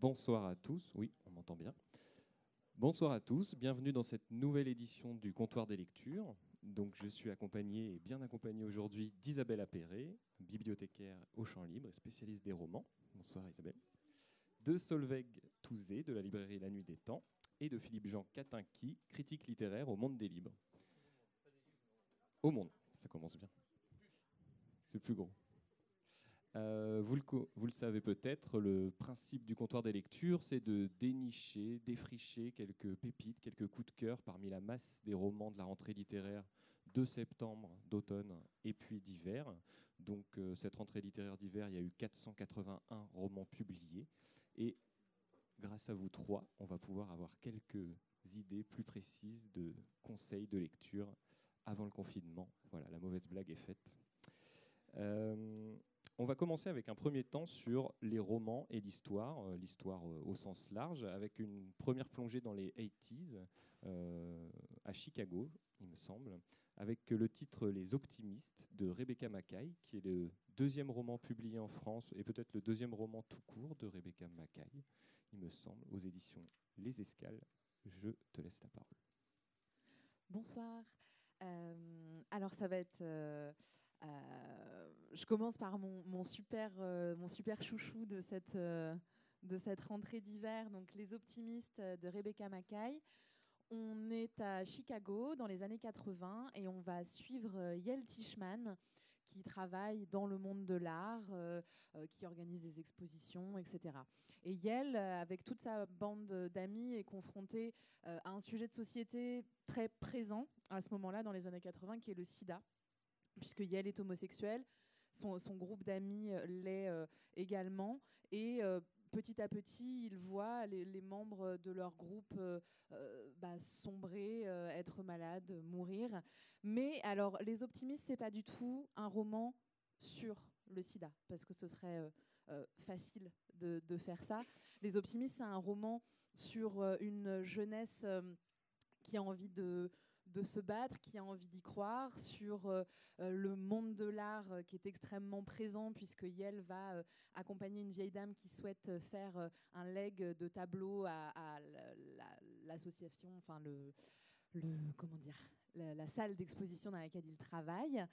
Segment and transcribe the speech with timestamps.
[0.00, 0.94] Bonsoir à tous.
[0.94, 1.74] Oui, on m'entend bien.
[2.78, 3.54] Bonsoir à tous.
[3.54, 6.34] Bienvenue dans cette nouvelle édition du Comptoir des lectures.
[6.62, 11.92] Donc, je suis accompagné et bien accompagné aujourd'hui d'Isabelle Appéré, bibliothécaire au Champ Libre et
[11.92, 12.86] spécialiste des romans.
[13.14, 13.76] Bonsoir Isabelle.
[14.64, 15.26] De Solveig
[15.60, 17.22] Touzé de la librairie La Nuit des Temps
[17.60, 20.56] et de Philippe-Jean Catinqui, critique littéraire au Monde des Libres.
[22.42, 23.50] Au Monde, ça commence bien.
[24.86, 25.30] C'est plus gros.
[26.56, 32.50] Euh, vous, le, savez peut-être, le principe du comptoir des lectures, c'est de dénicher, défricher
[32.52, 36.44] quelques pépites, quelques coups de cœur parmi la masse des romans de la rentrée littéraire
[36.94, 39.46] de septembre, d'automne et puis d'hiver.
[40.00, 44.08] Donc euh, cette rentrée littéraire d'hiver, il y a eu 481 romans publiés.
[44.56, 44.76] Et
[45.60, 47.96] grâce à vous trois, on va pouvoir avoir quelques
[48.34, 51.06] idées plus précises de conseils de lecture
[51.66, 52.48] avant le confinement.
[52.72, 53.88] Voilà, la mauvaise blague est faite.
[54.96, 55.76] Euh,
[56.20, 60.22] on va commencer avec un premier temps sur les romans et l'histoire, euh, l'histoire euh,
[60.26, 63.46] au sens large, avec une première plongée dans les 80s
[64.84, 66.38] à Chicago, il me semble,
[66.76, 71.68] avec le titre Les Optimistes de Rebecca Mackay, qui est le deuxième roman publié en
[71.68, 74.84] France et peut-être le deuxième roman tout court de Rebecca Mackay,
[75.32, 77.40] il me semble, aux éditions Les Escales.
[77.86, 78.98] Je te laisse la parole.
[80.28, 80.84] Bonsoir.
[82.30, 83.50] alors ça va être euh,
[85.12, 88.94] je commence par mon, super, euh, super chouchou de cette, euh,
[89.42, 93.00] de cette rentrée d'hiver, donc Les Optimistes de Rebecca Mackay.
[93.70, 98.76] On est à Chicago dans les années 80 et on va suivre Yael Tishman
[99.28, 101.22] qui travaille dans le monde de l'art,
[102.10, 103.94] qui organise des expositions, etc.
[104.42, 109.88] Et Yael, avec toute sa bande d'amis, est confrontée à un sujet de société très
[109.88, 112.60] présent à ce moment-là, dans les années 80, qui est le sida
[113.36, 114.64] puisque Yael est homosexuel,
[115.12, 117.06] son, groupe d'amis euh, l'est euh,
[117.36, 118.00] également,
[118.32, 122.40] et euh, petit à petit, il voit les, membres de leur groupe
[123.38, 126.22] bah, sombrer, être malades, mourir.
[126.62, 129.54] Mais alors, Les Optimistes, c'est pas du tout un roman
[129.98, 130.36] sur
[130.68, 132.08] le sida, parce que ce serait
[132.86, 134.44] facile de, faire ça.
[134.80, 136.00] Les Optimistes, c'est un roman
[136.32, 138.06] sur une jeunesse
[139.02, 139.90] qui a envie de
[140.32, 142.84] de se battre, qui a envie d'y croire, sur euh,
[143.20, 147.02] euh, le monde de l'art euh, qui est extrêmement présent, puisque Yel va
[147.34, 151.58] accompagner une vieille dame qui souhaite faire un leg de tableaux à,
[152.66, 153.92] l'association, enfin le,
[154.96, 155.36] comment dire,
[155.74, 158.04] la, salle d'exposition dans laquelle il travaille.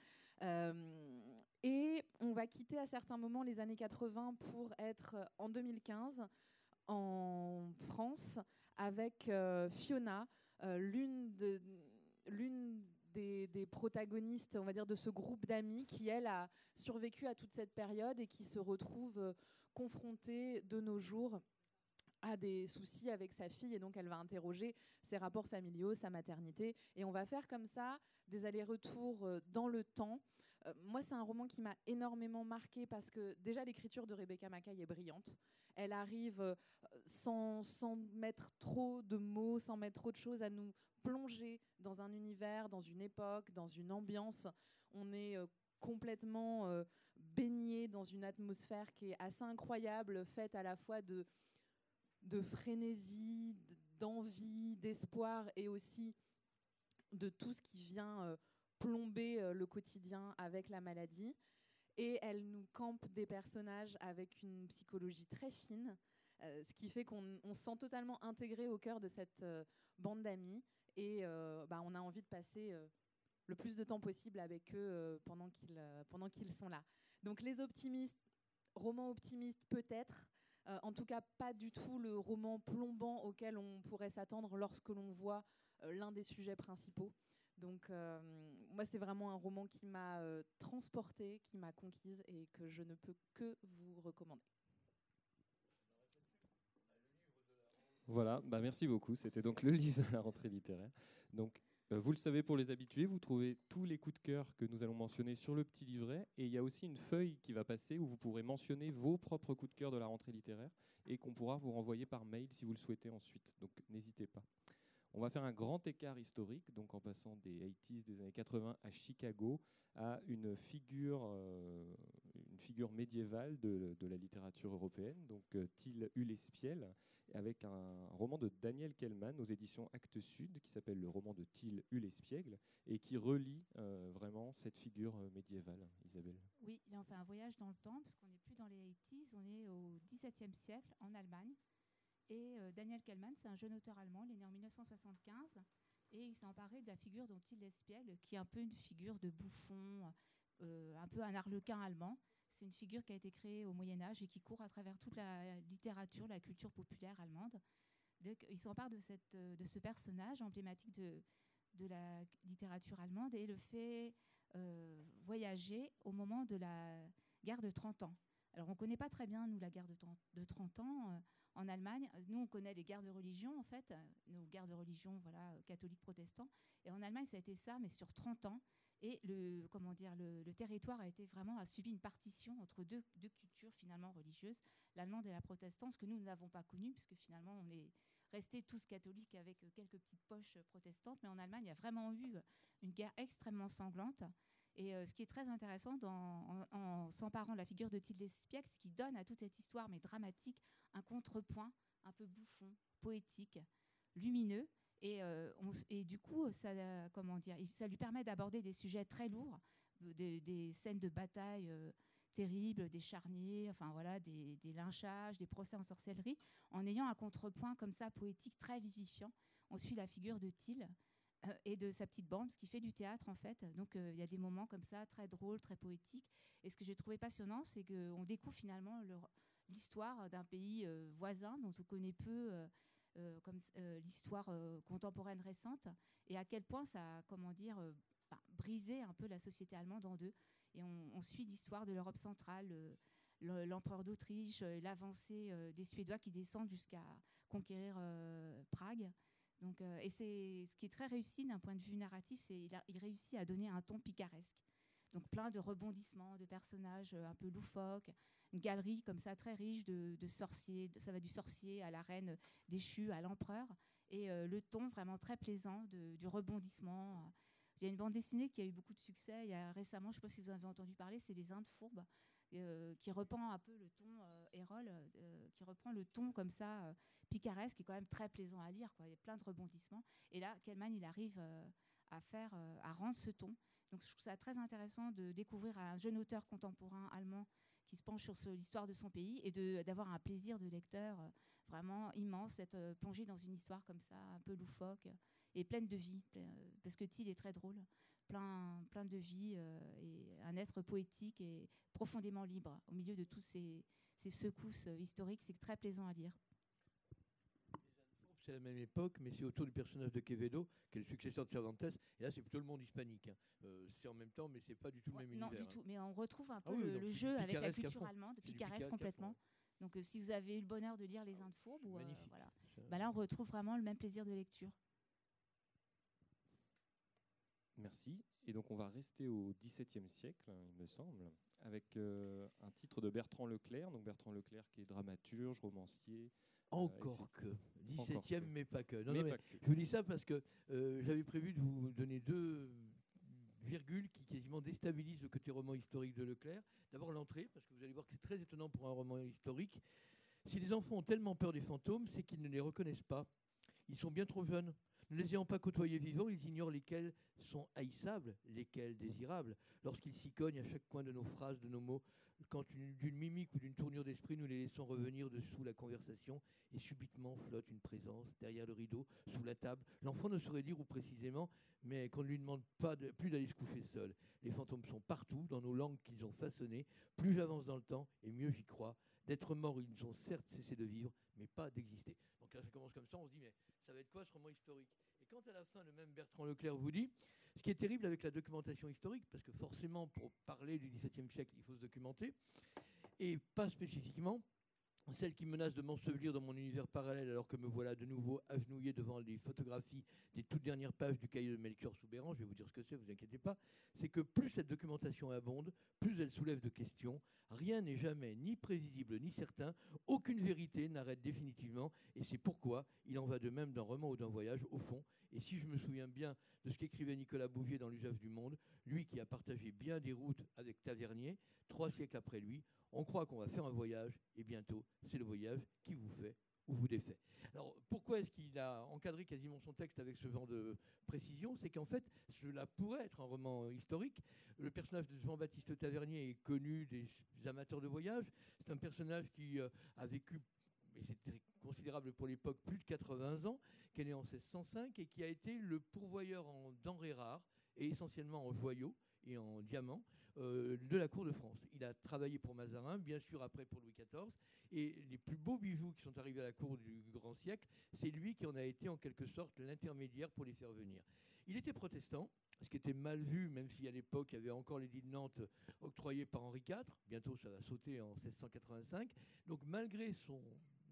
[1.62, 6.24] et on va quitter à certains moments les années 80 pour être en 2015
[6.86, 8.38] en France
[8.76, 9.30] avec
[9.70, 10.26] Fiona,
[10.62, 11.60] l'une de
[12.28, 12.82] l'une
[13.14, 17.52] des, protagonistes, on va dire, de ce groupe d'amis qui, elle, a survécu à toute
[17.52, 19.32] cette période et qui se retrouve euh,
[19.74, 21.40] confrontée de nos jours
[22.22, 26.10] a des soucis avec sa fille et donc elle va interroger ses rapports familiaux, sa
[26.10, 30.20] maternité et on va faire comme ça des allers-retours euh, dans le temps.
[30.66, 34.48] Euh, moi, c'est un roman qui m'a énormément marqué parce que déjà l'écriture de Rebecca
[34.48, 35.34] Mackay est brillante.
[35.76, 36.56] Elle arrive
[37.06, 40.72] sans, sans mettre trop de mots, sans mettre trop de choses à nous
[41.08, 44.46] plonger dans un univers, dans une époque, dans une ambiance.
[44.92, 45.36] On est
[45.80, 46.84] complètement
[47.16, 51.24] baigné dans une atmosphère qui est assez incroyable, faite à la fois de
[52.22, 53.56] de frénésie,
[53.98, 56.14] d'envie, d'espoir et aussi
[57.12, 58.36] de tout ce qui vient euh,
[58.78, 61.34] plomber euh, le quotidien avec la maladie.
[61.96, 65.96] Et elle nous campe des personnages avec une psychologie très fine,
[66.42, 69.44] euh, ce qui fait qu'on se sent totalement intégré au cœur de cette
[69.98, 70.62] bande d'amis
[70.98, 71.22] et
[71.68, 72.72] bah, on a envie de passer
[73.46, 75.48] le plus de temps possible avec eux pendant
[76.28, 76.82] qu'ils sont là.
[77.22, 78.18] Donc les optimistes,
[78.74, 80.26] romans optimistes peut-être,
[80.68, 84.88] euh, en tout cas, pas du tout le roman plombant auquel on pourrait s'attendre lorsque
[84.90, 85.42] l'on voit
[85.82, 87.12] euh, l'un des sujets principaux.
[87.56, 88.20] Donc, euh,
[88.70, 90.20] moi, c'est vraiment un roman qui m'a
[90.58, 94.57] transportée, qui m'a conquise et que je ne peux que vous recommander.
[98.08, 99.14] Voilà, bah merci beaucoup.
[99.16, 100.90] C'était donc le livre de la rentrée littéraire.
[101.34, 101.60] Donc,
[101.92, 104.64] euh, vous le savez pour les habitués, vous trouvez tous les coups de cœur que
[104.64, 106.26] nous allons mentionner sur le petit livret.
[106.38, 109.18] Et il y a aussi une feuille qui va passer où vous pourrez mentionner vos
[109.18, 110.70] propres coups de cœur de la rentrée littéraire
[111.06, 113.54] et qu'on pourra vous renvoyer par mail si vous le souhaitez ensuite.
[113.60, 114.42] Donc n'hésitez pas.
[115.12, 117.60] On va faire un grand écart historique, donc en passant des
[117.90, 119.60] 80s des années 80 à Chicago,
[119.96, 121.94] à une figure, euh,
[122.50, 126.94] une figure médiévale de, la littérature européenne, donc euh, Till Ulespiel,
[127.34, 131.44] avec un roman de Daniel Kellman aux éditions Actes Sud, qui s'appelle le roman de
[131.44, 136.38] Till Ulespiel, et qui relie euh, vraiment cette figure médiévale, Isabelle.
[136.62, 138.92] Oui, il en fait un voyage dans le temps, parce qu'on n'est plus dans les
[139.12, 141.54] 80s, on est au XVIIe siècle, en Allemagne.
[142.30, 145.58] Et Daniel Kellmann, c'est un jeune auteur allemand, il est né en 1975
[146.12, 148.74] et il s'est emparé de la figure dont il espiègle, qui est un peu une
[148.74, 150.12] figure de bouffon,
[150.60, 152.18] un peu un arlequin allemand.
[152.54, 154.98] C'est une figure qui a été créée au Moyen Âge et qui court à travers
[154.98, 157.60] toute la littérature, la culture populaire allemande.
[158.24, 161.22] Il s'empare de, ce personnage emblématique de,
[161.88, 164.12] la littérature allemande et le fait
[164.56, 166.98] euh, voyager au moment de la
[167.44, 168.16] guerre de 30 ans.
[168.54, 171.08] Alors on ne connaît pas très bien, nous, la guerre de 30, de 30 ans
[171.08, 171.18] euh,
[171.54, 172.08] en Allemagne.
[172.26, 173.94] Nous, on connaît les guerres de religion, en fait,
[174.26, 176.48] nos guerres de religion voilà, catholiques, protestants.
[176.84, 178.60] Et en Allemagne, ça a été ça, mais sur 30 ans.
[179.02, 183.02] Et le, comment dire, le, territoire a été vraiment a subi une partition entre deux,
[183.16, 184.60] deux cultures finalement religieuses,
[184.96, 187.90] l'allemande et la protestante, ce que nous n'avons pas connu, puisque finalement on est
[188.32, 191.18] restés tous catholiques avec euh, quelques petites poches euh, protestantes.
[191.22, 192.40] Mais en Allemagne, il y a vraiment eu euh,
[192.82, 194.22] une guerre extrêmement sanglante.
[194.76, 198.64] Et ce qui est très intéressant dans, en, s'emparant de la figure de Tilde Spieck,
[198.68, 200.62] c'est qu'il donne à toute cette histoire, mais dramatique,
[200.94, 201.72] un contrepoint
[202.04, 203.58] un peu bouffon, poétique,
[204.14, 204.68] lumineux.
[205.02, 205.20] Et,
[205.90, 206.70] et du coup, ça,
[207.12, 209.60] comment dire, ça lui permet d'aborder des sujets très lourds,
[210.00, 211.70] des, scènes de bataille
[212.38, 216.38] terribles, des charniers, enfin voilà, des, lynchages, des procès en sorcellerie,
[216.70, 219.32] en ayant un contrepoint comme ça poétique très vivifiant.
[219.70, 220.88] On suit la figure de Thiel
[221.46, 223.64] euh, et de sa petite bande, ce qui fait du théâtre en fait.
[223.74, 226.30] Donc euh, il y a des moments comme ça très drôles, très poétiques.
[226.62, 229.02] Et ce que j'ai trouvé passionnant, c'est qu'on découvre finalement
[229.68, 232.52] l'histoire d'un pays euh, voisin dont on connaît peu.
[233.44, 233.60] Comme
[234.00, 234.48] l'histoire
[234.86, 235.88] contemporaine récente
[236.28, 237.76] et à quel point ça a comment dire
[238.50, 240.32] brisé un peu la société allemande en deux
[240.74, 240.82] et
[241.14, 242.68] on, suit l'histoire de l'Europe centrale,
[243.40, 247.02] l'empereur d'Autriche, euh, l'avancée euh, des Suédois qui descendent jusqu'à
[247.48, 249.10] conquérir euh, Prague.
[249.60, 252.80] Donc, et c'est ce qui est très réussi d'un point de vue narratif, c'est il,
[252.86, 254.62] il réussit à donner un ton picaresque.
[255.12, 258.08] Donc plein de rebondissements, de personnages un peu loufoques,
[258.52, 262.36] une galerie comme ça très riche de, sorciers, ça va du sorcier à la reine
[262.68, 263.66] déchue, à l'empereur,
[264.10, 267.32] et le ton vraiment très plaisant du rebondissement.
[267.80, 270.20] Il y a une bande dessinée qui a eu beaucoup de succès récemment, je ne
[270.20, 272.04] sais pas si vous avez entendu parler, c'est Les Indes fourbes,
[272.54, 276.94] euh, qui reprend un peu le ton euh, euh, qui reprend le ton comme ça,
[277.28, 278.88] picaresque, qui est quand même très plaisant à lire.
[279.00, 280.02] Il y a plein de rebondissements.
[280.30, 281.38] Et là, Kellman, il arrive
[282.10, 282.50] à faire,
[282.82, 283.54] à rendre ce ton.
[283.90, 287.46] Donc je trouve ça très intéressant de découvrir un jeune auteur contemporain allemand
[287.88, 291.16] qui se penche sur l'histoire de son pays et d'avoir un plaisir de lecteur
[291.68, 295.08] vraiment immense, d'être plongé dans une histoire comme ça, un peu loufoque
[295.54, 296.22] et pleine de vie,
[296.82, 297.76] parce que Thiel est très drôle,
[298.26, 303.24] plein, plein de vie euh, et un être poétique et profondément libre au milieu de
[303.24, 305.42] tous ces secousses historiques.
[305.42, 306.32] C'est très plaisant à lire.
[308.48, 311.44] C'est la même époque, mais c'est autour du personnage de Quevedo, qui est le successeur
[311.44, 311.82] de Cervantes.
[311.82, 313.28] Et là, c'est plutôt le monde hispanique.
[313.28, 313.36] Hein.
[313.66, 315.60] Euh, c'est en même temps, mais c'est pas du tout le même non, univers.
[315.60, 315.82] Non, du tout.
[315.84, 319.36] Mais on retrouve un ah peu le, jeu avec la culture allemande, picaresque complètement.
[319.82, 322.50] Donc, euh, si vous avez eu le bonheur de lire Les Indes fourbes, ou, voilà.
[322.90, 324.70] Bah là, on retrouve vraiment le même plaisir de lecture.
[327.76, 328.18] Merci.
[328.46, 331.30] Et donc on va rester au XVIIe siècle, il me semble,
[331.60, 333.90] avec euh, un titre de Bertrand Leclerc.
[333.90, 336.32] Donc Bertrand Leclerc qui est dramaturge, romancier.
[336.72, 337.46] Euh, Encore que.
[337.90, 339.02] 17e, mais pas que.
[339.02, 342.68] Je vous dis ça parce que euh, j'avais prévu de vous donner deux
[343.62, 346.62] virgules qui quasiment déstabilisent le côté roman historique de Leclerc.
[346.92, 349.80] D'abord l'entrée, parce que vous allez voir que c'est très étonnant pour un roman historique.
[350.44, 353.26] Si les enfants ont tellement peur des fantômes, c'est qu'ils ne les reconnaissent pas.
[353.88, 354.74] Ils sont bien trop jeunes.
[355.10, 359.56] Ne les ayant pas côtoyés vivants, ils ignorent lesquels sont haïssables, lesquels désirables.
[359.84, 362.02] Lorsqu'ils s'y cognent à chaque coin de nos phrases, de nos mots,
[362.48, 366.40] quand d'une mimique ou d'une tournure d'esprit, nous les laissons revenir dessous la conversation,
[366.72, 369.82] et subitement flotte une présence derrière le rideau, sous la table.
[370.02, 371.50] L'enfant ne saurait dire où précisément,
[371.84, 374.14] mais qu'on ne lui demande pas plus d'aller se coucher seul.
[374.42, 376.86] Les fantômes sont partout, dans nos langues qu'ils ont façonnées.
[377.16, 378.96] Plus j'avance dans le temps, et mieux j'y crois.
[379.26, 382.16] D'être mort, ils ont certes cessé de vivre, mais pas d'exister.
[382.40, 383.52] Donc là, ça commence comme ça, on se dit, mais
[383.84, 384.88] ça va être quoi ce roman historique?
[385.20, 387.10] Et quand à la fin, le même Bertrand Leclerc vous dit,
[387.58, 391.28] ce qui est terrible avec la documentation historique, parce que forcément, pour parler du XVIIe
[391.28, 392.32] siècle, il faut se documenter,
[393.18, 394.40] et pas spécifiquement,
[395.12, 398.40] celle qui menace de m'ensevelir dans mon univers parallèle alors que me voilà de nouveau
[398.48, 402.44] agenouillé devant les photographies des toutes dernières pages du cahier de Melchior Soubéran, je vais
[402.44, 403.56] vous dire ce que c'est, vous inquiétez pas,
[403.96, 407.20] c'est que plus cette documentation abonde, plus elle soulève de questions.
[407.50, 409.74] Rien n'est jamais ni prévisible ni certain,
[410.06, 414.16] aucune vérité n'arrête définitivement, et c'est pourquoi il en va de même d'un roman ou
[414.16, 415.02] d'un voyage, au fond.
[415.32, 418.56] Et si je me souviens bien de ce qu'écrivait Nicolas Bouvier dans L'usage du monde,
[418.86, 421.36] lui qui a partagé bien des routes avec Tavernier,
[421.68, 425.24] trois siècles après lui, on croit qu'on va faire un voyage et bientôt, c'est le
[425.24, 426.34] voyage qui vous fait
[426.66, 427.16] ou vous défait.
[427.54, 431.54] Alors pourquoi est-ce qu'il a encadré quasiment son texte avec ce genre de précision?
[431.56, 432.04] C'est qu'en fait,
[432.40, 434.20] cela pourrait être un roman historique.
[434.58, 437.08] Le personnage de Jean-Baptiste Tavernier est connu des
[437.46, 438.24] amateurs de voyage.
[438.58, 440.42] C'est un personnage qui euh, a vécu
[441.08, 443.58] et c'est considérable pour l'époque, plus de 80 ans,
[443.92, 447.42] qui est en 1605 et qui a été le pourvoyeur en denrées rares
[447.76, 448.94] et essentiellement en joyaux
[449.26, 450.02] et en diamants
[450.38, 451.66] euh, de la cour de France.
[451.74, 454.30] Il a travaillé pour Mazarin, bien sûr après pour Louis XIV,
[454.72, 458.10] et les plus beaux bijoux qui sont arrivés à la cour du grand siècle, c'est
[458.10, 461.00] lui qui en a été en quelque sorte l'intermédiaire pour les faire venir.
[461.46, 462.28] Il était protestant,
[462.60, 465.08] ce qui était mal vu, même si à l'époque il y avait encore l'édit de
[465.08, 465.40] Nantes
[465.80, 469.08] octroyé par Henri IV, bientôt ça va sauter en 1685,
[469.46, 470.40] donc malgré son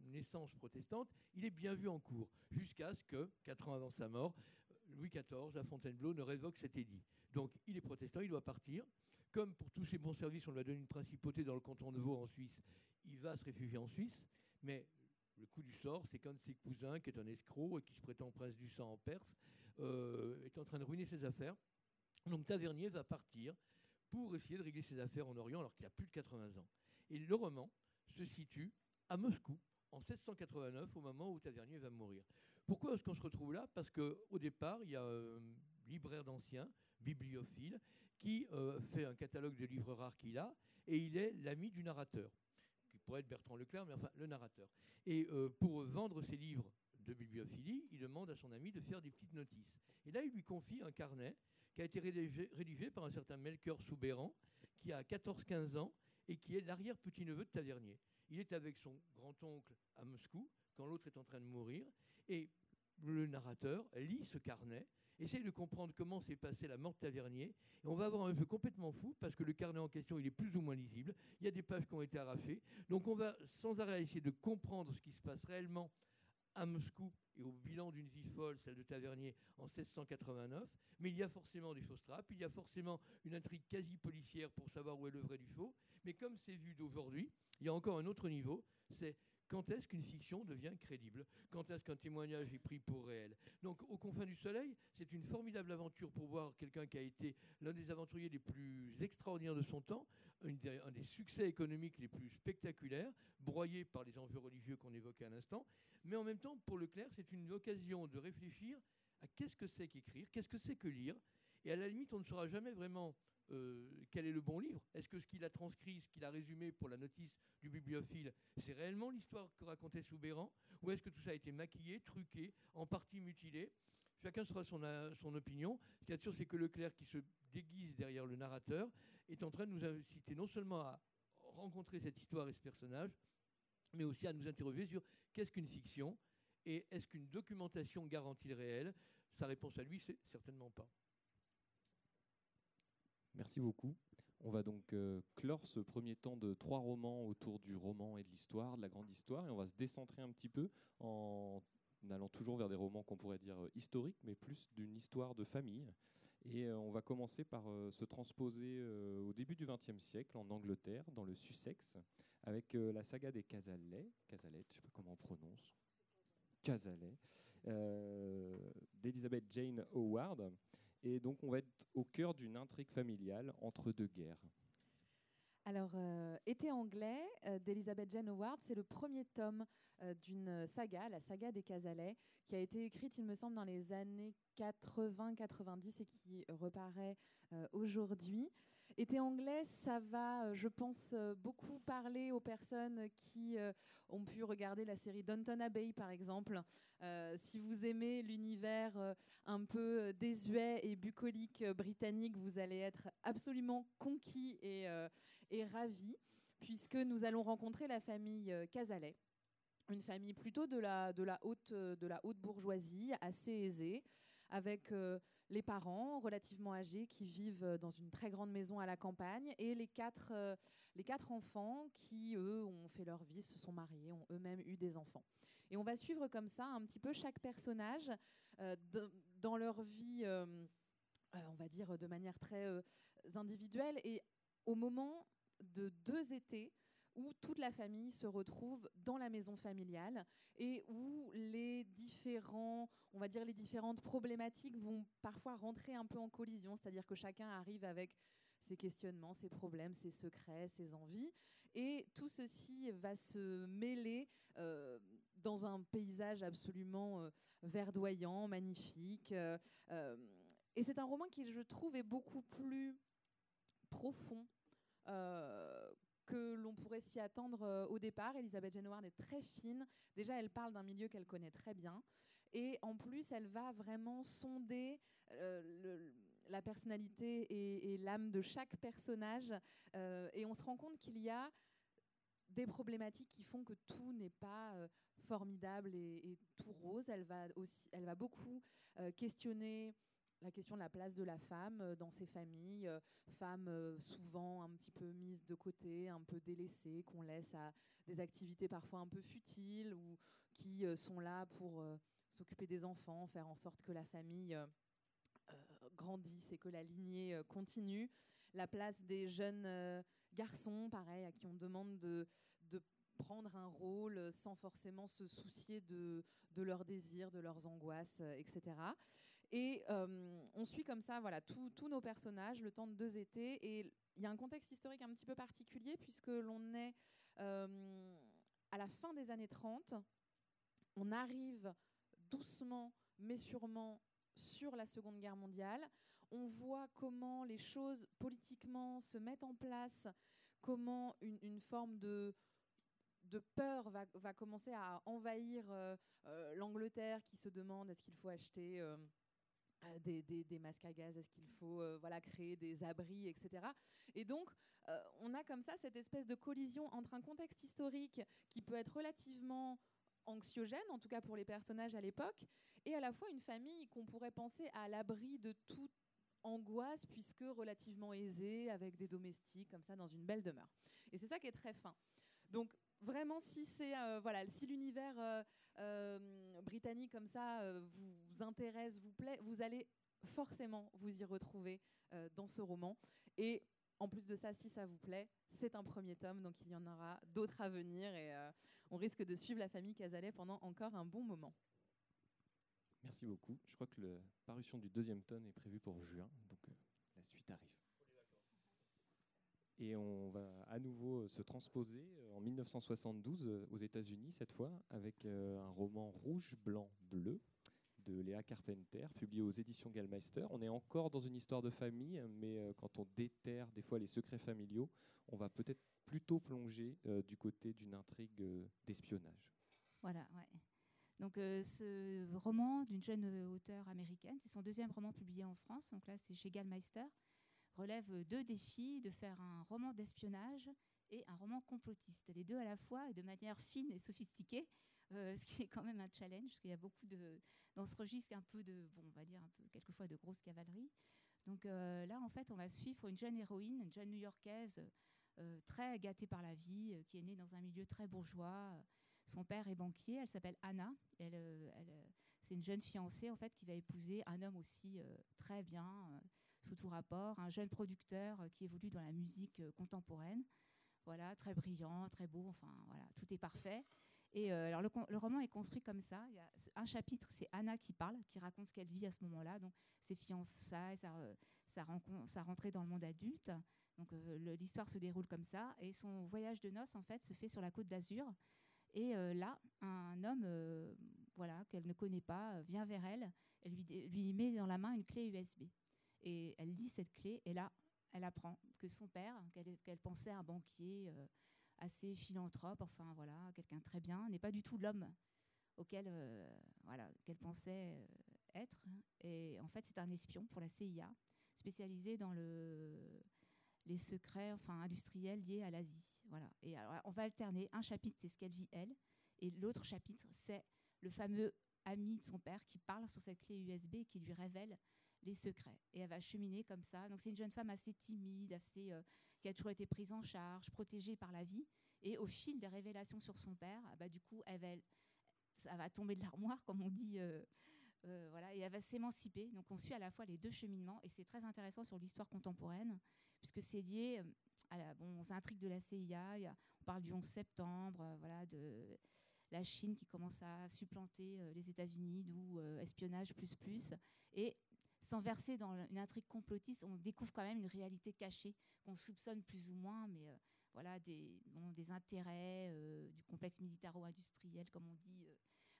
[0.06, 4.08] naissance protestante, il est bien vu en cour, jusqu'à ce que, quatre ans avant sa
[4.08, 4.34] mort,
[4.94, 7.02] Louis XIV, à Fontainebleau, ne révoque cet édit.
[7.32, 8.84] Donc il est protestant, il doit partir.
[9.32, 11.92] Comme pour tous ses bons services, on lui a donné une principauté dans le canton
[11.92, 12.62] de Vaud en Suisse,
[13.04, 14.22] il va se réfugier en Suisse.
[14.62, 14.86] Mais
[15.38, 17.92] le coup du sort, c'est qu'un de ses cousins, qui est un escroc et qui
[17.92, 19.34] se prétend prince du sang en Perse,
[19.80, 21.54] euh, est en train de ruiner ses affaires.
[22.26, 23.54] Donc Tavernier va partir
[24.10, 26.66] pour essayer de régler ses affaires en Orient alors qu'il a plus de 80 ans.
[27.10, 27.70] Et le roman
[28.08, 28.72] se situe
[29.08, 29.58] à Moscou
[29.90, 32.22] en 1689, au moment où Tavernier va mourir.
[32.66, 33.68] Pourquoi est-ce qu'on se retrouve là?
[33.74, 35.40] Parce qu'au départ, il y a un
[35.86, 36.68] libraire d'anciens,
[37.00, 37.78] bibliophile,
[38.18, 40.54] qui euh, fait un catalogue de livres rares qu'il a,
[40.88, 42.30] et il est l'ami du narrateur,
[42.90, 44.68] qui pourrait être Bertrand Leclerc, mais enfin le narrateur.
[45.06, 46.70] Et euh, pour vendre ses livres
[47.06, 49.78] de bibliophilie, il demande à son ami de faire des petites notices.
[50.06, 51.36] Et là, il lui confie un carnet
[51.74, 54.32] qui a été rédigé, par un certain Melchior Soubéran,
[54.78, 55.92] qui a 14-15 ans
[56.28, 57.98] et qui est l'arrière-petit-neveu de Tavernier.
[58.30, 61.86] Il est avec son grand-oncle à Moscou quand l'autre est en train de mourir,
[62.28, 62.50] et
[63.02, 64.86] le narrateur lit ce carnet,
[65.18, 67.54] essaye de comprendre comment s'est passée la mort de Tavernier,
[67.84, 70.26] et on va avoir un jeu complètement fou, parce que le carnet en question, il
[70.26, 73.06] est plus ou moins lisible, il y a des pages qui ont été arrachées, donc
[73.06, 75.90] on va sans arrêt essayer de comprendre ce qui se passe réellement
[76.54, 80.68] à Moscou et au bilan d'une vie folle, celle de Tavernier, en 1689.
[81.00, 83.96] Mais il y a forcément des fausses trappes, il y a forcément une intrigue quasi
[83.98, 85.74] policière pour savoir où est le vrai du faux.
[86.04, 88.64] Mais comme c'est vu d'aujourd'hui, il y a encore un autre niveau,
[88.98, 89.16] c'est
[89.48, 91.24] quand est-ce qu'une fiction devient crédible?
[91.50, 93.36] Quand est-ce qu'un témoignage est pris pour réel?
[93.62, 97.36] Donc, Au confins du soleil, c'est une formidable aventure pour voir quelqu'un qui a été
[97.60, 100.06] l'un des aventuriers les plus extraordinaires de son temps,
[100.44, 105.30] un des, succès économiques les plus spectaculaires, broyé par les enjeux religieux qu'on évoquait à
[105.30, 105.66] l'instant.
[106.04, 108.78] Mais en même temps, pour Leclerc, c'est une occasion de réfléchir
[109.22, 111.16] à qu'est-ce que c'est qu'écrire, qu'est-ce que c'est que lire.
[111.64, 113.16] Et à la limite, on ne saura jamais vraiment
[113.52, 116.30] euh, quel est le bon livre Est-ce que ce qu'il a transcrit, ce qu'il a
[116.30, 120.52] résumé pour la notice du bibliophile, c'est réellement l'histoire que racontait Soubéran
[120.82, 123.72] Ou est-ce que tout ça a été maquillé, truqué, en partie mutilé?
[124.22, 125.78] Chacun sera son, euh, son opinion.
[126.00, 127.18] Ce qui est sûr, c'est que Leclerc, qui se
[127.52, 128.88] déguise derrière le narrateur,
[129.28, 131.00] est en train de nous inciter non seulement à
[131.42, 133.10] rencontrer cette histoire et ce personnage,
[133.92, 135.02] mais aussi à nous interroger sur
[135.34, 136.16] qu'est-ce qu'une fiction
[136.64, 138.94] et est-ce qu'une documentation garantit le réel
[139.32, 140.88] Sa réponse à lui, c'est certainement pas.
[143.34, 143.94] Merci beaucoup.
[144.40, 148.24] On va donc euh, clore ce premier temps de trois romans autour du roman et
[148.24, 150.70] de l'histoire, de la grande histoire, et on va se décentrer un petit peu
[151.00, 151.62] en
[152.12, 155.44] allant toujours vers des romans qu'on pourrait dire euh, historiques, mais plus d'une histoire de
[155.44, 155.86] famille.
[156.44, 161.04] Et euh, on va commencer par se transposer au début du XXe siècle en Angleterre,
[161.12, 161.96] dans le Sussex,
[162.44, 165.74] avec la saga des Casalets, Casalet, je ne sais pas comment on prononce,
[166.62, 167.16] Casalet,
[169.02, 170.52] d'Elizabeth Jane Howard.
[171.02, 174.40] Et donc, on va être au cœur d'une intrigue familiale entre deux guerres.
[175.68, 179.66] Alors, euh, Été anglais euh, d'Elizabeth Jane Howard, c'est le premier tome
[180.00, 183.64] euh, d'une saga, la saga des Casalets, qui a été écrite, il me semble, dans
[183.64, 187.16] les années 80-90 et qui reparaît
[187.72, 188.48] aujourd'hui.
[188.96, 193.56] Été anglais, ça va, je pense, beaucoup parler aux personnes qui
[194.08, 196.60] ont pu regarder la série Downton Abbey, par exemple.
[197.36, 198.92] Si vous aimez l'univers
[199.46, 204.86] un peu désuet et bucolique britannique, vous allez être absolument conquis et,
[205.50, 206.16] et ravi,
[206.60, 209.16] puisque nous allons rencontrer la famille Casalet
[209.88, 214.02] une famille plutôt de la, de la, haute, de la haute bourgeoisie, assez aisée,
[214.48, 214.92] avec
[215.48, 219.76] les parents relativement âgés qui vivent dans une très grande maison à la campagne et
[219.76, 220.32] les quatre,
[220.96, 224.76] les quatre enfants qui, eux, ont fait leur vie, se sont mariés, ont eux-mêmes eu
[224.76, 225.24] des enfants.
[225.70, 228.10] Et on va suivre comme ça un petit peu chaque personnage
[228.60, 228.76] euh,
[229.40, 230.46] dans leur vie, euh,
[231.34, 232.66] euh, on va dire de manière très
[233.34, 234.00] individuelle.
[234.04, 234.22] Et
[234.64, 235.26] au moment
[235.60, 236.72] de deux étés,
[237.14, 240.26] où toute la famille se retrouve dans la maison familiale
[240.58, 246.18] et où les différents, on va dire les différentes problématiques vont parfois rentrer un peu
[246.18, 248.10] en collision, c'est-à-dire que chacun arrive avec
[248.60, 251.32] ses questionnements, ses problèmes, ses secrets, ses envies,
[251.74, 254.28] et tout ceci va se mêler
[255.46, 257.30] dans un paysage absolument euh,
[257.62, 259.32] verdoyant, magnifique.
[259.32, 259.58] Euh,
[259.90, 260.16] euh,
[260.74, 262.98] et c'est un roman qui, je trouve, est beaucoup plus
[263.88, 264.46] profond
[265.06, 268.36] que l'on pourrait s'y attendre au départ.
[268.36, 269.86] Elisabeth Jane Howard est très fine.
[270.14, 272.02] Déjà, elle parle d'un milieu qu'elle connaît très bien.
[272.52, 274.98] Et en plus, elle va vraiment sonder
[276.48, 279.52] la personnalité et, l'âme de chaque personnage.
[280.34, 281.50] et on se rend compte qu'il y a
[282.50, 284.74] des problématiques qui font que tout n'est pas
[285.26, 287.08] formidable et, tout rose.
[287.08, 288.62] Elle va, aussi, elle va beaucoup
[289.16, 289.94] questionner
[290.42, 293.00] la question de la place de la femme euh, dans ces familles, euh,
[293.38, 297.72] femmes euh, souvent un petit peu mises de côté, un peu délaissées, qu'on laisse à
[298.06, 300.16] des activités parfois un peu futiles ou
[300.54, 301.84] qui sont là pour
[302.30, 304.56] s'occuper des enfants, faire en sorte que la famille
[305.96, 308.08] grandisse et que la lignée continue.
[308.54, 310.02] La place des jeunes
[310.32, 312.26] garçons, pareil, à qui on demande de,
[313.18, 316.22] prendre un rôle sans forcément se soucier de
[316.56, 318.76] leurs désirs, de leurs angoisses, etc.
[319.52, 323.58] Et euh, on suit comme ça voilà, tous nos personnages le temps de deux étés.
[323.62, 326.94] Et il y a un contexte historique un petit peu particulier puisque l'on est
[327.40, 328.16] euh,
[328.72, 329.94] à la fin des années 30.
[330.96, 331.72] On arrive
[332.30, 334.00] doucement mais sûrement
[334.34, 335.88] sur la Seconde Guerre mondiale.
[336.30, 340.08] On voit comment les choses politiquement se mettent en place,
[340.60, 342.34] comment une, forme de,
[343.24, 345.96] de peur va, commencer à envahir euh,
[346.56, 348.82] l'Angleterre qui se demande est-ce qu'il faut acheter
[350.00, 353.66] des, masques à gaz, est-ce qu'il faut euh, voilà, créer des abris, etc.
[354.14, 354.48] Et donc,
[354.88, 358.74] euh, on a comme ça cette espèce de collision entre un contexte historique qui peut
[358.74, 359.78] être relativement
[360.26, 362.44] anxiogène, en tout cas pour les personnages à l'époque,
[362.84, 365.90] et à la fois une famille qu'on pourrait penser à l'abri de toute
[366.42, 370.70] angoisse, puisque relativement aisée, avec des domestiques, comme ça, dans une belle demeure.
[371.12, 371.94] Et c'est ça qui est très fin.
[372.50, 375.44] Donc, vraiment, si c'est voilà, si l'univers
[376.62, 379.86] britannique comme ça vous intéresse, vous plaît, vous allez
[380.26, 381.80] forcément vous y retrouver
[382.12, 382.96] euh, dans ce roman.
[383.38, 383.62] Et
[383.98, 386.76] en plus de ça, si ça vous plaît, c'est un premier tome, donc il y
[386.76, 388.50] en aura d'autres à venir et euh,
[388.90, 391.54] on risque de suivre la famille Casalet pendant encore un bon moment.
[393.02, 393.58] Merci beaucoup.
[393.66, 396.72] Je crois que la parution du deuxième tome est prévue pour juin, donc euh,
[397.16, 397.70] la suite arrive.
[399.78, 402.02] Et on va à nouveau se transposer
[402.34, 407.40] en 1972 aux États-Unis cette fois avec un roman rouge, blanc, bleu
[408.06, 410.46] de Léa Carpenter, publié aux éditions Gallmeister.
[410.50, 413.98] On est encore dans une histoire de famille, mais euh, quand on déterre des fois
[413.98, 414.88] les secrets familiaux,
[415.28, 419.50] on va peut-être plutôt plonger euh, du côté d'une intrigue euh, d'espionnage.
[420.02, 420.60] Voilà, ouais.
[421.18, 426.06] Donc ce roman d'une jeune auteure américaine, c'est son deuxième roman publié en France, donc
[426.06, 427.06] là c'est chez Gallmeister,
[427.74, 430.68] relève deux défis, de faire un roman d'espionnage
[431.10, 434.68] et un roman complotiste, les deux à la fois et de manière fine et sophistiquée,
[435.10, 437.40] ce qui est quand même un challenge, parce qu'il y a beaucoup de,
[437.76, 440.40] dans ce registre un peu de, bon, on va dire un peu quelquefois de grosse
[440.40, 440.90] cavalerie.
[441.46, 444.82] Donc euh, là, en fait, on va suivre une jeune héroïne, une jeune New-Yorkaise,
[445.38, 448.82] euh, très gâtée par la vie, euh, qui est née dans un milieu très bourgeois.
[449.26, 450.92] Son père est banquier, elle s'appelle Anna.
[451.18, 455.00] C'est une jeune fiancée en fait qui va épouser un homme aussi
[455.36, 455.90] très bien,
[456.60, 460.44] sous tout rapport, un jeune producteur qui évolue dans la musique contemporaine.
[461.04, 463.84] Voilà, très brillant, très beau, enfin voilà, tout est parfait.
[464.34, 466.22] Et euh, alors le, roman est construit comme ça.
[466.28, 469.12] Il y a un chapitre, c'est Anna qui parle, qui raconte ce qu'elle vit à
[469.12, 471.12] ce moment-là, donc ses fiançailles, sa,
[471.68, 471.86] sa,
[472.26, 473.50] sa rentrée dans le monde adulte.
[473.96, 477.32] Donc euh, l'histoire se déroule comme ça, et son voyage de noces en fait se
[477.32, 478.26] fait sur la côte d'Azur.
[478.92, 480.46] Et euh, là, un homme,
[481.36, 483.30] voilà, qu'elle ne connaît pas, vient vers elle,
[483.62, 485.64] elle lui, lui met dans la main une clé USB.
[486.22, 487.72] Et elle lit cette clé, et là,
[488.12, 489.34] elle apprend que son père,
[489.84, 491.12] qu'elle pensait un banquier
[491.78, 495.06] assez philanthrope, enfin voilà, quelqu'un très bien, n'est pas du tout l'homme
[495.76, 496.48] auquel euh,
[496.84, 498.06] voilà, qu'elle pensait euh,
[498.54, 498.84] être.
[499.20, 501.08] Et en fait, c'est un espion pour la CIA,
[501.54, 503.22] spécialisé dans le,
[503.86, 506.02] les secrets enfin, industriels liés à l'Asie.
[506.24, 506.48] Voilà.
[506.62, 507.68] Et alors, on va alterner.
[507.72, 508.94] Un chapitre, c'est ce qu'elle vit elle,
[509.40, 510.64] et l'autre chapitre, c'est
[511.02, 511.52] le fameux
[511.84, 514.76] ami de son père qui parle sur cette clé USB et qui lui révèle
[515.22, 515.78] les secrets.
[515.92, 517.08] Et elle va cheminer comme ça.
[517.08, 519.02] Donc c'est une jeune femme assez timide, assez euh,
[519.40, 521.66] qui a toujours été prise en charge, protégée par la vie.
[522.02, 524.68] Et au fil des révélations sur son père, ah bah, du coup, elle va,
[525.54, 527.18] ça va tomber de l'armoire, comme on dit.
[527.18, 527.42] Euh,
[528.04, 529.50] euh, voilà, et elle va s'émanciper.
[529.50, 532.28] Donc on suit à la fois les deux cheminements, et c'est très intéressant sur l'histoire
[532.28, 532.98] contemporaine,
[533.40, 534.30] puisque c'est lié euh,
[534.70, 536.36] à la, bon, aux intrigues de la CIA.
[536.80, 538.98] on parle du 11 septembre, voilà, de
[539.50, 543.94] la Chine qui commence à supplanter les États-Unis, d'où espionnage plus plus.
[544.34, 544.56] Et
[545.06, 549.40] sans verser dans une intrigue complotiste, on découvre quand même une réalité cachée qu'on soupçonne
[549.42, 550.36] plus ou moins, mais euh,
[550.72, 551.40] voilà, des,
[551.74, 555.26] des intérêts euh, du complexe militaro-industriel, comme on dit.
[555.28, 555.34] Euh.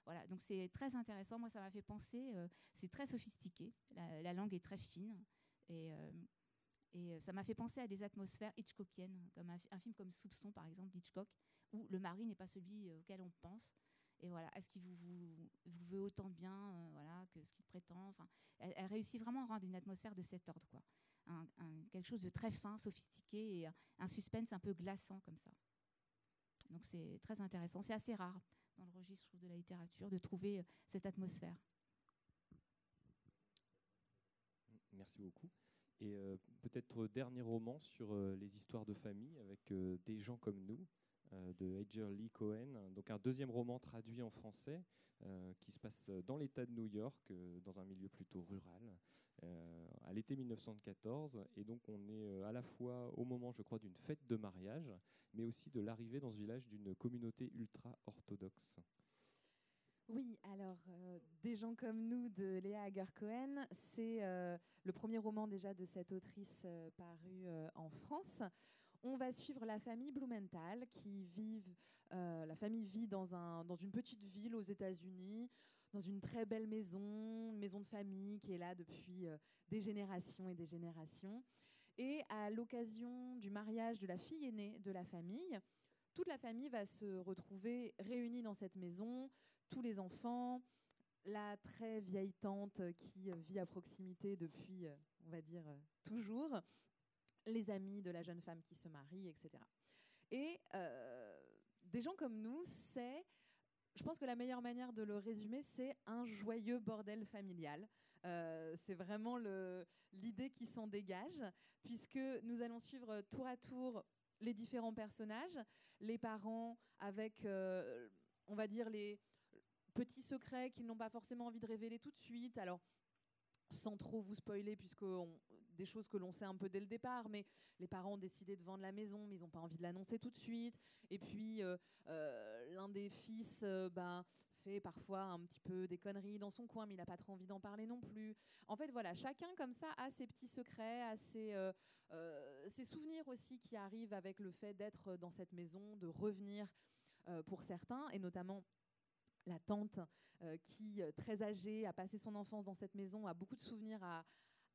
[0.05, 1.41] voilà, donc c'est très intéressant.
[1.41, 2.33] Moi, ça m'a fait penser.
[2.73, 3.75] c'est très sophistiqué.
[4.23, 5.25] La, langue est très fine
[5.69, 5.91] et
[6.95, 10.67] Et ça m'a fait penser à des atmosphères Hitchcockiennes, comme un, film comme Soupçon, par
[10.69, 11.29] exemple, d'Hitchcock,
[11.73, 13.77] où le mari n'est pas celui auquel on pense.
[14.21, 15.49] Et voilà, est-ce qu'il vous,
[15.89, 18.09] veut autant bien voilà, que ce qu'il prétend?
[18.09, 18.27] Enfin,
[18.59, 20.67] elle, réussit vraiment à rendre une atmosphère de cet ordre.
[20.69, 20.83] Quoi
[21.91, 25.51] quelque chose de très fin, sophistiqué et un suspense un peu glaçant comme ça.
[26.71, 27.83] Donc c'est très intéressant.
[27.83, 28.41] C'est assez rare
[28.77, 31.57] dans le registre de la littérature de trouver euh, cette atmosphère.
[34.93, 35.51] Merci beaucoup.
[36.01, 39.73] Et euh, peut-être dernier roman sur euh, les histoires de famille avec
[40.05, 40.87] des gens comme nous
[41.33, 42.91] de Edger Lee Cohen.
[42.95, 44.83] Donc un deuxième roman traduit en français
[45.61, 47.33] qui se passe dans l'État de New York,
[47.65, 48.97] dans un milieu plutôt rural,
[49.43, 51.45] euh, à l'été 1914.
[51.57, 54.37] Et donc on est euh, à la fois au moment, je crois, d'une fête de
[54.37, 54.91] mariage,
[55.35, 58.77] mais aussi de l'arrivée dans ce village d'une communauté ultra-orthodoxe.
[60.09, 64.21] Oui, alors euh, Des gens comme nous de Léa Hager-Cohen, c'est
[64.85, 68.43] le premier roman déjà de cette autrice paru en France.
[69.09, 71.75] On va suivre la famille Blumenthal qui vivent,
[72.11, 75.49] la famille vit dans, un, dans une petite ville aux États-Unis
[75.93, 79.39] dans une très belle maison, une maison de famille qui est là depuis euh,
[79.69, 81.43] des générations et des générations.
[81.97, 85.59] Et à l'occasion du mariage de la fille aînée de la famille,
[86.15, 89.31] toute la famille va se retrouver réunie dans cette maison,
[89.71, 90.63] tous les enfants,
[91.25, 94.95] la très vieille tante qui vit à proximité depuis, euh,
[95.27, 96.61] on va dire, euh, toujours,
[97.47, 99.63] les amis de la jeune femme qui se marie, etc.
[100.31, 100.59] Et
[101.85, 103.25] des gens comme nous, c'est
[103.97, 107.89] je pense que la meilleure manière de le résumer, c'est un joyeux bordel familial.
[108.25, 109.39] Euh, c'est vraiment
[110.13, 111.43] l'idée qui s'en dégage,
[111.83, 114.05] puisque nous allons suivre tour à tour
[114.41, 115.59] les différents personnages,
[116.01, 118.09] les parents avec, euh,
[118.47, 119.19] on va dire, les
[119.95, 122.59] petits secrets qu'ils n'ont pas forcément envie de révéler tout de suite.
[122.59, 122.81] Alors,
[123.71, 125.05] sans trop vous spoiler, puisque
[125.77, 127.45] des choses que l'on sait un peu dès le départ, mais
[127.79, 130.19] les parents ont décidé de vendre la maison, mais ils n'ont pas envie de l'annoncer
[130.19, 130.75] tout de suite.
[131.11, 131.77] Et puis, euh,
[132.09, 134.25] euh, l'un des fils euh, ben,
[134.65, 137.33] fait parfois un petit peu des conneries dans son coin, mais il n'a pas trop
[137.33, 138.35] envie d'en parler non plus.
[138.69, 141.55] En fait, voilà, chacun comme ça a ses petits secrets, a ses,
[142.69, 146.67] ses souvenirs aussi qui arrivent avec le fait d'être dans cette maison, de revenir
[147.47, 148.65] pour certains, et notamment
[149.45, 150.01] la tante
[150.65, 154.25] qui, très âgée, a passé son enfance dans cette maison, a beaucoup de souvenirs à,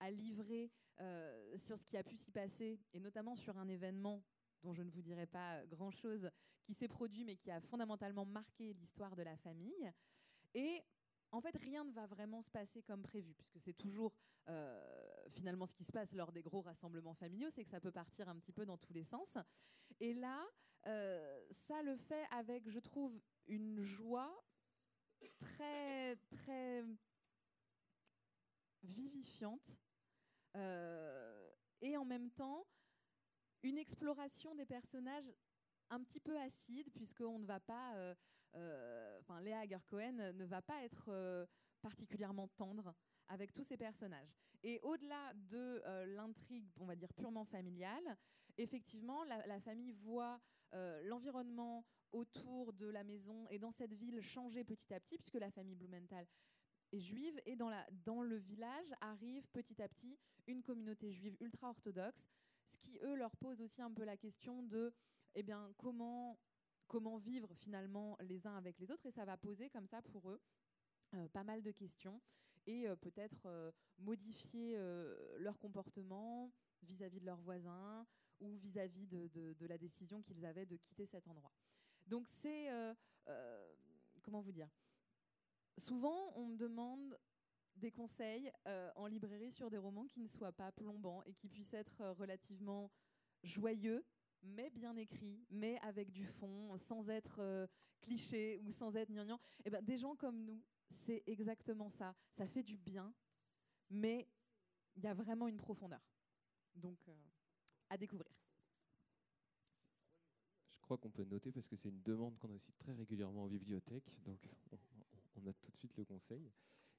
[0.09, 4.23] livrer euh, sur ce qui a pu s'y passer, et notamment sur un événement
[4.63, 6.29] dont je ne vous dirai pas grand-chose,
[6.63, 9.91] qui s'est produit mais qui a fondamentalement marqué l'histoire de la famille.
[10.53, 10.83] Et
[11.31, 14.13] en fait, rien ne va vraiment se passer comme prévu, puisque c'est toujours
[14.49, 14.81] euh,
[15.29, 18.27] finalement ce qui se passe lors des gros rassemblements familiaux, c'est que ça peut partir
[18.27, 19.37] un petit peu dans tous les sens.
[19.99, 20.45] Et là,
[20.87, 24.43] euh, ça le fait avec, je trouve, une joie
[25.39, 26.83] très, très
[28.83, 29.79] vivifiante
[30.55, 31.49] euh,
[31.81, 32.65] et en même temps
[33.63, 35.31] une exploration des personnages
[35.89, 38.15] un petit peu acide, puisqu'on ne va pas, euh,
[38.55, 41.47] euh, Léa Hager-Cohen ne va pas être
[41.81, 42.95] particulièrement tendre
[43.31, 44.35] avec tous ces personnages.
[44.63, 45.81] Et au-delà de
[46.15, 48.17] l'intrigue, on va dire purement familiale,
[48.57, 50.39] effectivement, la, famille voit
[51.03, 55.49] l'environnement autour de la maison et dans cette ville changer petit à petit, puisque la
[55.49, 56.27] famille Blumenthal
[56.93, 57.39] juive.
[57.45, 60.17] Et dans, le village arrive petit à petit
[60.47, 62.29] une communauté juive ultra-orthodoxe,
[62.67, 64.93] ce qui, eux, leur pose aussi un peu la question de
[65.35, 66.37] eh bien, comment,
[66.87, 69.05] comment vivre finalement les uns avec les autres.
[69.05, 70.41] Et ça va poser comme ça pour eux
[71.13, 72.21] euh, pas mal de questions
[72.65, 74.77] et euh, peut-être euh, modifier
[75.37, 76.51] leur comportement
[76.83, 78.05] vis-à-vis de leurs voisins
[78.39, 81.51] ou vis-à-vis de, la décision qu'ils avaient de quitter cet endroit.
[82.07, 82.69] Donc c'est,
[84.23, 84.69] comment vous dire,
[85.77, 87.17] Souvent, on me demande
[87.75, 91.47] des conseils euh, en librairie sur des romans qui ne soient pas plombants et qui
[91.47, 92.91] puissent être euh, relativement
[93.43, 94.05] joyeux,
[94.43, 97.65] mais bien écrits, mais avec du fond, sans être euh,
[98.01, 99.39] cliché ou sans être gnangnan.
[99.59, 100.61] Et eh ben, des gens comme nous,
[100.91, 102.15] c'est exactement ça.
[102.37, 103.13] Ça fait du bien,
[103.89, 104.27] mais
[104.95, 106.01] il y a vraiment une profondeur.
[106.75, 106.97] Donc,
[107.89, 108.31] à découvrir.
[110.79, 113.43] Je crois qu'on peut noter parce que c'est une demande qu'on a aussi très régulièrement
[113.43, 114.11] en bibliothèque.
[114.25, 114.39] Donc,
[115.35, 116.51] on a tout de suite le conseil.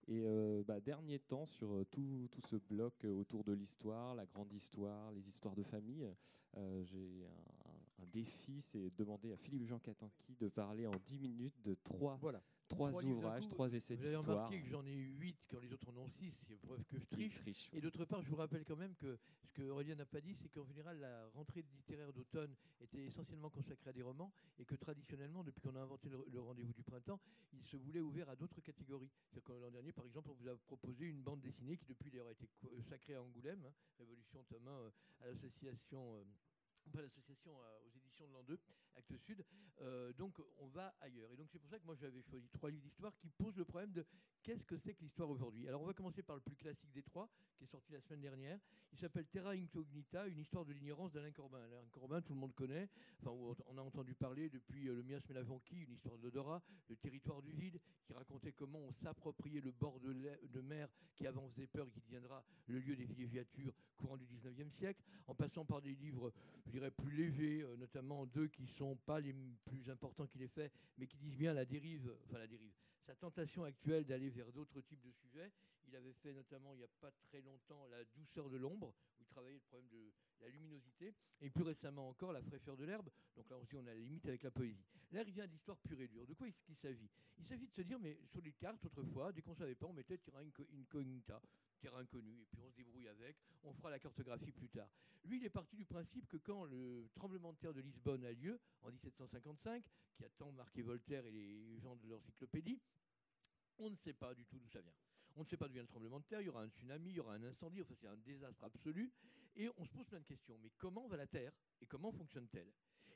[0.09, 4.27] Et euh, bah, dernier temps sur euh, tout, tout, ce bloc autour de l'histoire, la
[4.27, 6.09] grande histoire, les histoires de famille,
[6.57, 7.25] euh, j'ai
[7.99, 12.17] un défi, c'est demander à Philippe Jean Catanqui de parler en 10 minutes de trois,
[12.17, 12.43] voilà.
[12.69, 14.23] Trois, ouvrages, trois essais d'histoire.
[14.23, 16.85] Vous avez remarqué que j'en ai 8 quand les autres en ont 6, c'est preuve
[16.85, 17.71] que je triche.
[17.73, 20.35] Et d'autre part, je vous rappelle quand même que ce que Aurélien n'a pas dit,
[20.35, 24.75] c'est qu'en général, la rentrée littéraire d'automne était essentiellement consacrée à des romans et que
[24.75, 27.21] traditionnellement, depuis qu'on a inventé le, rendez-vous du printemps,
[27.53, 29.11] il se voulait ouvert à d'autres catégories.
[29.49, 32.33] L'an dernier, par exemple, on vous a proposé une bande dessinée qui depuis d'ailleurs a
[32.33, 32.49] été
[32.89, 36.15] sacrée à Angoulême, hein, Révolution Thomas, euh, à l'association...
[36.17, 36.25] Euh,
[36.91, 38.59] pas l'association euh, aux éditions de l'an 2,
[38.97, 39.45] Actes Sud.
[39.81, 41.31] Euh, donc on va ailleurs.
[41.33, 43.65] Et donc c'est pour ça que moi j'avais choisi trois livres d'histoire qui posent le
[43.65, 44.05] problème de
[44.43, 45.69] qu'est-ce que c'est que l'histoire aujourd'hui.
[45.69, 48.21] Alors on va commencer par le plus classique des trois, qui est sorti la semaine
[48.21, 48.59] dernière.
[48.93, 51.59] Il s'appelle Terra Incognita, une histoire de l'ignorance d'Alain Corbin.
[51.59, 52.89] Alain Corbin, tout le monde connaît.
[53.21, 53.31] Enfin,
[53.67, 56.97] on a entendu parler depuis euh, le miasme et la Vanquille, une histoire d'odorat, le
[56.97, 61.49] territoire du vide, qui racontait comment on s'appropriait le bord de, de mer qui avant
[61.49, 65.65] faisait peur et qui deviendra le lieu des villégiatures courant du 19e siècle, en passant
[65.65, 66.33] par des livres,
[66.67, 70.49] je dirais, plus légers, euh, notamment deux qui ne pas les plus importants qu'il ait
[70.49, 72.73] fait, mais qui disent bien la dérive, enfin la dérive,
[73.07, 75.51] sa tentation actuelle d'aller vers d'autres types de sujets.
[75.89, 79.23] Il avait fait notamment il n'y a pas très longtemps la douceur de l'ombre, où
[79.23, 83.11] il travaillait le problème de la luminosité, et plus récemment encore la fraîcheur de l'herbe.
[83.37, 84.85] Donc là aussi on a la limite avec la poésie.
[85.11, 86.27] Là il vient de l'histoire pure et dure.
[86.27, 87.11] De quoi est-ce qu'il s'agit?
[87.39, 89.87] Il s'agit de se dire, mais sur les cartes autrefois, dès qu'on ne savait pas,
[89.87, 91.43] on mettait terrain incognita,
[91.83, 94.89] terrain inconnu, et puis on se débrouille avec, on fera la cartographie plus tard.
[95.25, 98.33] Lui, il est parti du principe que quand le tremblement de terre de Lisbonne a
[98.33, 102.81] lieu, en 1755, qui a tant marqué Voltaire et les gens de l'encyclopédie,
[103.79, 104.95] on ne sait pas du tout d'où ça vient.
[105.35, 107.11] On ne sait pas d'où vient le tremblement de terre, il y aura un tsunami,
[107.11, 109.13] il y aura un incendie, enfin c'est un désastre absolu.
[109.57, 110.59] Et on se pose plein de questions.
[110.63, 112.73] Mais comment va la Terre et comment fonctionne-t-elle?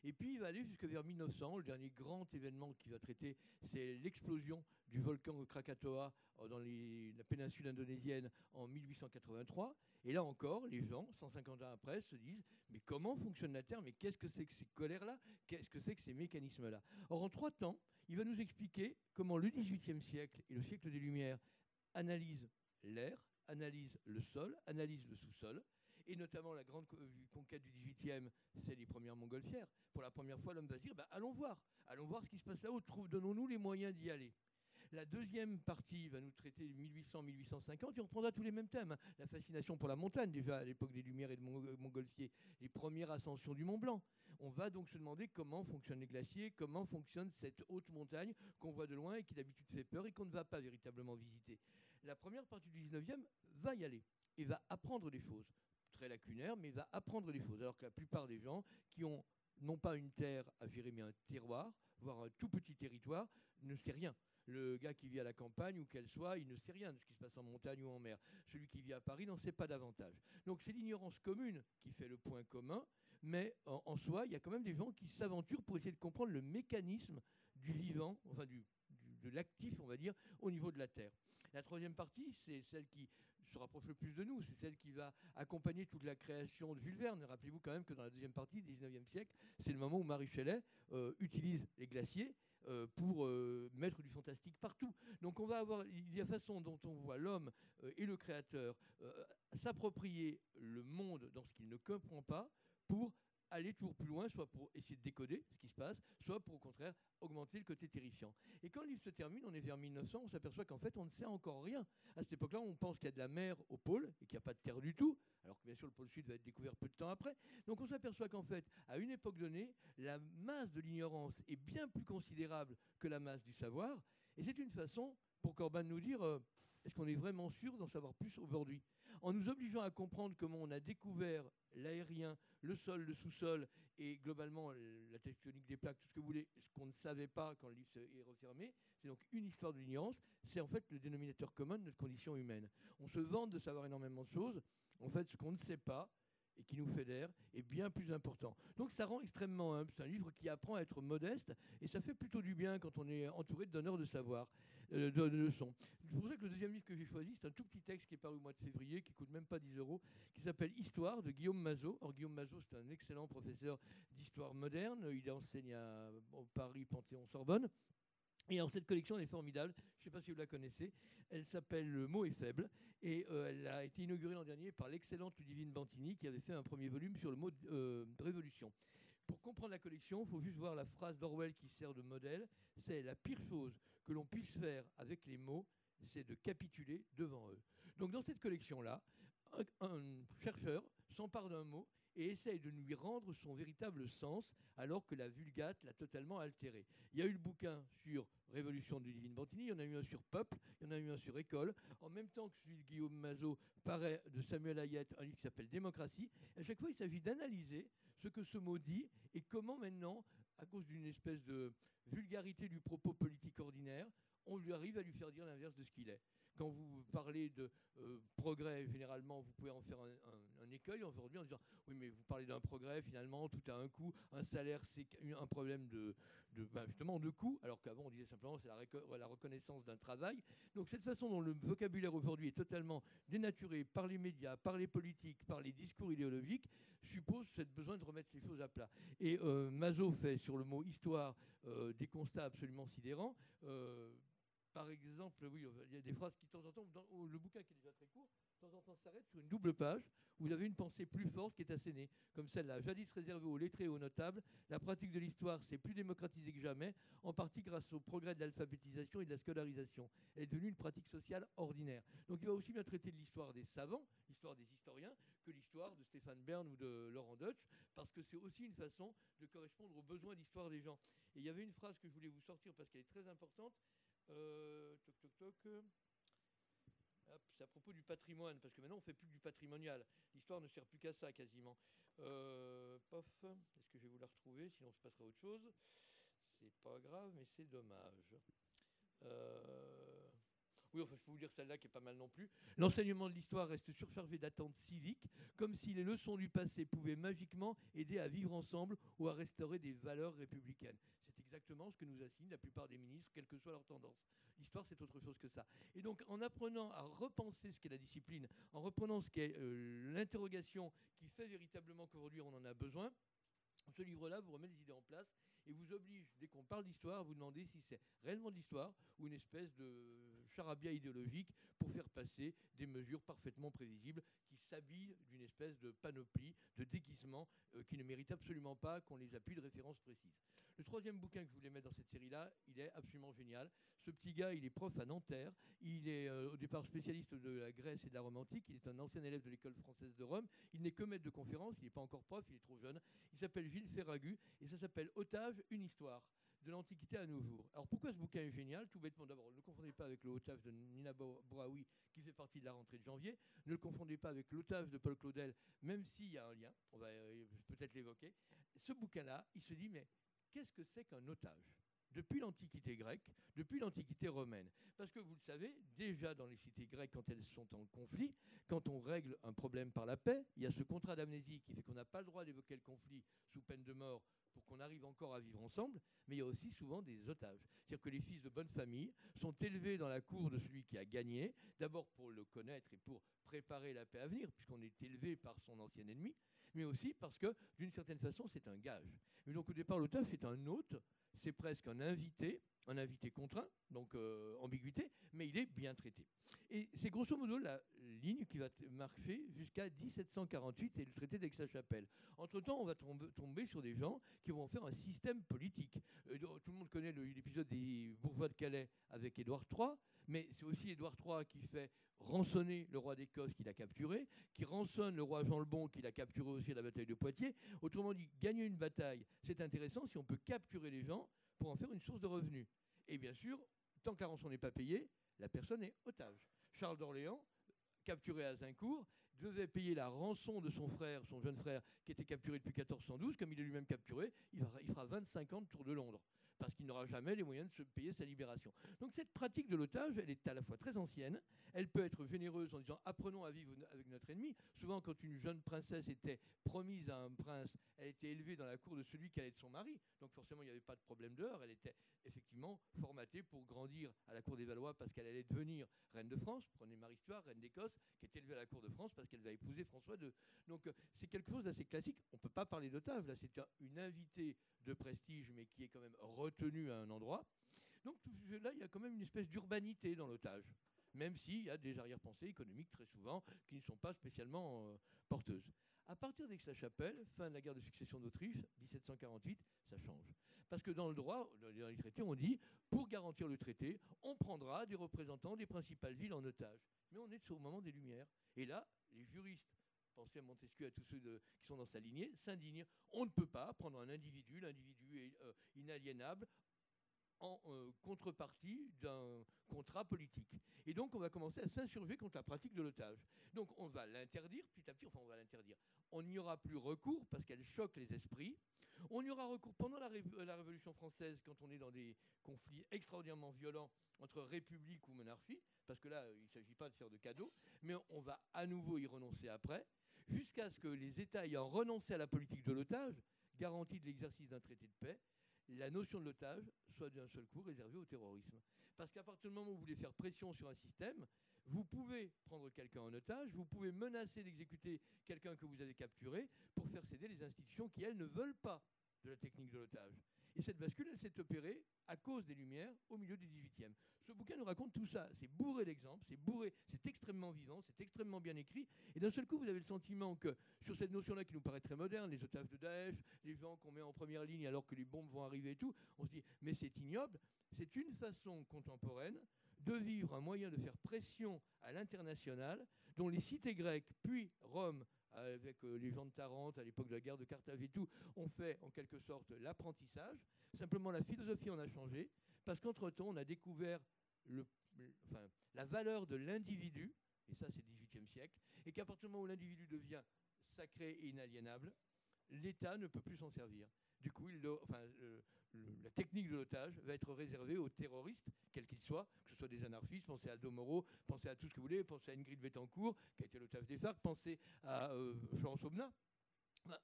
[0.06, 1.58] Et puis il va aller jusque vers 1900.
[1.58, 7.24] Le dernier grand événement qu'il va traiter, c'est l'explosion du volcan Krakatoa euh, dans la
[7.24, 9.76] péninsule indonésienne en 1883.
[10.04, 13.82] Et là encore, les gens, 150 ans après, se disent mais comment fonctionne la Terre?
[13.82, 15.18] Mais qu'est-ce que c'est que ces colères-là?
[15.48, 16.80] Qu'est-ce que c'est que ces mécanismes-là?
[17.10, 17.76] Or, en trois temps,
[18.08, 21.40] il va nous expliquer comment le XVIIIe siècle et le siècle des Lumières
[21.94, 22.48] analysent
[22.84, 25.64] l'air, analysent le sol, analysent le sous-sol,
[26.06, 29.66] et notamment la grande euh, conquête du XVIIIe, c'est les premières montgolfières.
[29.92, 32.38] Pour la première fois, l'homme va se dire bah, allons voir, allons voir ce qui
[32.38, 34.32] se passe là-haut, donnons-nous les moyens d'y aller.
[34.92, 38.92] La deuxième partie va nous traiter 1800-1850 et on prendra tous les mêmes thèmes.
[38.92, 38.98] Hein.
[39.18, 42.68] La fascination pour la montagne, déjà à l'époque des Lumières et de euh, Montgolfier, les
[42.68, 44.00] premières ascensions du Mont Blanc.
[44.38, 48.70] On va donc se demander comment fonctionnent les glaciers, comment fonctionne cette haute montagne qu'on
[48.70, 51.58] voit de loin et qui d'habitude fait peur et qu'on ne va pas véritablement visiter.
[52.04, 53.22] La première partie du 19e
[53.56, 54.04] va y aller
[54.36, 55.52] et va apprendre des choses.
[55.96, 57.62] Très lacunaire, mais va apprendre des choses.
[57.62, 59.24] Alors que la plupart des gens qui ont
[59.62, 63.26] non pas une terre à gérer, mais un terroir, voire un tout petit territoire,
[63.62, 64.14] ne sait rien.
[64.46, 66.98] Le gars qui vit à la campagne, ou qu'elle soit, il ne sait rien de
[66.98, 68.18] ce qui se passe en montagne ou en mer.
[68.52, 70.14] Celui qui vit à Paris n'en sait pas davantage.
[70.44, 72.84] Donc c'est l'ignorance commune qui fait le point commun,
[73.22, 75.98] mais en, soi, il y a quand même des gens qui s'aventurent pour essayer de
[75.98, 77.20] comprendre le mécanisme
[77.56, 78.62] du vivant, enfin du,
[79.22, 81.12] de l'actif, on va dire, au niveau de la Terre.
[81.54, 83.08] La troisième partie, c'est celle qui
[83.46, 86.80] se rapproche le plus de nous, c'est celle qui va accompagner toute la création de
[86.80, 87.22] Jules Verne.
[87.24, 90.04] Rappelez-vous quand même que dans la deuxième partie du 19e siècle, c'est le moment où
[90.04, 92.34] Marie Shelley euh, utilise les glaciers
[92.68, 94.92] euh, pour euh, mettre du fantastique partout.
[95.20, 97.50] Donc on va avoir, il y a façon dont on voit l'homme
[97.96, 98.74] et le créateur
[99.54, 102.50] s'approprier le monde dans ce qu'il ne comprend pas
[102.88, 103.12] pour
[103.50, 106.54] aller toujours plus loin, soit pour essayer de décoder ce qui se passe, soit pour
[106.54, 108.32] au contraire augmenter le côté terrifiant.
[108.62, 111.04] Et quand le livre se termine, on est vers 1900, on s'aperçoit qu'en fait on
[111.04, 111.84] ne sait encore rien.
[112.16, 114.36] À cette époque-là, on pense qu'il y a de la mer au pôle et qu'il
[114.36, 116.34] n'y a pas de terre du tout, alors que bien sûr le pôle sud va
[116.34, 117.34] être découvert peu de temps après.
[117.66, 121.88] Donc on s'aperçoit qu'en fait, à une époque donnée, la masse de l'ignorance est bien
[121.88, 123.98] plus considérable que la masse du savoir.
[124.36, 126.38] Et c'est une façon pour Corban de nous dire euh,
[126.84, 128.80] est-ce qu'on est vraiment sûr d'en savoir plus aujourd'hui?
[129.22, 131.44] En nous obligeant à comprendre comment on a découvert
[131.76, 134.72] l'aérien, le sol, le sous-sol et globalement
[135.10, 137.68] la tectonique des plaques, tout ce que vous voulez, ce qu'on ne savait pas quand
[137.68, 141.52] le livre est refermé, c'est donc une histoire de l'ignorance, c'est en fait le dénominateur
[141.54, 142.68] commun de notre condition humaine.
[143.00, 144.60] On se vante de savoir énormément de choses,
[145.00, 146.08] en fait ce qu'on ne sait pas,
[146.58, 148.56] et qui nous fédère est bien plus important.
[148.76, 149.90] Donc ça rend extrêmement humble.
[149.92, 152.96] C'est un livre qui apprend à être modeste et ça fait plutôt du bien quand
[152.98, 154.46] on est entouré de donneurs de savoir,
[154.92, 155.72] euh, de, leçons.
[156.10, 158.08] C'est pour ça que le deuxième livre que j'ai choisi, c'est un tout petit texte
[158.08, 160.00] qui est paru au mois de février, qui coûte même pas 10 euros,
[160.34, 161.98] qui s'appelle Histoire de Guillaume Mazot.
[162.00, 163.78] Alors Guillaume Mazot, c'est un excellent professeur
[164.12, 165.06] d'histoire moderne.
[165.12, 166.10] Il enseigne à
[166.54, 167.68] Paris, Panthéon-Sorbonne.
[168.48, 170.92] Et alors cette collection est formidable, je ne sais pas si vous la connaissez,
[171.30, 172.68] elle s'appelle Le mot est faible
[173.02, 176.52] et euh, elle a été inaugurée l'an dernier par l'excellente Ludivine Bantini qui avait fait
[176.52, 178.72] un premier volume sur le mot euh, révolution.
[179.26, 182.46] Pour comprendre la collection, il faut juste voir la phrase d'Orwell qui sert de modèle,
[182.78, 185.66] c'est la pire chose que l'on puisse faire avec les mots,
[186.04, 187.60] c'est de capituler devant eux.
[187.98, 189.02] Donc dans cette collection-là,
[189.80, 190.02] un
[190.38, 195.28] chercheur s'empare d'un mot et essaye de lui rendre son véritable sens, alors que la
[195.28, 196.86] Vulgate l'a totalement altéré.
[197.12, 199.84] Il y a eu le bouquin sur Révolution de Divine Bantini, il y en a
[199.84, 202.48] eu un sur Peuple, il y en a eu un sur École, en même temps
[202.48, 206.30] que celui de Guillaume Mazot paraît de Samuel Hayet, un livre qui s'appelle Démocratie.
[206.56, 207.88] à chaque fois, il s'agit d'analyser
[208.22, 210.24] ce que ce mot dit et comment maintenant,
[210.58, 211.72] à cause d'une espèce de
[212.06, 214.06] vulgarité du propos politique ordinaire,
[214.46, 216.20] on lui arrive à lui faire dire l'inverse de ce qu'il est.
[216.56, 221.44] Quand vous parlez de euh, progrès, généralement, vous pouvez en faire un, écueil aujourd'hui en
[221.44, 224.12] disant oui, mais vous parlez d'un progrès, finalement, tout a un coût.
[224.32, 225.06] Un salaire, c'est
[225.40, 226.14] un problème de,
[226.72, 230.36] ben, justement de coût, alors qu'avant, on disait simplement c'est la, la, reconnaissance d'un travail.
[230.74, 234.86] Donc, cette façon dont le vocabulaire aujourd'hui est totalement dénaturé par les médias, par les
[234.86, 236.68] politiques, par les discours idéologiques,
[237.06, 238.88] suppose cette besoin de remettre les choses à plat.
[239.20, 241.34] Et euh, Mazot fait sur le mot histoire
[241.66, 243.34] euh, des constats absolument sidérants.
[243.64, 244.10] Euh,
[244.76, 247.38] par exemple, oui, il y a des phrases qui, de temps en temps, dans le
[247.38, 248.28] bouquin qui est déjà très court,
[248.60, 250.02] de temps en temps s'arrête sur une double page
[250.38, 252.82] où vous avez une pensée plus forte qui est assénée, comme celle-là.
[252.82, 256.60] Jadis réservée aux lettrés et aux notables, la pratique de l'histoire s'est plus démocratisée que
[256.60, 260.10] jamais, en partie grâce au progrès de l'alphabétisation et de la scolarisation.
[260.34, 262.02] Elle est devenue une pratique sociale ordinaire.
[262.28, 265.96] Donc il va aussi bien traiter de l'histoire des savants, l'histoire des historiens, que l'histoire
[265.96, 269.96] de Stéphane Bern ou de Laurent Deutsch, parce que c'est aussi une façon de correspondre
[269.96, 270.98] aux besoins d'histoire des gens.
[271.34, 273.26] Et il y avait une phrase que je voulais vous sortir parce qu'elle est très
[273.26, 273.72] importante,
[274.30, 275.84] euh, toc, toc, toc.
[277.56, 280.04] C'est à propos du patrimoine, parce que maintenant on fait plus du patrimonial.
[280.34, 281.76] L'histoire ne sert plus qu'à ça quasiment.
[282.20, 283.26] Euh, pof,
[283.76, 285.70] est-ce que je vais vous la retrouver Sinon, on se passera autre chose.
[286.58, 288.34] C'est pas grave, mais c'est dommage.
[289.22, 290.28] Euh,
[290.94, 292.48] oui, enfin, je peux vous dire celle-là qui est pas mal non plus.
[292.78, 297.76] L'enseignement de l'histoire reste surchargé d'attentes civiques, comme si les leçons du passé pouvaient magiquement
[297.94, 300.98] aider à vivre ensemble ou à restaurer des valeurs républicaines
[301.56, 304.28] exactement ce que nous assignent la plupart des ministres, quelle que soit leur tendance.
[304.58, 305.64] L'histoire, c'est autre chose que ça.
[305.94, 310.14] Et donc, en apprenant à repenser ce qu'est la discipline, en reprenant ce qu'est euh,
[310.14, 313.10] l'interrogation qui fait véritablement qu'aujourd'hui on en a besoin,
[313.88, 315.34] ce livre-là vous remet les idées en place
[315.66, 318.92] et vous oblige, dès qu'on parle d'histoire, à vous demander si c'est réellement de l'histoire
[319.18, 325.16] ou une espèce de charabia idéologique pour faire passer des mesures parfaitement prévisibles qui s'habillent
[325.28, 329.54] d'une espèce de panoplie, de déguisement euh, qui ne mérite absolument pas qu'on les appuie
[329.54, 330.36] de références précises.
[330.78, 333.70] Le troisième bouquin que je voulais mettre dans cette série-là, il est absolument génial.
[333.98, 335.52] Ce petit gars, il est prof à Nanterre.
[335.80, 338.64] Il est euh, au départ spécialiste de la Grèce et de la Rome antique.
[338.68, 340.46] Il est un ancien élève de l'école française de Rome.
[340.74, 341.76] Il n'est que maître de conférence.
[341.80, 342.44] Il n'est pas encore prof.
[342.50, 343.00] Il est trop jeune.
[343.32, 346.22] Il s'appelle Gilles Ferragu et ça s'appelle Otage, une histoire
[346.62, 347.64] de l'Antiquité à nos jours.
[347.74, 348.88] Alors pourquoi ce bouquin est génial?
[348.88, 352.32] Tout bêtement, d'abord, ne le confondez pas avec le Otage de Nina Bouraoui, qui fait
[352.32, 353.38] partie de la rentrée de janvier.
[353.66, 356.72] Ne le confondez pas avec l'Otage de Paul Claudel, même s'il y a un lien,
[356.92, 358.34] on va euh, peut-être l'évoquer.
[358.78, 360.06] Ce bouquin-là, il se dit, mais
[360.56, 361.74] qu'est-ce que c'est qu'un otage
[362.12, 364.66] depuis l'Antiquité grecque, depuis l'Antiquité romaine?
[364.96, 368.34] Parce que vous le savez, déjà dans les cités grecques, quand elles sont en conflit,
[368.66, 371.74] quand on règle un problème par la paix, il y a ce contrat d'amnésie qui
[371.74, 374.22] fait qu'on n'a pas le droit d'évoquer le conflit sous peine de mort
[374.54, 377.60] pour qu'on arrive encore à vivre ensemble, mais il y a aussi souvent des otages.
[377.82, 380.96] C'est-à-dire que les fils de bonne famille sont élevés dans la cour de celui qui
[380.96, 385.02] a gagné, d'abord pour le connaître et pour préparer la paix à venir, puisqu'on est
[385.02, 386.34] élevé par son ancien ennemi,
[386.76, 389.18] mais aussi parce que, d'une certaine façon, c'est un gage.
[389.46, 390.94] Mais donc, au départ, l'otage, c'est un hôte,
[391.34, 396.24] c'est presque un invité, un invité contraint, donc euh, ambiguïté, mais il est bien traité.
[396.70, 397.80] Et c'est grosso modo la
[398.22, 402.06] ligne qui va marcher jusqu'à 1748 et le traité d'Aix-la-Chapelle.
[402.38, 405.98] Entre-temps, on va tomber sur des gens qui vont faire un système politique.
[406.30, 409.90] Euh, tout le monde connaît l'épisode des bourgeois de Calais avec Édouard III,
[410.28, 414.64] mais c'est aussi Édouard III qui fait rançonner le roi d'Écosse qu'il a capturé, qui
[414.64, 417.54] rançonne le roi Jean le Bon qu'il a capturé aussi à la bataille de Poitiers.
[417.82, 421.76] Autrement dit, gagner une bataille, c'est intéressant si on peut capturer les gens pour en
[421.76, 422.66] faire une source de revenus.
[423.08, 423.58] Et bien sûr,
[424.02, 426.46] tant qu'un rançon n'est pas payé, la personne est otage.
[426.72, 427.42] Charles d'Orléans,
[428.04, 432.24] capturé à Zincourt, devait payer la rançon de son frère, son jeune frère, qui était
[432.24, 433.36] capturé depuis 1412.
[433.36, 436.20] Comme il est lui-même capturé, il fera 25 ans de tour de Londres
[436.58, 438.72] parce qu'il n'aura jamais les moyens de se payer sa libération.
[439.00, 441.40] Donc cette pratique de l'otage, elle est à la fois très ancienne,
[441.72, 444.54] elle peut être généreuse en disant apprenons à vivre avec notre ennemi.
[444.74, 448.76] Souvent quand une jeune princesse était promise à un prince, elle était élevée dans la
[448.78, 451.00] cour de celui qui allait être son mari, donc forcément il n'y avait pas de
[451.00, 455.26] problème d'heure, elle était effectivement formatée pour grandir à la cour des Valois parce qu'elle
[455.26, 458.82] allait devenir reine de France, prenez Marie-Histoire, reine d'Écosse, qui est élevée à la cour
[458.82, 460.32] de France parce qu'elle va épouser François II.
[460.66, 463.60] Donc euh, c'est quelque chose d'assez classique, on ne peut pas parler d'otage, là c'est
[463.80, 467.44] une invitée de prestige mais qui est quand même retenu à un endroit.
[468.04, 468.16] Donc
[468.62, 470.64] là, il y a quand même une espèce d'urbanité dans l'otage,
[471.14, 474.96] même s'il y a des arrière-pensées économiques très souvent qui ne sont pas spécialement euh,
[475.28, 475.68] porteuses.
[476.06, 479.58] À partir d'Aix-la-Chapelle, fin de la guerre de succession d'Autriche, 1748,
[479.90, 480.32] ça change.
[480.68, 484.36] Parce que dans le droit, dans les traités, on dit, pour garantir le traité, on
[484.36, 486.86] prendra des représentants des principales villes en otage.
[487.10, 488.26] Mais on est au moment des Lumières.
[488.56, 489.72] Et là, les juristes
[490.16, 491.28] pensez à Montesquieu, à tous ceux qui
[491.66, 492.86] sont dans sa lignée, s'indignent.
[493.12, 496.46] On ne peut pas prendre un individu, l'individu est euh, inaliénable,
[497.40, 500.56] en euh, contrepartie d'un contrat politique.
[500.86, 503.18] Et donc, on va commencer à s'insurger contre la pratique de l'otage.
[503.52, 505.76] Donc, on va l'interdire petit à petit, enfin, on va l'interdire.
[506.12, 508.56] On n'y aura plus recours parce qu'elle choque les esprits.
[509.10, 512.86] On y aura recours pendant la, la, Révolution française, quand on est dans des conflits
[512.90, 513.90] extraordinairement violents
[514.20, 517.52] entre république ou monarchie, parce que là, il ne s'agit pas de faire de cadeaux,
[517.82, 519.84] mais on va à nouveau y renoncer après,
[520.28, 523.22] jusqu'à ce que les États ayant renoncé à la politique de l'otage,
[523.58, 525.18] garantie de l'exercice d'un traité de paix,
[525.68, 528.60] la notion de l'otage soit d'un seul coup réservée au terrorisme.
[528.96, 531.26] Parce qu'à partir du moment où vous voulez faire pression sur un système,
[531.66, 536.48] vous pouvez prendre quelqu'un en otage, vous pouvez menacer d'exécuter quelqu'un que vous avez capturé
[536.74, 538.82] pour faire céder les institutions qui, elles, ne veulent pas
[539.24, 540.22] de la technique de l'otage.
[540.56, 543.92] Et cette bascule, elle s'est opérée à cause des Lumières au milieu du XVIIIe.
[544.22, 545.28] Ce bouquin nous raconte tout ça.
[545.34, 548.86] C'est bourré d'exemples, c'est bourré, c'est extrêmement vivant, c'est extrêmement bien écrit.
[549.14, 551.82] Et d'un seul coup, vous avez le sentiment que sur cette notion-là qui nous paraît
[551.82, 554.94] très moderne, les otages de Daesh, les gens qu'on met en première ligne alors que
[554.94, 557.38] les bombes vont arriver et tout, on se dit, mais c'est ignoble.
[557.72, 559.38] C'est une façon contemporaine
[559.80, 562.84] de vivre un moyen de faire pression à l'international,
[563.16, 565.04] dont les cités grecques, puis Rome,
[565.36, 568.08] avec euh, les gens de Tarente à l'époque de la guerre de Carthage et tout,
[568.36, 570.38] ont fait en quelque sorte l'apprentissage.
[570.78, 572.28] Simplement, la philosophie en a changé,
[572.64, 574.00] parce qu'entre-temps, on a découvert
[575.74, 577.14] la valeur de l'individu,
[577.48, 580.22] et ça c'est le XVIIIe siècle, et qu'à partir du moment où l'individu devient
[580.76, 581.92] sacré et inaliénable,
[582.50, 583.86] l'État ne peut plus s'en servir.
[584.20, 585.00] Du coup, il, enfin,
[586.02, 589.68] la technique de l'otage va être réservée aux terroristes, quels qu'ils soient, que ce soit
[589.68, 592.34] des anarchistes, pensez à Aldo Moro, pensez à tout ce que vous voulez, pensez à
[592.34, 596.10] Ingrid Betancourt, qui a été l'otage des FARC, pensez à euh, Florence Aubenas.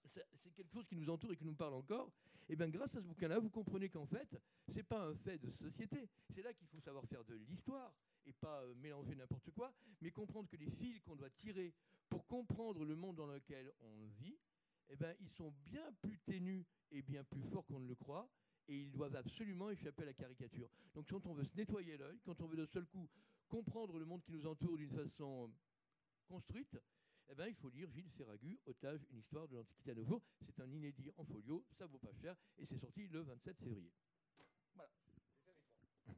[0.06, 2.12] c'est quelque chose qui nous entoure et qui nous parle encore.
[2.48, 4.36] Et bien, grâce à ce bouquin-là, vous comprenez qu'en fait,
[4.68, 6.08] ce n'est pas un fait de société.
[6.28, 7.94] C'est là qu'il faut savoir faire de l'histoire
[8.26, 11.72] et pas euh, mélanger n'importe quoi, mais comprendre que les fils qu'on doit tirer
[12.08, 14.38] pour comprendre le monde dans lequel on vit,
[14.88, 18.28] eh ben, ils sont bien plus ténus et bien plus forts qu'on ne le croit,
[18.68, 20.68] et ils doivent absolument échapper à la caricature.
[20.94, 23.08] Donc quand on veut se nettoyer l'œil, quand on veut d'un seul coup
[23.48, 25.50] comprendre le monde qui nous entoure d'une façon
[26.26, 26.78] construite,
[27.28, 30.22] eh ben, il faut lire Gilles Ferragu, Otage, une histoire de l'Antiquité à nouveau.
[30.44, 33.92] C'est un inédit en folio, ça vaut pas cher, et c'est sorti le 27 février.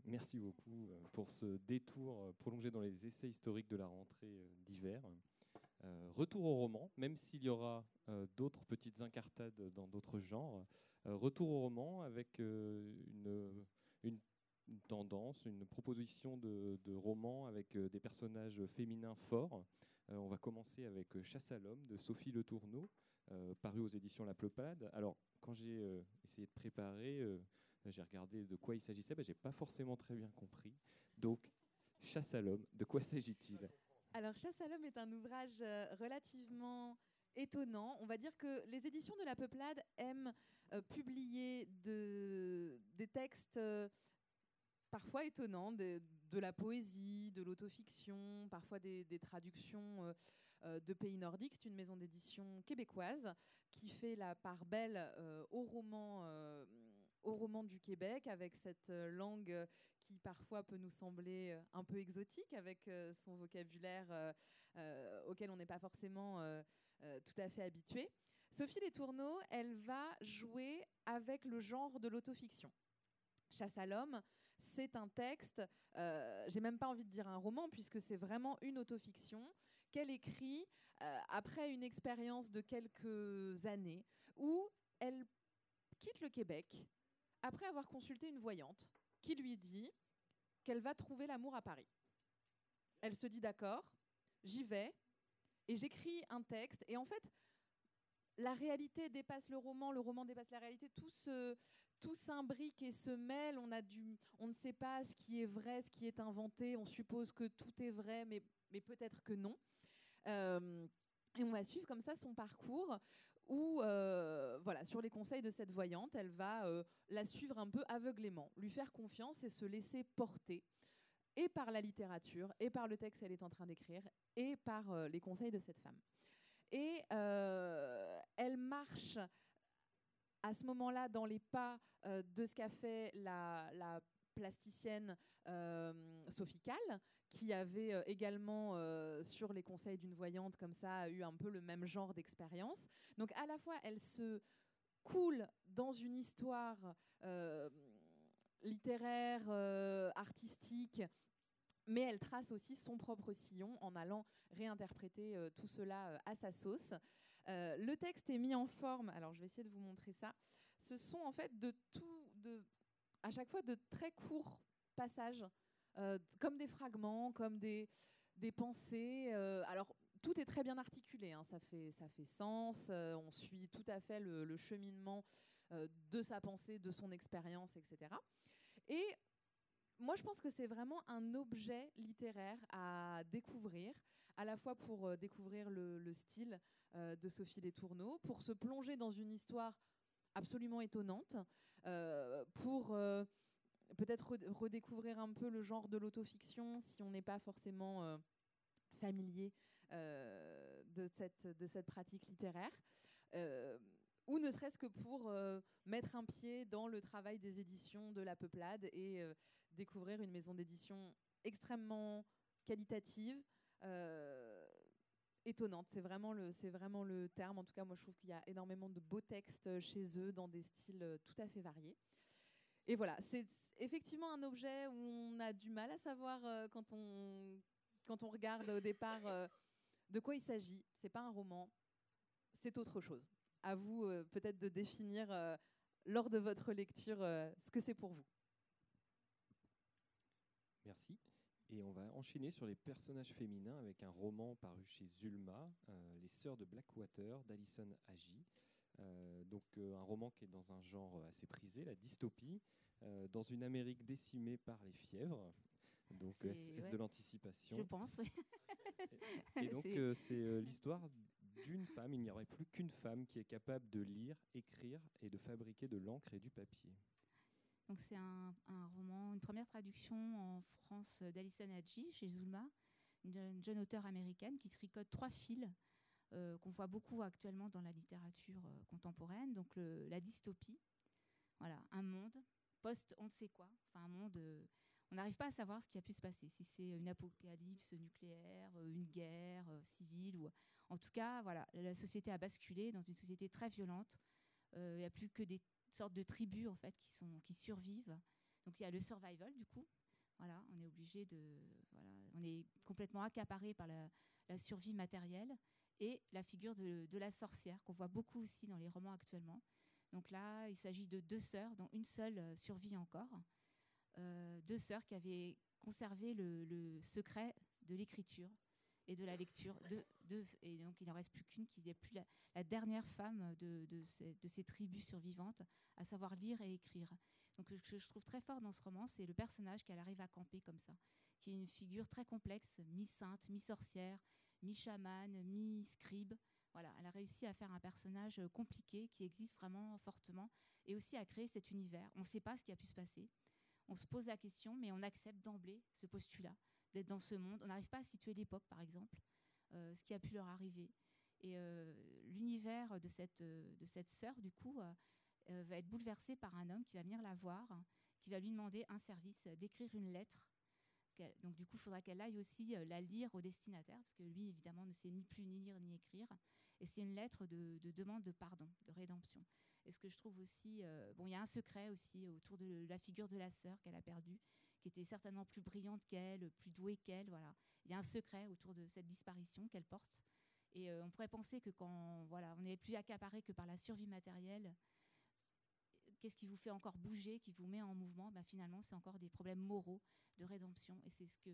[0.06, 4.38] Merci beaucoup euh, pour ce détour euh, prolongé dans les essais historiques de la rentrée
[4.38, 5.02] euh, d'hiver.
[6.14, 7.84] Retour au roman, même s'il y aura
[8.36, 10.66] d'autres petites incartades dans d'autres genres.
[11.06, 12.82] Euh, retour au roman avec euh,
[14.02, 14.18] une,
[14.88, 19.64] tendance, une proposition de, roman avec euh, des personnages féminins forts.
[20.08, 22.88] on va commencer avec Chasse à l'homme de Sophie Le Tourneau,
[23.60, 24.90] paru aux éditions La Pleupade.
[24.92, 27.18] Alors, quand j'ai essayé de préparer,
[27.86, 30.74] j'ai regardé de quoi il s'agissait, ben, j'ai pas forcément très bien compris.
[31.16, 31.40] Donc,
[32.02, 33.66] Chasse à l'homme, de quoi s'agit-il?
[34.16, 35.60] Alors, Chasse à l'homme est un ouvrage
[35.98, 36.96] relativement
[37.34, 37.98] étonnant.
[38.00, 40.32] On va dire que les éditions de La Peuplade aiment
[40.72, 43.88] euh, publier de, des textes euh,
[44.88, 46.00] parfois étonnants, de,
[46.30, 50.14] la poésie, de l'autofiction, parfois des, traductions
[50.64, 51.56] euh, de pays nordiques.
[51.56, 53.34] C'est une maison d'édition québécoise
[53.72, 55.12] qui fait la part belle
[55.50, 56.24] au roman
[57.24, 59.66] au roman du Québec, avec cette langue
[60.02, 62.78] qui parfois peut nous sembler un peu exotique, avec
[63.24, 64.34] son vocabulaire
[65.26, 66.40] auquel on n'est pas forcément
[67.00, 68.10] tout à fait habitué.
[68.50, 72.70] Sophie Les Tourneaux, elle va jouer avec le genre de l'autofiction.
[73.48, 74.22] Chasse à l'homme,
[74.58, 75.60] c'est un texte,
[75.96, 79.52] euh, j'ai même pas envie de dire un roman, puisque c'est vraiment une autofiction
[79.90, 80.66] qu'elle écrit
[81.02, 84.04] euh, après une expérience de quelques années
[84.36, 84.68] où
[85.00, 85.26] elle
[86.00, 86.86] quitte le Québec
[87.44, 88.88] après avoir consulté une voyante
[89.20, 89.92] qui lui dit
[90.62, 91.86] qu'elle va trouver l'amour à Paris.
[93.02, 93.84] Elle se dit d'accord,
[94.42, 94.94] j'y vais,
[95.68, 96.84] et j'écris un texte.
[96.88, 97.22] Et en fait,
[98.38, 101.54] la réalité dépasse le roman, le roman dépasse la réalité, tout se,
[102.00, 103.58] tout s'imbrique et se mêle.
[103.58, 106.78] On, ne sait pas ce qui est vrai, ce qui est inventé.
[106.78, 108.42] On suppose que tout est vrai, mais,
[108.72, 109.58] mais peut-être que non.
[110.28, 110.86] Euh,
[111.36, 112.98] et on va suivre comme ça son parcours
[113.48, 117.68] où, euh, voilà, sur les conseils de cette voyante, elle va euh, la suivre un
[117.68, 120.62] peu aveuglément, lui faire confiance et se laisser porter,
[121.36, 125.08] et par la littérature, et par le texte qu'elle est en train d'écrire, et par
[125.08, 125.98] les conseils de cette femme.
[126.74, 129.16] Et euh, elle marche
[130.42, 134.00] à ce moment-là dans les pas euh, de ce qu'a fait la,
[134.34, 135.16] plasticienne
[135.46, 136.58] euh, Sophie
[137.34, 138.76] qui avait également,
[139.22, 142.88] sur les conseils d'une voyante comme ça, eu un peu le même genre d'expérience.
[143.18, 144.40] Donc à la fois, elle se
[145.02, 146.78] coule dans une histoire
[148.62, 149.50] littéraire,
[150.16, 151.02] artistique,
[151.86, 156.94] mais elle trace aussi son propre sillon en allant réinterpréter tout cela à sa sauce.
[157.48, 160.32] le texte est mis en forme, alors je vais essayer de vous montrer ça.
[160.78, 162.62] Ce sont en fait de tout, de,
[163.22, 164.60] à chaque fois de très courts
[164.94, 165.44] passages,
[166.38, 167.88] comme des fragments, comme des,
[168.56, 169.32] pensées.
[169.68, 171.44] alors tout est très bien articulé, hein.
[171.44, 175.24] ça, fait, ça fait sens, on suit tout à fait le cheminement
[175.70, 178.10] de sa pensée, de son expérience, etc.
[178.88, 179.14] Et
[179.98, 183.94] moi, je pense que c'est vraiment un objet littéraire à découvrir,
[184.36, 186.58] à la fois pour euh, découvrir le, style
[186.94, 189.72] euh, de Sophie Les Tourneaux, pour se plonger dans une histoire
[190.34, 191.36] absolument étonnante,
[191.86, 192.96] euh, pour
[193.94, 198.18] peut-être redécouvrir un peu le genre de l'autofiction si on n'est pas forcément
[199.00, 199.52] familier
[199.92, 202.70] de, cette, de cette pratique littéraire
[204.26, 205.32] ou ne serait-ce que pour
[205.86, 209.22] mettre un pied dans le travail des éditions de La Peuplade et
[209.74, 211.14] découvrir une maison d'édition
[211.44, 212.24] extrêmement
[212.64, 213.42] qualitative,
[213.84, 214.66] euh,
[215.44, 215.86] étonnante.
[215.90, 217.58] C'est vraiment, le, vraiment le terme.
[217.58, 220.32] En tout cas, moi, je trouve qu'il y a énormément de beaux textes chez eux
[220.32, 221.96] dans des styles euh, tout à fait variés.
[222.86, 223.16] Et voilà,
[223.78, 227.60] effectivement un objet où on a du mal à savoir euh, quand, on,
[228.04, 229.22] quand on regarde au départ
[230.10, 230.84] de quoi il s'agit.
[230.96, 231.70] C'est pas un roman,
[232.52, 233.26] c'est autre chose.
[233.62, 235.28] À vous peut-être de définir
[236.04, 238.26] lors de votre lecture ce que c'est pour vous.
[240.84, 241.18] Merci.
[241.70, 246.18] Et on va enchaîner sur les personnages féminins avec un roman paru chez Zulma, euh,
[246.20, 248.44] Les Sœurs de Blackwater d'Alison Agi.
[249.00, 252.60] Euh, donc euh, un roman qui est dans un genre assez prisé, la dystopie,
[253.32, 255.52] dans une Amérique décimée par les fièvres.
[256.10, 258.30] Donc est-ce de l'anticipation Je pense, oui.
[259.56, 259.86] et, donc
[260.16, 261.00] c'est l'histoire
[261.66, 265.30] d'une femme, il n'y aurait plus qu'une femme qui est capable de lire, écrire et
[265.30, 266.94] de fabriquer de l'encre et du papier.
[267.88, 268.54] Donc c'est un,
[268.96, 272.66] roman, une première traduction en France d'Alison Hadji chez Zulma,
[273.24, 275.66] une jeune auteure américaine qui tricote trois fils
[276.32, 279.52] euh, qu'on voit beaucoup actuellement dans la littérature euh, contemporaine.
[279.52, 280.78] Donc la dystopie,
[281.58, 282.36] voilà, un monde
[282.84, 284.62] post on ne sait quoi, enfin un monde, euh,
[285.10, 287.92] on n'arrive pas à savoir ce qui a pu se passer, si c'est une apocalypse
[287.92, 290.50] nucléaire, une guerre civile ou
[290.90, 294.20] en tout cas voilà, la société a basculé dans une société très violente.
[294.76, 295.60] Il n'y a plus que des
[295.94, 298.18] sorte de tribus en fait qui sont qui survivent.
[298.66, 299.86] Donc il y a le survival du coup.
[300.38, 301.38] Voilà, on est obligé de
[301.92, 304.10] voilà, on est complètement accaparé par la,
[304.58, 305.56] survie matérielle
[306.00, 309.62] et la figure de, la sorcière qu'on voit beaucoup aussi dans les romans actuellement.
[310.14, 313.42] Donc là, il s'agit de deux sœurs dont une seule euh, survit encore.
[314.18, 317.52] Euh, deux sœurs qui avaient conservé le, secret
[317.82, 318.48] de l'écriture
[319.08, 319.76] et de la lecture.
[320.62, 322.14] Et donc, il n'en reste plus qu'une qui n'est plus
[322.54, 325.60] la, dernière femme de, de, ces, de, ces, tribus survivantes
[325.96, 327.08] à savoir lire et écrire.
[327.58, 330.20] Donc, ce que je trouve très fort dans ce roman, c'est le personnage qu'elle arrive
[330.20, 330.92] à camper comme ça,
[331.40, 334.18] qui est une figure très complexe, mi-sainte, mi-sorcière,
[334.62, 336.34] mi-chamane, mi-scribe.
[336.74, 340.50] Voilà, elle a réussi à faire un personnage compliqué qui existe vraiment fortement
[340.86, 342.10] et aussi à créer cet univers.
[342.16, 343.28] On ne sait pas ce qui a pu se passer.
[343.88, 346.54] On se pose la question, mais on accepte d'emblée ce postulat
[346.92, 347.60] d'être dans ce monde.
[347.62, 349.16] On n'arrive pas à situer l'époque, par exemple,
[349.74, 350.90] euh, ce qui a pu leur arriver.
[351.42, 351.92] Et euh,
[352.24, 356.84] l'univers de cette, de cette sœur, du coup, euh, va être bouleversé par un homme
[356.84, 357.68] qui va venir la voir,
[358.20, 360.40] qui va lui demander un service, d'écrire une lettre.
[361.42, 364.48] Donc du coup, il faudra qu'elle aille aussi la lire au destinataire, parce que lui,
[364.48, 366.26] évidemment, ne sait ni plus ni lire ni écrire.
[366.84, 369.42] Et c'est une lettre de, demande de pardon, de rédemption.
[369.86, 370.82] Et ce que je trouve aussi,
[371.16, 373.94] bon, il y a un secret aussi autour de la figure de la sœur qu'elle
[373.94, 374.38] a perdue,
[374.80, 377.30] qui était certainement plus brillante qu'elle, plus douée qu'elle.
[377.30, 377.54] Voilà.
[377.86, 380.12] Il y a un secret autour de cette disparition qu'elle porte.
[380.74, 383.78] Et euh, on pourrait penser que quand voilà, on n'est plus accaparé que par la
[383.78, 384.70] survie matérielle,
[386.20, 388.30] qu'est-ce qui vous fait encore bouger, qui vous met en mouvement?
[388.32, 390.02] Ben, Finalement, c'est encore des problèmes moraux
[390.36, 391.00] de rédemption.
[391.06, 391.50] Et c'est ce,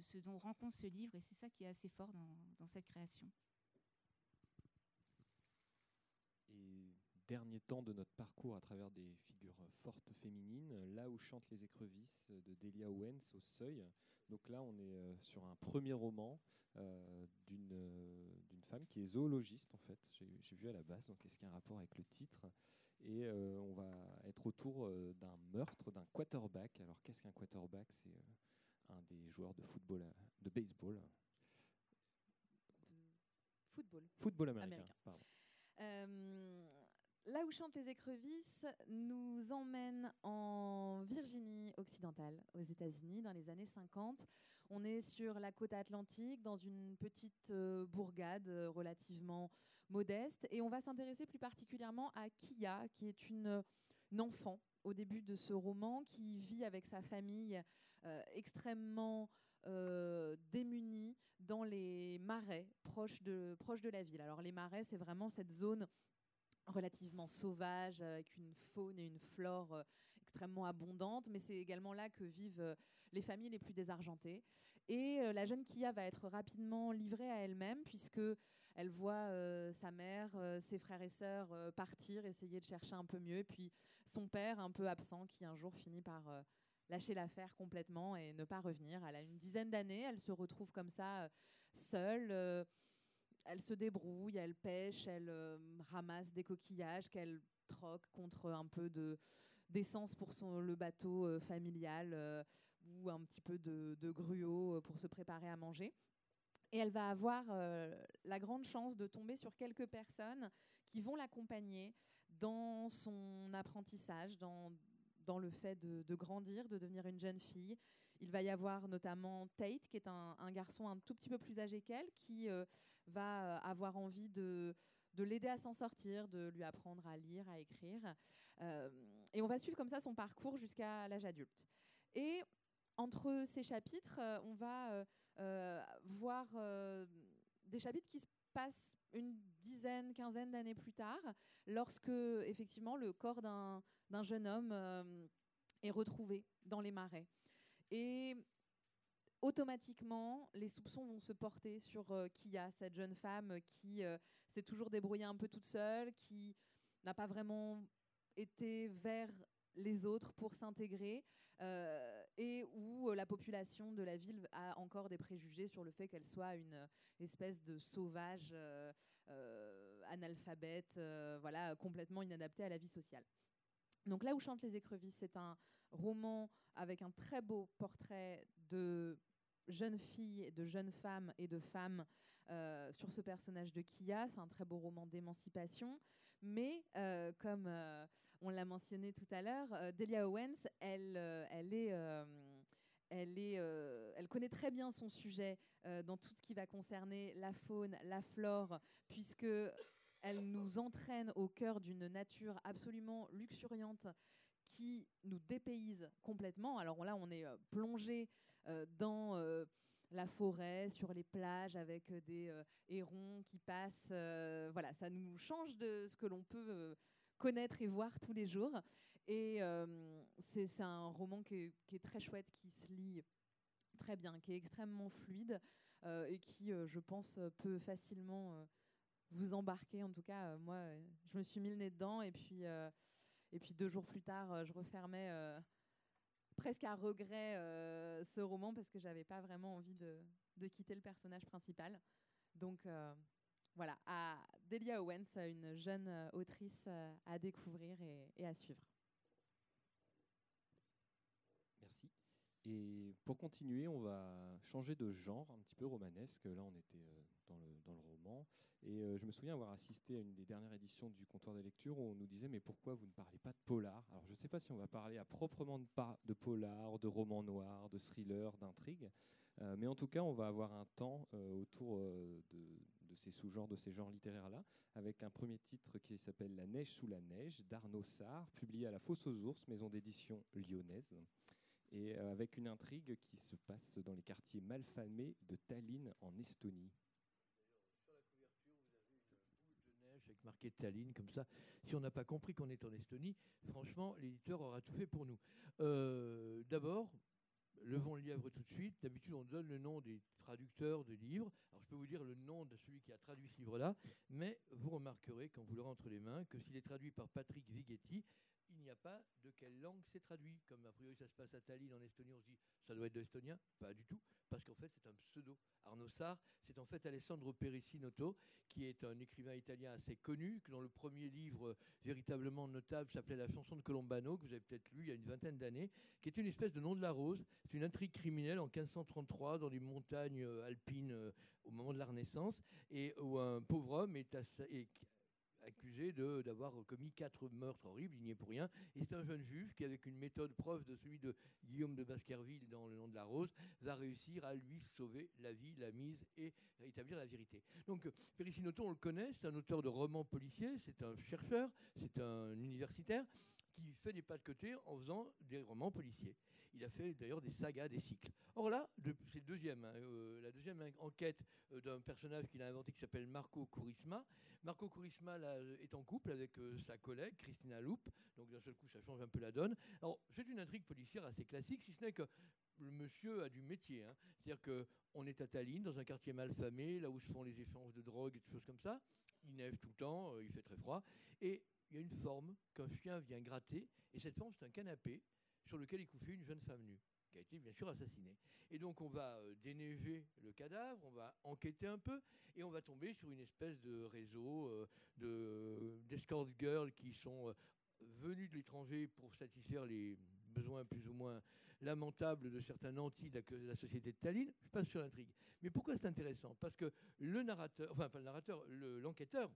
[0.00, 2.10] ce, dont rencontre ce livre, et c'est ça qui est assez fort
[2.58, 3.30] dans cette création.
[7.28, 11.62] Dernier temps de notre parcours à travers des figures fortes féminines, là où chantent les
[11.64, 13.84] écrevisses de Delia Owens au Seuil.
[14.28, 16.40] Donc là, on est euh, sur un premier roman
[16.76, 19.98] euh, euh, d'une femme qui est zoologiste en fait.
[20.42, 22.46] J'ai vu à la base, donc est-ce qu'il y a un rapport avec le titre?
[23.04, 26.80] Et on va être autour d'un meurtre d'un quarterback.
[26.80, 27.86] Alors qu'est-ce qu'un quarterback?
[27.92, 28.10] C'est
[28.88, 30.02] un des joueurs de football,
[30.40, 31.00] de baseball.
[32.80, 34.02] De football.
[34.18, 35.24] Football américain, pardon.
[37.26, 43.66] Là où chantent les écrevisses nous emmène en Virginie occidentale, aux États-Unis, dans les années
[43.66, 44.28] 50.
[44.70, 49.50] On est sur la côte atlantique, dans une petite euh, bourgade euh, relativement
[49.90, 53.62] modeste, et on va s'intéresser plus particulièrement à Kia, qui est une,
[54.20, 57.60] enfant au début de ce roman qui vit avec sa famille
[58.34, 59.28] extrêmement
[60.52, 63.56] démunie dans les marais proches de
[63.90, 64.20] la ville.
[64.20, 65.88] Alors les marais, c'est vraiment cette zone
[66.66, 69.82] relativement sauvage, avec une faune et une flore
[70.20, 72.76] extrêmement abondante, mais c'est également là que vivent
[73.12, 74.42] les familles les plus désargentées.
[74.88, 78.20] Et euh, la jeune Kia va être rapidement livrée à elle-même, puisque
[78.74, 83.04] elle voit euh, sa mère, euh, ses frères et sœurs partir, essayer de chercher un
[83.04, 83.72] peu mieux, puis
[84.04, 86.22] son père un peu absent, qui un jour finit par
[86.88, 89.04] lâcher l'affaire complètement et ne pas revenir.
[89.04, 91.28] Elle a une dizaine d'années, elle se retrouve comme ça,
[91.72, 92.64] seule.
[93.48, 95.32] Elle se débrouille, elle pêche, elle
[95.90, 99.18] ramasse des coquillages qu'elle troque contre un peu de
[99.68, 102.44] d'essence pour son, le bateau familial
[102.86, 105.92] ou un petit peu de, gruau euh, pour se préparer à manger.
[106.72, 107.94] Et elle va avoir euh,
[108.24, 110.50] la grande chance de tomber sur quelques personnes
[110.88, 111.94] qui vont l'accompagner
[112.40, 114.72] dans son apprentissage, dans,
[115.24, 117.76] dans le fait de, grandir, de devenir une jeune fille.
[118.20, 121.58] Il va y avoir notamment Tate, qui est un, garçon un tout petit peu plus
[121.58, 122.64] âgé qu'elle, qui euh,
[123.06, 124.74] va avoir envie de,
[125.14, 128.14] de l'aider à s'en sortir, de lui apprendre à lire, à écrire.
[129.32, 131.68] et on va suivre comme ça son parcours jusqu'à l'âge adulte.
[132.14, 132.42] Et
[132.96, 135.04] entre ces chapitres, euh, on va euh,
[135.40, 136.46] euh, voir
[137.66, 141.20] des chapitres qui se passent une dizaine, quinzaine d'années plus tard,
[141.66, 142.08] lorsque
[142.46, 144.74] effectivement le corps d'un jeune homme
[145.82, 147.26] est retrouvé dans les marais.
[147.90, 148.36] Et
[149.40, 154.02] automatiquement, les soupçons vont se porter sur Kia, cette jeune femme qui
[154.48, 156.56] s'est toujours débrouillée un peu toute seule, qui
[157.04, 157.84] n'a pas vraiment
[158.36, 159.30] été vers
[159.76, 161.24] les autres pour s'intégrer
[161.62, 165.90] euh, et où euh, la population de la ville a encore des préjugés sur le
[165.90, 166.86] fait qu'elle soit une euh,
[167.20, 168.54] espèce de sauvage
[170.08, 171.00] analphabète,
[171.40, 173.24] voilà, complètement inadaptée à la vie sociale.
[174.04, 175.58] Donc là où chantent les écrevisses, c'est un
[175.96, 179.18] roman avec un très beau portrait de
[179.68, 182.04] jeunes filles, de jeunes femmes et de femmes
[182.92, 184.28] sur ce personnage de Kia.
[184.28, 185.98] C'est un très beau roman d'émancipation.
[186.42, 186.84] Mais
[187.40, 187.68] comme
[188.40, 192.24] on l'a mentionné tout à l'heure, euh, Delia Owens, elle, euh, elle est euh,
[193.08, 193.52] elle, est,
[194.16, 195.60] elle, connaît très bien son sujet
[196.06, 199.46] dans tout ce qui va concerner la faune, la flore, puisque
[200.22, 204.08] elle nous entraîne au cœur d'une nature absolument luxuriante
[204.76, 206.78] qui nous dépayse complètement.
[206.78, 208.28] Alors là, on est plongé
[208.98, 209.34] dans
[210.10, 212.52] la forêt, sur les plages avec des
[212.88, 214.12] hérons qui passent.
[214.72, 216.96] voilà, ça nous change de ce que l'on peut
[217.38, 218.80] connaître et voir tous les jours.
[219.28, 219.86] Et euh,
[220.38, 223.24] c'est un roman qui est, très chouette, qui se lit
[223.98, 225.60] très bien, qui est extrêmement fluide
[226.04, 228.66] euh, et qui, euh, je pense, peut facilement
[229.32, 230.02] vous embarquer.
[230.02, 230.78] En tout cas, moi,
[231.24, 232.64] je me suis mis le nez dedans et puis,
[233.56, 235.30] et puis deux jours plus tard, je refermais
[236.56, 237.54] presque à regret
[238.24, 241.98] ce roman parce que j'avais pas vraiment envie de, quitter le personnage principal.
[242.54, 242.86] Donc
[243.76, 244.38] voilà, à
[244.70, 247.98] Delia Owens, une jeune euh, autrice euh, à découvrir
[248.36, 248.82] et, à suivre.
[251.82, 252.08] Merci.
[252.64, 256.44] Et pour continuer, on va changer de genre un petit peu romanesque.
[256.44, 258.46] Là, on était euh, dans le, dans le roman.
[258.88, 261.98] Et je me souviens avoir assisté à une des dernières éditions du comptoir des lectures
[261.98, 264.04] où on nous disait Mais pourquoi vous ne parlez pas de polar?
[264.10, 265.86] Alors, je ne sais pas si on va parler à proprement de,
[266.24, 269.10] de polar, de roman noir, de thriller, d'intrigue.
[269.78, 272.42] mais en tout cas, on va avoir un temps autour de,
[273.16, 274.62] ces sous-genres, de ces genres littéraires-là,
[274.94, 278.92] avec un premier titre qui s'appelle La neige sous la neige d'Arnaud Sarr, publié à
[278.92, 281.12] la Fosse aux Ours, maison d'édition lyonnaise,
[281.92, 286.36] et euh, avec une intrigue qui se passe dans les quartiers malfamés de Tallinn en
[286.36, 286.92] Estonie.
[290.26, 291.44] avec marqué Tallinn comme ça.
[291.84, 293.34] Si on n'a pas compris qu'on est en Estonie,
[293.68, 295.38] franchement, l'éditeur aura tout fait pour nous.
[295.80, 297.10] Euh, d'abord,
[297.82, 298.94] levons le lièvre tout de suite.
[299.02, 301.50] D'habitude, on donne le nom des traducteurs de livres.
[301.70, 303.96] Alors, je peux vous dire le nom de celui qui a traduit ce livre-là,
[304.30, 307.68] mais vous remarquerez, quand vous l'aurez entre les mains, que s'il est traduit par Patrick
[307.68, 308.24] Vighetti,
[308.78, 310.60] il n'y a pas de quelle langue c'est traduit.
[310.66, 313.06] Comme a priori ça se passe à Tallinn en Estonie, on se dit ça doit
[313.06, 313.58] être de l'estonien.
[313.78, 315.56] Pas du tout, parce qu'en fait c'est un pseudo.
[315.84, 318.36] Arnaud Sarr, c'est en fait Alessandro Perissinotto,
[318.68, 323.48] qui est un écrivain italien assez connu, dont le premier livre véritablement notable s'appelait La
[323.48, 326.28] chanson de Colombano, que vous avez peut-être lu il y a une vingtaine d'années, qui
[326.28, 327.44] est une espèce de nom de la rose.
[327.64, 331.32] C'est une intrigue criminelle en 1533 dans les montagnes euh, alpines euh,
[331.64, 334.34] au moment de la Renaissance, et où un pauvre homme est,
[334.70, 334.88] est
[335.66, 338.68] accusé d'avoir commis quatre meurtres horribles, il n'y est pour rien.
[338.94, 342.04] Et c'est un jeune juge qui, avec une méthode preuve de celui de Guillaume de
[342.04, 343.52] Baskerville dans Le nom de la rose,
[343.82, 347.62] va réussir à lui sauver la vie, la mise et établir la vérité.
[347.86, 352.18] Donc, Périssinoto, on le connaît, c'est un auteur de romans policiers, c'est un chercheur, c'est
[352.18, 353.24] un universitaire
[353.74, 356.34] qui fait des pas de côté en faisant des romans policiers.
[356.76, 358.30] Il a fait d'ailleurs des sagas, des cycles.
[358.54, 358.86] Or là,
[359.32, 363.26] c'est deuxième, hein, euh, la deuxième enquête euh, d'un personnage qu'il a inventé qui s'appelle
[363.26, 364.22] Marco Courisma.
[364.62, 365.38] Marco Courisma
[365.80, 367.98] est en couple avec euh, sa collègue Christina Loup,
[368.36, 369.74] donc d'un seul coup ça change un peu la donne.
[370.02, 372.28] Alors c'est une intrigue policière assez classique, si ce n'est que
[372.78, 374.02] le monsieur a du métier.
[374.02, 374.14] Hein.
[374.38, 377.58] C'est-à-dire qu'on est à Tallinn, dans un quartier mal famé, là où se font les
[377.58, 379.00] échanges de drogue et des choses comme ça.
[379.44, 381.02] Il neige tout le temps, il fait très froid.
[381.40, 384.70] Et il y a une forme qu'un chien vient gratter, et cette forme, c'est un
[384.70, 385.22] canapé
[385.66, 386.98] sur lequel est couchée une jeune femme nue,
[387.30, 388.36] qui a été bien sûr assassinée.
[388.70, 392.20] Et donc on va euh, déneiger le cadavre, on va enquêter un peu,
[392.56, 394.86] et on va tomber sur une espèce de réseau euh,
[395.18, 397.54] de, d'escort girls qui sont euh,
[398.20, 400.16] venus de l'étranger pour satisfaire les
[400.48, 401.40] besoins plus ou moins
[401.82, 404.50] lamentables de certains nantis de la, société de Tallinn.
[404.62, 405.28] Je passe sur l'intrigue.
[405.62, 406.56] Mais pourquoi c'est intéressant?
[406.60, 408.64] Parce que le narrateur, enfin pas le narrateur,
[409.02, 409.50] l'enquêteur,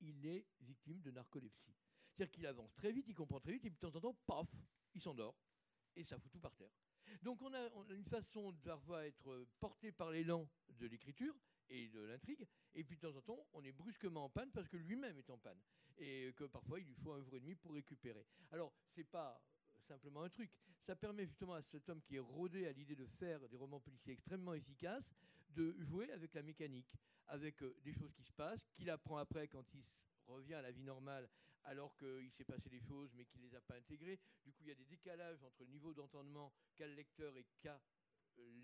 [0.00, 1.74] il est victime de narcolepsie.
[2.12, 4.48] C'est-à-dire qu'il avance très vite, il comprend très vite, et de temps en temps, paf,
[4.96, 5.36] il s'endort,
[5.94, 6.72] et ça fout tout par terre.
[7.22, 11.34] Donc on a, une façon de parfois être porté par l'élan de l'écriture
[11.68, 14.68] et de l'intrigue, et puis de temps en temps, on est brusquement en panne parce
[14.68, 15.60] que lui-même est en panne,
[15.98, 18.26] et que parfois il lui faut un jour et demi pour récupérer.
[18.50, 19.40] Alors, c'est pas
[19.86, 20.50] simplement un truc.
[20.82, 23.80] Ça permet justement à cet homme qui est rodé à l'idée de faire des romans
[23.80, 25.12] policiers extrêmement efficaces
[25.50, 26.92] de jouer avec la mécanique,
[27.28, 29.82] avec euh, des choses qui se passent, qu'il apprend après quand il
[30.26, 31.28] revient à la vie normale
[31.66, 34.18] alors qu'il s'est passé des choses mais qu'il ne les a pas intégrées.
[34.44, 37.44] Du coup, il y a des décalages entre le niveau d'entendement qu'a le lecteur et
[37.60, 37.80] qu'a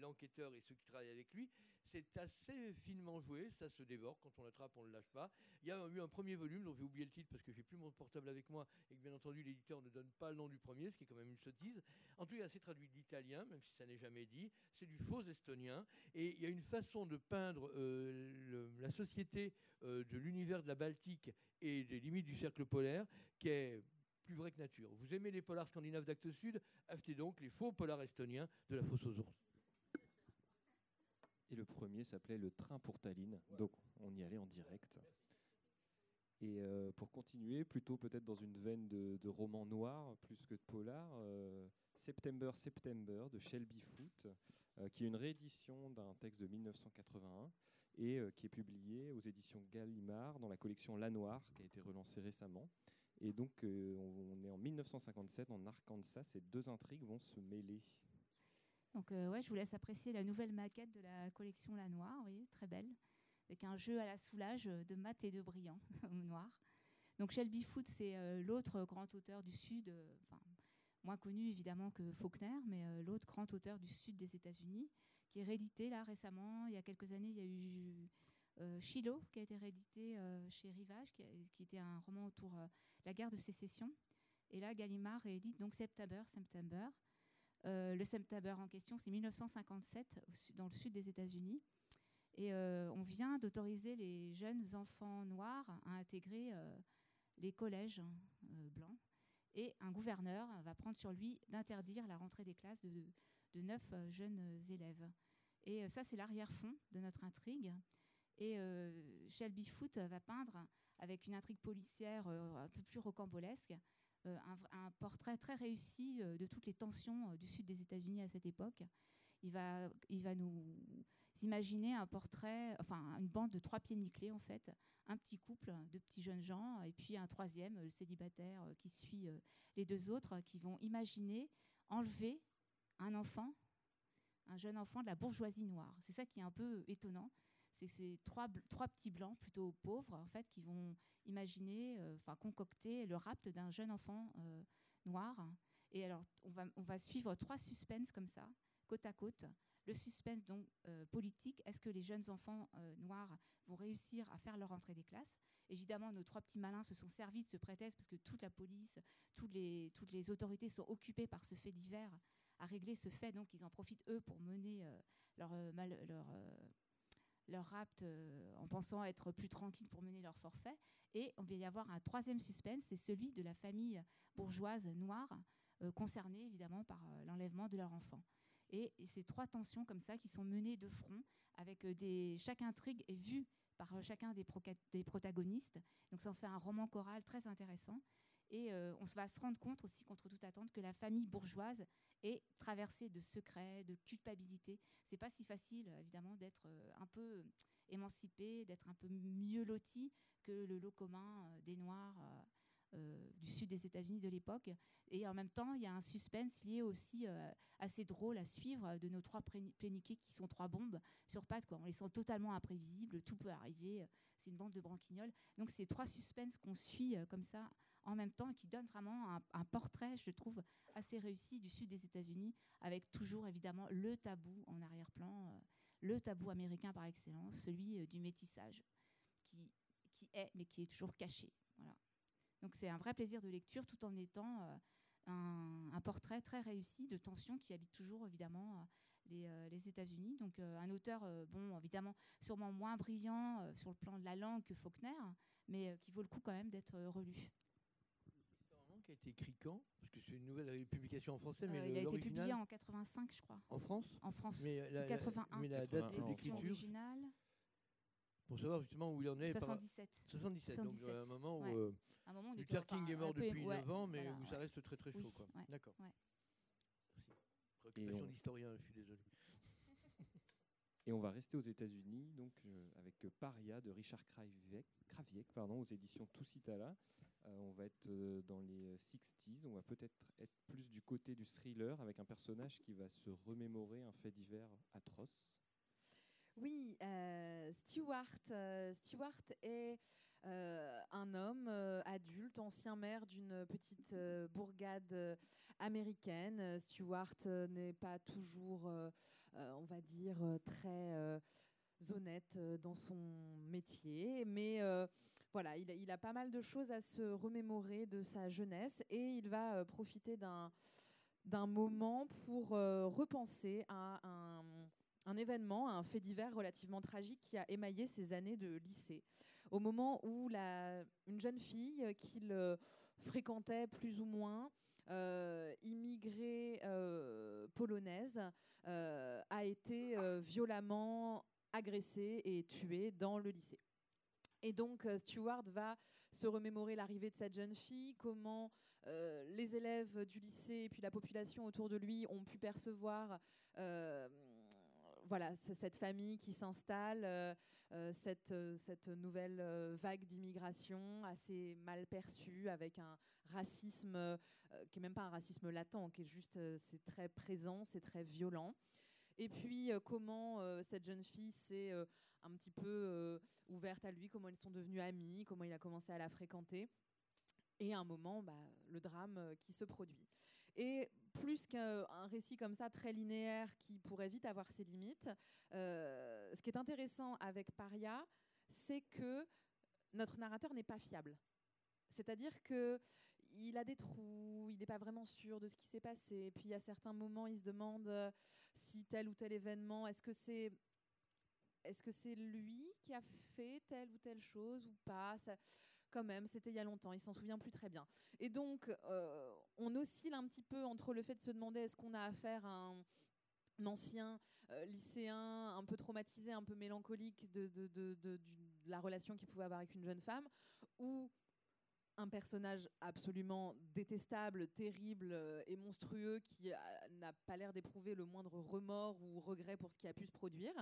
[0.01, 1.49] l'enquêteur et ceux qui travaillent avec lui,
[1.93, 5.31] c'est assez finement joué, ça se dévore, quand on l'attrape, on ne le lâche pas.
[5.63, 7.63] Il y a eu un premier volume dont j'ai oublié le titre parce que j'ai
[7.63, 10.49] plus mon portable avec moi et que bien entendu l'éditeur ne donne pas le nom
[10.49, 11.83] du premier, ce qui est quand même une sottise.
[12.17, 14.51] En tout cas, c'est traduit d'italien, même si ça n'est jamais dit.
[14.75, 19.53] C'est du faux estonien et il y a une façon de peindre euh, la société
[19.83, 23.07] euh, de l'univers de la Baltique et des limites du cercle polaire
[23.39, 23.85] qui est
[24.25, 24.89] plus vrai que nature.
[24.95, 28.85] Vous aimez les polars scandinaves d'Actes Sud Achetez donc les faux polars estoniens de la
[28.85, 29.42] fosse aux ours.
[31.53, 33.39] Et le premier s'appelait Le train pour Tallinn.
[33.59, 34.99] Donc on y allait en direct.
[36.41, 40.61] Et euh, pour continuer, plutôt peut-être dans une veine de, roman noir plus que de
[40.67, 44.35] polar, euh, September September de Shelby Foote,
[44.79, 47.51] euh, qui est une réédition d'un texte de 1981
[47.99, 51.83] et qui est publié aux éditions Gallimard dans la collection La Noire, qui a été
[51.83, 52.71] relancée récemment.
[53.21, 57.83] Et donc on est en 1957 en Arkansas, ces deux intrigues vont se mêler.
[58.95, 62.23] Donc euh, ouais, je vous laisse apprécier la nouvelle maquette de la collection La Noire,
[62.25, 62.89] voyez, très belle,
[63.49, 65.81] avec un jeu à la soulage de mat et de brillant
[66.13, 66.51] noir.
[67.19, 70.09] Donc Shelby Foote, c'est euh, l'autre grand auteur du Sud, euh,
[71.05, 74.91] moins connu évidemment que Faulkner, mais l'autre grand auteur du Sud des États-Unis,
[75.31, 76.67] qui est réédité là récemment.
[76.67, 80.19] Il y a quelques années, il y a eu Shiloh, qui a été réédité
[80.51, 81.25] chez Rivage, qui,
[81.55, 83.91] qui, était un roman autour de la guerre de sécession.
[84.51, 86.89] Et là, Gallimard réédite donc September, September.
[87.65, 90.21] Euh, le September en question, c'est 1957
[90.57, 91.61] dans le sud des États-Unis.
[92.35, 96.77] Et euh, on vient d'autoriser les jeunes enfants noirs à intégrer euh,
[97.39, 98.03] les collèges
[98.43, 98.99] blancs.
[99.55, 103.05] Et un gouverneur va prendre sur lui d'interdire la rentrée des classes de,
[103.55, 105.11] de neuf jeunes élèves.
[105.65, 107.71] Et ça, c'est l'arrière-fond de notre intrigue.
[108.39, 108.57] Et
[109.29, 110.67] Shelby Foote va peindre,
[110.99, 113.75] avec une intrigue policière un peu plus rocambolesque,
[114.27, 114.37] euh,
[114.73, 118.29] un, portrait très réussi euh, de toutes les tensions euh, du sud des États-Unis à
[118.29, 118.83] cette époque.
[119.43, 120.77] Il va, il va nous
[121.43, 124.71] imaginer un portrait, enfin une bande de trois pieds nickelés en fait,
[125.09, 129.29] un petit couple de petits jeunes gens et puis un troisième célibataire qui suit
[129.75, 131.51] les deux autres qui vont imaginer
[131.89, 132.41] enlever
[133.01, 133.57] un enfant,
[134.47, 135.97] un jeune enfant de la bourgeoisie noire.
[136.03, 137.33] C'est ça qui est un peu étonnant
[137.83, 140.97] c'est ces trois, trois petits blancs plutôt pauvres en fait qui vont
[141.27, 144.63] imaginer, euh, enfin concocter le rapt d'un jeune enfant euh,
[145.07, 145.37] noir.
[145.91, 148.49] Et alors on va, on va suivre trois suspens comme ça,
[148.87, 149.45] côte à côte.
[149.85, 154.57] Le suspense donc euh, politique, est-ce que les jeunes enfants noirs vont réussir à faire
[154.57, 155.37] leur entrée des classes?
[155.69, 158.51] Évidemment, nos trois petits malins se sont servis de ce prétexte parce que toute la
[158.51, 158.99] police,
[159.35, 162.11] toutes les, toutes les autorités sont occupées par ce fait divers
[162.59, 164.85] à régler ce fait, donc ils en profitent eux pour mener
[165.37, 166.27] leur, leur
[167.49, 168.05] leur rapt
[168.59, 170.79] en pensant être plus tranquille pour mener leur forfait.
[171.15, 174.03] Et on va y avoir un troisième suspense, c'est celui de la famille
[174.35, 175.29] bourgeoise noire
[175.83, 178.23] euh, concernée évidemment par euh, l'enlèvement de leur enfant.
[178.71, 181.23] Et, ces trois tensions comme ça qui sont menées de front,
[181.57, 183.47] avec des chaque intrigue est vue
[183.77, 184.47] par chacun des,
[184.93, 185.79] des protagonistes.
[186.11, 188.01] Donc ça en fait un roman choral très intéressant.
[188.53, 191.87] Et euh, on va se rendre compte aussi, contre toute attente, que la famille bourgeoise
[192.23, 194.79] est traversée de secrets, de culpabilité.
[195.05, 197.43] C'est pas si facile, évidemment, d'être euh, un peu
[197.89, 202.15] émancipé, d'être un peu mieux loti que le lot commun euh, des Noirs
[203.41, 204.69] du sud des États-Unis de l'époque.
[205.11, 207.25] Et en même temps, il y a un suspense lié aussi
[207.79, 209.41] assez drôle à suivre de nos trois
[209.79, 211.73] pléniqués qui sont trois bombes sur pattes.
[211.73, 214.07] On les sent totalement imprévisibles, tout peut arriver.
[214.37, 215.33] C'est une bande de branquignoles.
[215.57, 217.67] Donc c'est trois suspens qu'on suit comme ça
[218.05, 220.63] en même temps qui donne vraiment un, portrait, je trouve,
[220.95, 225.61] assez réussi du sud des États-Unis, avec toujours évidemment le tabou en arrière-plan, euh,
[226.01, 228.85] le tabou américain par excellence, celui euh, du métissage,
[230.15, 231.53] qui, est, mais qui est toujours caché.
[232.61, 237.09] Donc c'est un vrai plaisir de lecture tout en étant euh, un, portrait très réussi
[237.09, 238.89] de tension qui habite toujours évidemment
[239.27, 240.37] les, États-Unis.
[240.39, 244.75] Donc un auteur, bon, évidemment, sûrement moins brillant sur le plan de la langue que
[244.75, 245.11] Faulkner,
[245.67, 247.51] mais qui vaut le coup quand même d'être relu
[249.13, 249.81] a été écrit quand?
[250.01, 252.67] Parce que c'est une nouvelle publication en français, mais euh, il a été publié en
[252.67, 253.61] 85, je crois.
[253.71, 254.19] En France?
[254.23, 254.61] En France.
[254.63, 255.61] Mais la, 81.
[255.61, 257.21] Mais la date d'écriture originale.
[258.47, 259.53] Pour savoir justement où il en est.
[259.53, 260.09] 77.
[260.27, 260.77] 77.
[260.77, 261.65] Donc euh, un moment où.
[261.65, 261.95] Euh,
[262.27, 264.97] un moment où Luther King est mort depuis 9 ans, mais où ça reste très
[264.97, 265.23] très chaud.
[265.69, 265.95] D'accord.
[265.99, 266.25] Merci.
[267.81, 269.19] Préoccupation d'historien, je suis désolé.
[271.07, 272.53] Et on va rester aux États-Unis, donc
[272.99, 276.95] avec Paria de Richard Kraviek, pardon, aux éditions Tusitala.
[277.47, 281.35] Euh, on va être euh, dans les 60s, on va peut-être être plus du côté
[281.35, 285.43] du thriller avec un personnage qui va se remémorer un fait divers atroce.
[286.57, 288.27] Oui, euh, Stewart.
[288.95, 289.99] Stewart est
[290.45, 291.69] un homme
[292.05, 294.15] adulte, ancien maire d'une petite
[294.51, 295.39] bourgade
[295.79, 296.79] américaine.
[296.81, 298.91] Stewart n'est pas toujours,
[299.55, 301.41] on va dire, très
[302.11, 303.17] honnête dans son
[303.71, 304.81] métier, mais
[305.53, 309.49] voilà, il a, pas mal de choses à se remémorer de sa jeunesse et il
[309.49, 314.19] va euh, profiter d'un moment pour euh, repenser à
[315.27, 319.23] un, événement, un fait divers relativement tragique qui a émaillé ses années de lycée.
[319.71, 320.51] Au moment où
[321.27, 322.79] une jeune fille qu'il
[323.19, 324.71] fréquentait plus ou moins,
[325.11, 326.81] euh, immigrée
[327.75, 328.41] polonaise,
[328.85, 333.81] a été violemment agressée et tuée dans le lycée.
[334.63, 335.97] Et donc, euh, Stewart va
[336.31, 338.71] se remémorer l'arrivée de cette jeune fille, comment
[339.07, 343.41] euh, les élèves du lycée et puis la population autour de lui ont pu percevoir
[343.79, 344.29] euh,
[345.25, 347.57] voilà, cette famille qui s'installe,
[348.13, 348.53] cette,
[349.07, 353.19] nouvelle vague d'immigration assez mal perçue, avec un
[353.51, 354.39] racisme
[354.91, 356.59] qui n'est même pas un racisme latent, qui est juste,
[357.07, 358.75] très présent, c'est très violent.
[359.39, 361.93] Et puis, comment cette jeune fille s'est
[362.45, 363.39] un petit peu euh,
[363.69, 366.89] ouverte à lui, comment ils sont devenus amis, comment il a commencé à la fréquenter.
[367.81, 370.29] Et à un moment, bah, le drame euh, qui se produit.
[370.77, 375.29] Et plus qu'un récit comme ça, très linéaire, qui pourrait vite avoir ses limites,
[375.75, 378.27] euh, ce qui est intéressant avec Paria,
[378.69, 379.47] c'est que
[380.15, 381.37] notre narrateur n'est pas fiable.
[382.11, 382.99] C'est-à-dire que
[383.55, 386.51] il a des trous, il n'est pas vraiment sûr de ce qui s'est passé.
[386.55, 388.11] Puis à certains moments, il se demande
[388.77, 390.73] si tel ou tel événement, est-ce que c'est
[391.85, 393.21] est-ce que c'est lui qui a
[393.57, 395.37] fait telle ou telle chose ou pas?
[395.39, 395.57] Ça,
[396.11, 398.07] Quand même, c'était il y a longtemps, il s'en souvient plus très bien.
[398.39, 401.97] Et donc, euh, on oscille un petit peu entre le fait de se demander est-ce
[401.97, 402.97] qu'on a affaire à un,
[403.87, 404.39] ancien
[404.71, 408.41] euh, lycéen un peu traumatisé, un peu mélancolique de, de,
[408.87, 410.49] la relation qu'il pouvait avoir avec une jeune femme,
[410.99, 411.31] ou
[412.17, 416.71] un personnage absolument détestable, terrible euh, et monstrueux qui
[417.21, 420.33] n'a pas l'air d'éprouver le moindre remords ou regret pour ce qui a pu se
[420.33, 420.73] produire.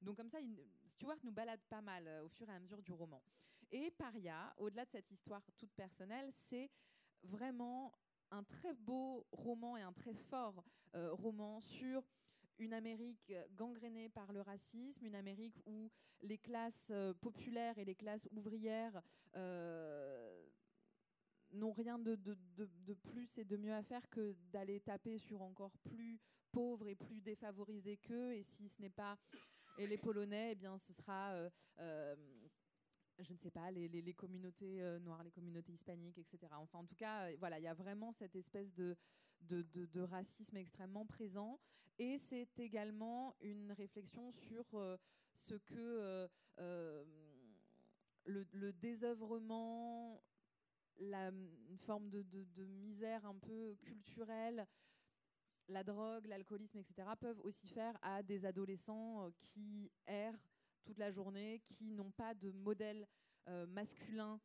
[0.00, 0.38] Donc comme ça,
[0.86, 3.22] Stuart nous balade pas mal euh, au fur et à mesure du roman.
[3.70, 6.70] Et Paria, au-delà de cette histoire toute personnelle, c'est
[7.22, 7.92] vraiment
[8.30, 10.64] un très beau roman et un très fort
[10.94, 12.02] euh, roman sur
[12.58, 15.90] une Amérique gangrénée par le racisme, une Amérique où
[16.22, 19.00] les classes populaires et les classes ouvrières
[21.52, 22.16] n'ont rien de,
[22.94, 26.20] plus et de mieux à faire que d'aller taper sur encore plus
[26.52, 28.32] pauvres et plus défavorisés qu'eux.
[28.34, 29.18] Et si ce n'est pas
[29.78, 32.16] les Polonais, eh bien, ce sera, euh, euh,
[33.18, 36.52] je ne sais pas, les, les, communautés euh, noires, les communautés hispaniques, etc.
[36.52, 38.96] Enfin, en tout cas, voilà, il y a vraiment cette espèce de,
[39.42, 41.60] de, de racisme extrêmement présent.
[41.98, 44.64] Et c'est également une réflexion sur
[45.34, 50.22] ce que le, le désœuvrement
[50.98, 54.66] la, une forme de, misère un peu culturelle,
[55.68, 60.38] la drogue, l'alcoolisme, etc., peuvent aussi faire à des adolescents euh, qui errent
[60.84, 63.06] toute la journée, qui n'ont pas de modèle
[63.48, 64.40] euh, masculin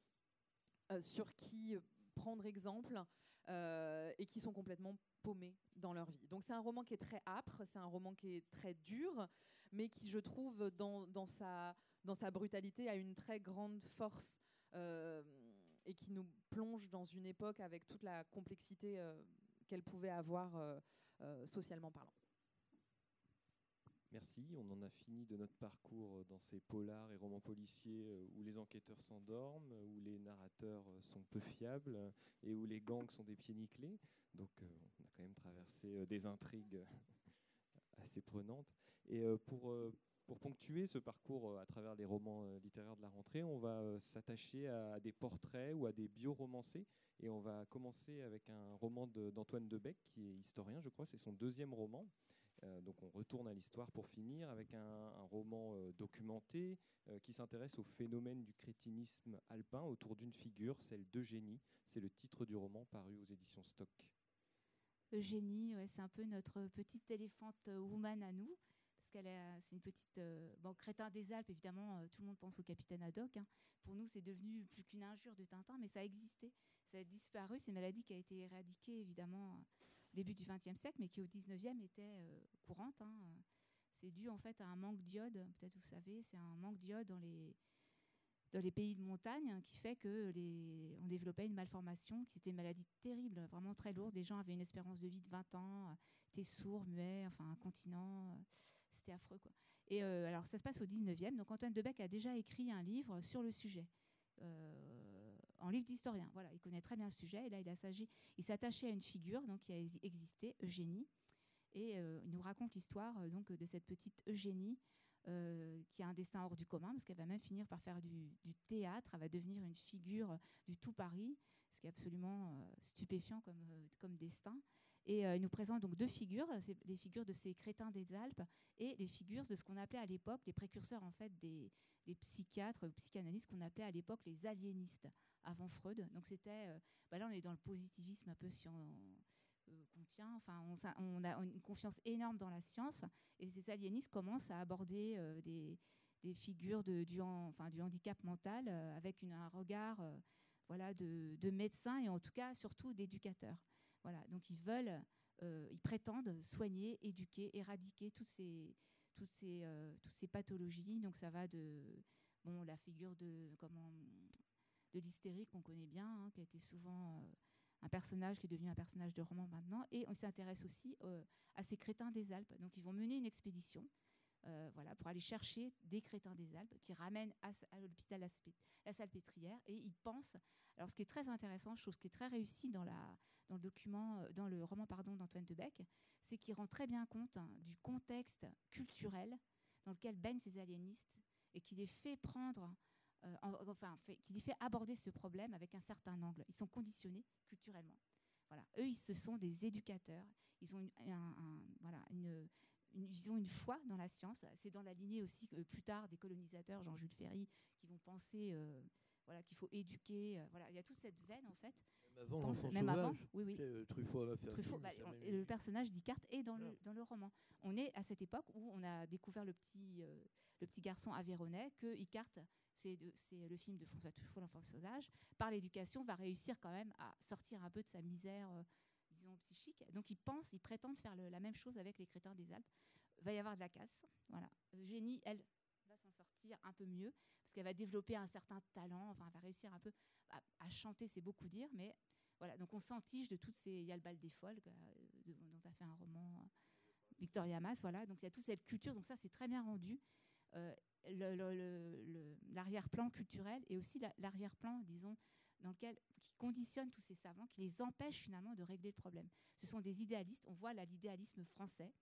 [0.91, 1.75] euh, sur qui
[2.15, 3.01] prendre exemple
[3.49, 6.27] et qui sont complètement paumés dans leur vie.
[6.29, 9.27] Donc c'est un roman qui est très âpre, c'est un roman qui est très dur,
[9.73, 11.75] mais qui, je trouve, dans, dans, sa,
[12.05, 14.37] dans sa brutalité, a une très grande force
[15.85, 18.97] et qui nous plonge dans une époque avec toute la complexité
[19.67, 20.51] qu'elle pouvait avoir
[21.45, 22.13] socialement parlant.
[24.13, 24.45] Merci.
[24.59, 28.43] On en a fini de notre parcours dans ces polars et romans policiers euh, où
[28.43, 31.97] les enquêteurs s'endorment, où les narrateurs euh, sont peu fiables
[32.43, 33.99] et où les gangs sont des pieds nickelés.
[34.35, 34.67] Donc euh,
[34.99, 36.79] on a quand même traversé des intrigues
[38.03, 38.71] assez prenantes.
[39.09, 39.75] Et pour,
[40.25, 44.67] pour ponctuer ce parcours à travers les romans littéraires de la rentrée, on va s'attacher
[44.67, 46.85] à des portraits ou à des bio-romancés.
[47.19, 51.17] Et on va commencer avec un roman d'Antoine Debec, qui est historien, je crois, c'est
[51.17, 52.07] son deuxième roman.
[52.63, 56.77] Euh, donc on retourne à l'histoire pour finir avec un, roman euh, documenté
[57.09, 61.59] euh, qui s'intéresse au phénomène du crétinisme alpin autour d'une figure, celle d'Eugénie.
[61.85, 63.89] C'est le titre du roman paru aux éditions Stock.
[65.11, 68.55] Eugénie, ouais, c'est un peu notre petite éléphante woman à nous,
[69.13, 69.29] qu'elle
[69.61, 70.19] c'est une petite
[70.61, 71.49] bon crétin des Alpes.
[71.49, 73.37] Évidemment, tout le monde pense au capitaine Haddock.
[73.37, 73.45] Hein.
[73.83, 76.51] Pour nous, c'est devenu plus qu'une injure de Tintin, mais ça a existé,
[76.91, 77.59] ça a disparu.
[77.59, 79.63] C'est une maladie qui a été éradiquée évidemment
[80.13, 83.01] début du XXe siècle, mais qui au XIXe était euh, courante.
[83.01, 83.13] Hein.
[83.95, 87.07] C'est dû en fait à un manque d'iode, peut-être vous savez, c'est un manque d'iode
[87.07, 87.19] dans
[88.61, 92.55] les, pays de montagne qui fait que les, on développait une malformation qui était une
[92.55, 94.13] maladie terrible, vraiment très lourde.
[94.13, 95.97] Les gens avaient une espérance de vie de 20 ans,
[96.29, 98.37] étaient sourds, muets, enfin un continent,
[99.03, 99.51] c'était affreux quoi.
[99.87, 101.35] Et euh, alors ça se passe au 19e.
[101.35, 103.85] Donc Antoine Debec a déjà écrit un livre sur le sujet.
[104.41, 106.29] Euh, en livre d'historien.
[106.33, 107.45] Voilà, il connaît très bien le sujet.
[107.45, 111.07] Et là, il, a s'est attaché à une figure donc, qui a existé, Eugénie.
[111.73, 114.77] Et euh, il nous raconte l'histoire de cette petite Eugénie
[115.93, 118.35] qui a un destin hors du commun, parce qu'elle va même finir par faire du,
[118.67, 120.37] théâtre, elle va devenir une figure
[120.67, 121.37] du tout Paris,
[121.71, 124.59] ce qui est absolument stupéfiant comme, comme destin.
[125.05, 126.47] Et il nous présente donc deux figures,
[126.85, 128.41] les figures de ces crétins des Alpes
[128.79, 131.71] et les figures de ce qu'on appelait à l'époque les précurseurs en fait des,
[132.21, 135.07] psychiatres, psychanalystes qu'on appelait à l'époque les aliénistes
[135.43, 136.07] avant Freud.
[136.13, 136.79] Donc c'était, euh,
[137.11, 140.33] bah là on est dans le positivisme un peu si euh, qu'on tient.
[140.37, 140.63] Enfin,
[140.97, 143.03] on, a une confiance énorme dans la science
[143.39, 145.77] et ces aliénistes commencent à aborder euh, des,
[146.35, 150.01] figures du, handicap mental avec un regard
[150.69, 153.57] voilà, de, de médecins et en tout cas surtout d'éducateurs.
[154.03, 155.01] Voilà, donc ils veulent,
[155.41, 158.75] ils prétendent soigner, éduquer, éradiquer toutes ces,
[159.15, 159.63] toutes ces,
[160.01, 160.99] toutes ces pathologies.
[160.99, 161.81] Donc ça va de
[162.43, 163.89] bon, la figure de comment
[164.93, 167.31] de l'hystérique qu'on connaît bien, hein, qui a été souvent euh,
[167.81, 169.83] un personnage qui est devenu un personnage de roman maintenant.
[169.91, 171.23] Et on s'intéresse aussi euh,
[171.55, 172.53] à ces crétins des Alpes.
[172.59, 173.87] Donc ils vont mener une expédition
[174.45, 178.29] euh, voilà, pour aller chercher des crétins des Alpes qui ramènent à, l'hôpital
[178.85, 179.59] la, Salpêtrière.
[179.65, 180.37] Et ils pensent.
[180.77, 184.47] Alors ce qui est très intéressant, chose qui est très réussie dans, le document, dans
[184.47, 185.81] le roman pardon d'Antoine Debec,
[186.21, 189.37] c'est qu'il rend très bien compte hein, du contexte culturel
[189.85, 191.13] dans lequel baignent ces aliénistes
[191.53, 192.73] et qui les fait prendre
[193.25, 193.35] euh,
[193.67, 196.43] enfin, qui fait aborder ce problème avec un certain angle.
[196.47, 197.97] Ils sont conditionnés culturellement.
[198.49, 198.65] Voilà.
[198.77, 200.25] Eux, ils, ce sont des éducateurs.
[200.61, 200.91] Ils ont une,
[201.81, 201.99] voilà,
[202.93, 204.45] ils ont une foi dans la science.
[204.55, 208.51] C'est dans la lignée aussi que plus tard des colonisateurs, Jean-Jules Ferry, qui vont penser
[208.51, 208.81] euh,
[209.25, 210.37] voilà, qu'il faut éduquer.
[210.37, 210.69] Euh, voilà.
[210.69, 211.73] Il y a toute cette veine, en fait.
[212.15, 213.85] Même avant, même avant oui, oui.
[213.87, 214.91] Truffaut, Truffaut bah,
[215.25, 217.31] le personnage d'Icarte est dans, le, dans le roman.
[217.63, 220.03] On est à cette époque où on a découvert le petit,
[220.61, 222.39] le petit garçon aveyronais que Icarte
[222.75, 222.97] c'est
[223.31, 227.63] le film de François Truffaut, L'enfant sauvage, par l'éducation, va réussir quand même à sortir
[227.63, 228.63] un peu de sa misère, euh,
[229.11, 229.83] disons, psychique.
[229.93, 232.65] Donc il pense, il prétend faire la même chose avec les crétins des Alpes.
[233.19, 234.05] Il va y avoir de la casse.
[234.29, 234.49] Voilà.
[234.73, 235.41] Eugénie, elle,
[235.87, 237.13] va s'en sortir un peu mieux,
[237.53, 239.91] parce qu'elle va développer un certain talent, enfin, elle va réussir un peu
[240.31, 241.95] à, chanter, c'est beaucoup dire, mais
[242.39, 242.57] voilà.
[242.57, 243.69] Donc on s'entiche de toutes ces.
[243.69, 244.73] Il y a le bal des folles, dont
[245.61, 246.35] tu as fait un roman.
[246.39, 246.47] Euh,
[247.19, 248.07] Victoria Mas, voilà.
[248.07, 250.01] Donc il y a toute cette culture, donc ça c'est très bien rendu.
[250.55, 250.73] Euh,
[252.53, 255.15] l'arrière-plan culturel et aussi l'arrière-plan, disons,
[255.59, 259.29] dans lequel, qui conditionne tous ces savants, qui les empêche finalement de régler le problème.
[259.57, 261.93] Ce sont des idéalistes, on voit l'idéalisme français,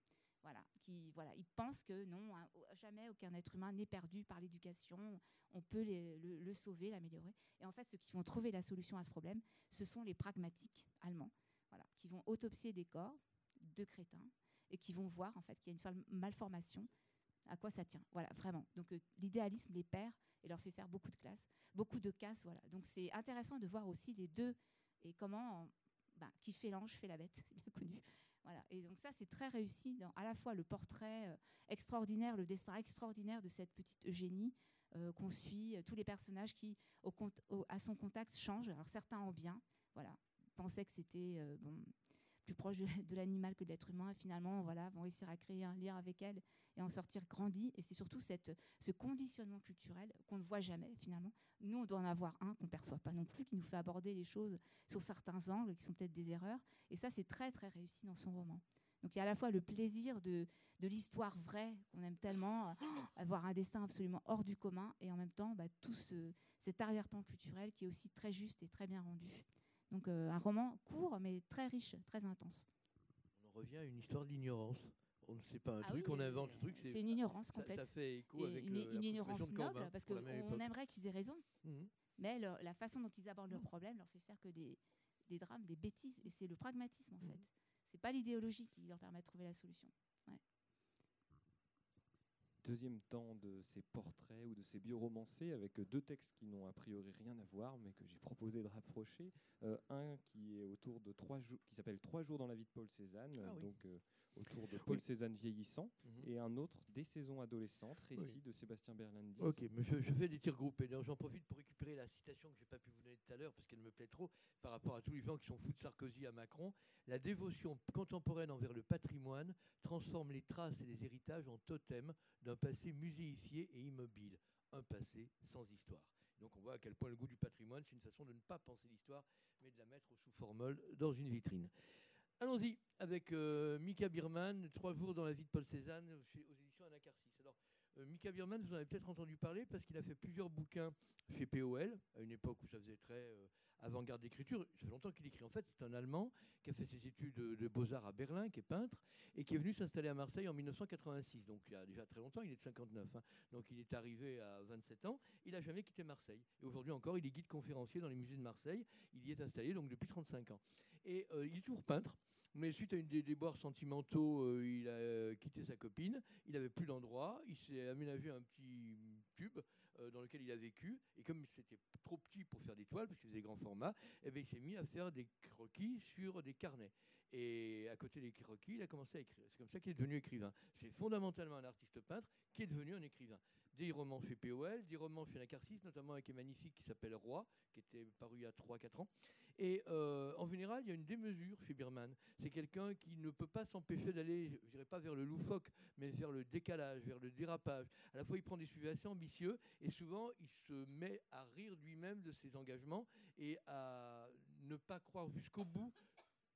[0.42, 2.34] voilà, qui, voilà, ils pensent que non,
[2.76, 5.20] jamais aucun être humain n'est perdu par l'éducation,
[5.54, 7.34] on peut le, sauver, l'améliorer.
[7.60, 10.14] Et en fait, ceux qui vont trouver la solution à ce problème, ce sont les
[10.14, 11.32] pragmatiques allemands,
[11.70, 13.18] voilà, qui vont autopsier des corps
[13.76, 14.30] de crétins
[14.70, 16.88] et qui vont voir en fait qu'il y a une malformation
[17.50, 18.04] à quoi ça tient.
[18.12, 18.66] Voilà, vraiment.
[18.76, 20.14] Donc euh, l'idéalisme les perd
[20.44, 22.44] et leur fait faire beaucoup de classes, beaucoup de casses.
[22.44, 22.62] Voilà.
[22.72, 24.56] Donc c'est intéressant de voir aussi les deux
[25.04, 25.70] et comment
[26.16, 28.02] ben, qui fait l'ange fait la bête, c'est bien connu.
[28.44, 28.64] Voilà.
[28.70, 31.36] Et donc ça c'est très réussi dans à la fois le portrait euh,
[31.70, 34.54] extraordinaire, le destin extraordinaire de cette petite Eugénie
[34.96, 36.76] euh, qu'on suit, tous les personnages qui
[37.70, 38.70] à son contact changent.
[38.70, 39.60] Alors certains en bien,
[39.94, 40.16] voilà,
[40.56, 41.40] pensaient que c'était
[42.44, 45.64] plus proche de, l'animal que de l'être humain et finalement voilà vont réussir à créer
[45.64, 46.42] un lien avec elle
[46.78, 47.72] et en sortir grandi.
[47.76, 51.32] Et c'est surtout ce conditionnement culturel qu'on ne voit jamais finalement.
[51.62, 53.78] Nous, on doit en avoir un qu'on ne perçoit pas non plus, qui nous fait
[53.78, 54.58] aborder les choses
[54.88, 56.60] sur certains angles qui sont peut-être des erreurs.
[56.90, 58.60] Et ça, c'est très très réussi dans son roman.
[59.02, 60.48] Donc il y a à la fois le plaisir de,
[60.82, 62.76] l'histoire vraie qu'on aime tellement,
[63.16, 66.82] avoir un destin absolument hors du commun, et en même temps bah, tout ce, cet
[66.82, 69.28] arrière-plan culturel qui est aussi très juste et très bien rendu.
[69.92, 72.68] Donc euh, un roman court mais très riche, très intense.
[73.44, 74.88] On revient à une histoire d'ignorance.
[75.28, 76.76] On ne sait pas un ah truc, on invente un truc.
[76.84, 77.78] C'est une ignorance complète.
[77.78, 81.38] Ça, fait écho avec une, une ignorance noble, parce qu'on aimerait qu'ils aient raison.
[81.64, 81.88] Mhm.
[82.20, 84.78] Mais la façon dont ils abordent leurs problèmes leur fait faire que des,
[85.30, 86.20] des drames, des bêtises.
[86.26, 87.32] Et c'est le pragmatisme, en mhm.
[87.32, 87.40] fait.
[87.88, 89.90] C'est pas l'idéologie qui leur permet de trouver la solution.
[92.64, 96.74] Deuxième temps de ces portraits ou de ces bioromancés avec deux textes qui n'ont a
[96.74, 99.34] priori rien à voir, mais que j'ai proposé de rapprocher.
[99.64, 102.64] Euh, un qui est autour de trois jours, qui s'appelle Trois jours dans la vie
[102.64, 103.98] de Paul Cézanne, ah donc euh,
[104.36, 106.34] autour de Paul Cézanne vieillissant, mhm.
[106.34, 109.38] et un autre des saisons adolescentes, récit de Sébastien Berlandis.
[109.40, 110.88] Ok, je, je, fais des tirs groupés.
[110.88, 113.54] J'en profite pour récupérer la citation que j'ai pas pu vous donner tout à l'heure
[113.54, 114.30] parce qu'elle me plaît trop
[114.62, 116.74] par rapport à tous les gens qui sont fous de Sarkozy à Macron.
[117.08, 119.54] La dévotion contemporaine envers le patrimoine
[119.84, 122.14] transforme les traces et les héritages en totems
[122.44, 124.38] d'un passé muséifié et immobile,
[124.72, 126.02] un passé sans histoire.
[126.40, 128.40] Donc on voit à quel point le goût du patrimoine, c'est une façon de ne
[128.40, 129.24] pas penser l'histoire,
[129.62, 131.70] mais de la mettre sous formol dans une vitrine.
[132.42, 136.84] Allons-y avec euh, Mika Birman, Trois jours dans la vie de Paul Cézanne aux éditions
[136.88, 137.40] Anacarsis.
[137.40, 137.54] Alors,
[138.00, 140.92] euh, Mika Birman, vous en avez peut-être entendu parler parce qu'il a fait plusieurs bouquins
[141.38, 143.46] chez POL, à une époque où ça faisait très euh,
[143.82, 144.66] avant-garde d'écriture.
[144.74, 145.46] Ça fait longtemps qu'il écrit.
[145.46, 146.34] En fait, c'est un Allemand
[146.64, 148.98] qui a fait ses études de, beaux-arts à Berlin, qui est peintre,
[149.36, 151.46] et qui est venu s'installer à Marseille en 1986.
[151.46, 153.18] Donc, il y a déjà très longtemps, il est de 59.
[153.18, 153.22] Hein.
[153.52, 155.20] Donc, il est arrivé à 27 ans.
[155.46, 156.42] Il n'a jamais quitté Marseille.
[156.64, 158.84] Et aujourd'hui encore, il est guide conférencier dans les musées de Marseille.
[159.14, 160.60] Il y est installé donc depuis 35 ans.
[161.06, 162.18] Et euh, il est toujours peintre.
[162.56, 166.22] Mais suite à une des déboires sentimentaux, euh, il a euh, quitté sa copine.
[166.48, 167.42] Il n'avait plus d'endroit.
[167.48, 169.58] Il s'est aménagé un petit tube
[170.00, 171.00] euh, dans lequel il a vécu.
[171.18, 173.94] Et comme c'était trop petit pour faire des toiles, parce qu'il faisait grand format,
[174.24, 176.92] eh bien, il s'est mis à faire des croquis sur des carnets.
[177.32, 179.46] Et à côté des croquis, il a commencé à écrire.
[179.52, 180.52] C'est comme ça qu'il est devenu écrivain.
[180.82, 183.40] C'est fondamentalement un artiste peintre qui est devenu un écrivain.
[183.78, 187.48] Des romans chez POL, des romans chez Nacarcis, notamment avec un magnifique qui s'appelle Roi,
[187.72, 189.08] qui était paru il y a 3-4 ans.
[189.58, 192.14] Et euh, en général, il y a une démesure chez Birman.
[192.40, 196.10] C'est quelqu'un qui ne peut pas s'empêcher d'aller, je dirais pas vers le loufoque, mais
[196.10, 197.88] vers le décalage, vers le dérapage.
[198.14, 201.44] À la fois, il prend des sujets assez ambitieux et souvent, il se met à
[201.56, 204.28] rire lui-même de ses engagements et à
[204.64, 205.94] ne pas croire jusqu'au bout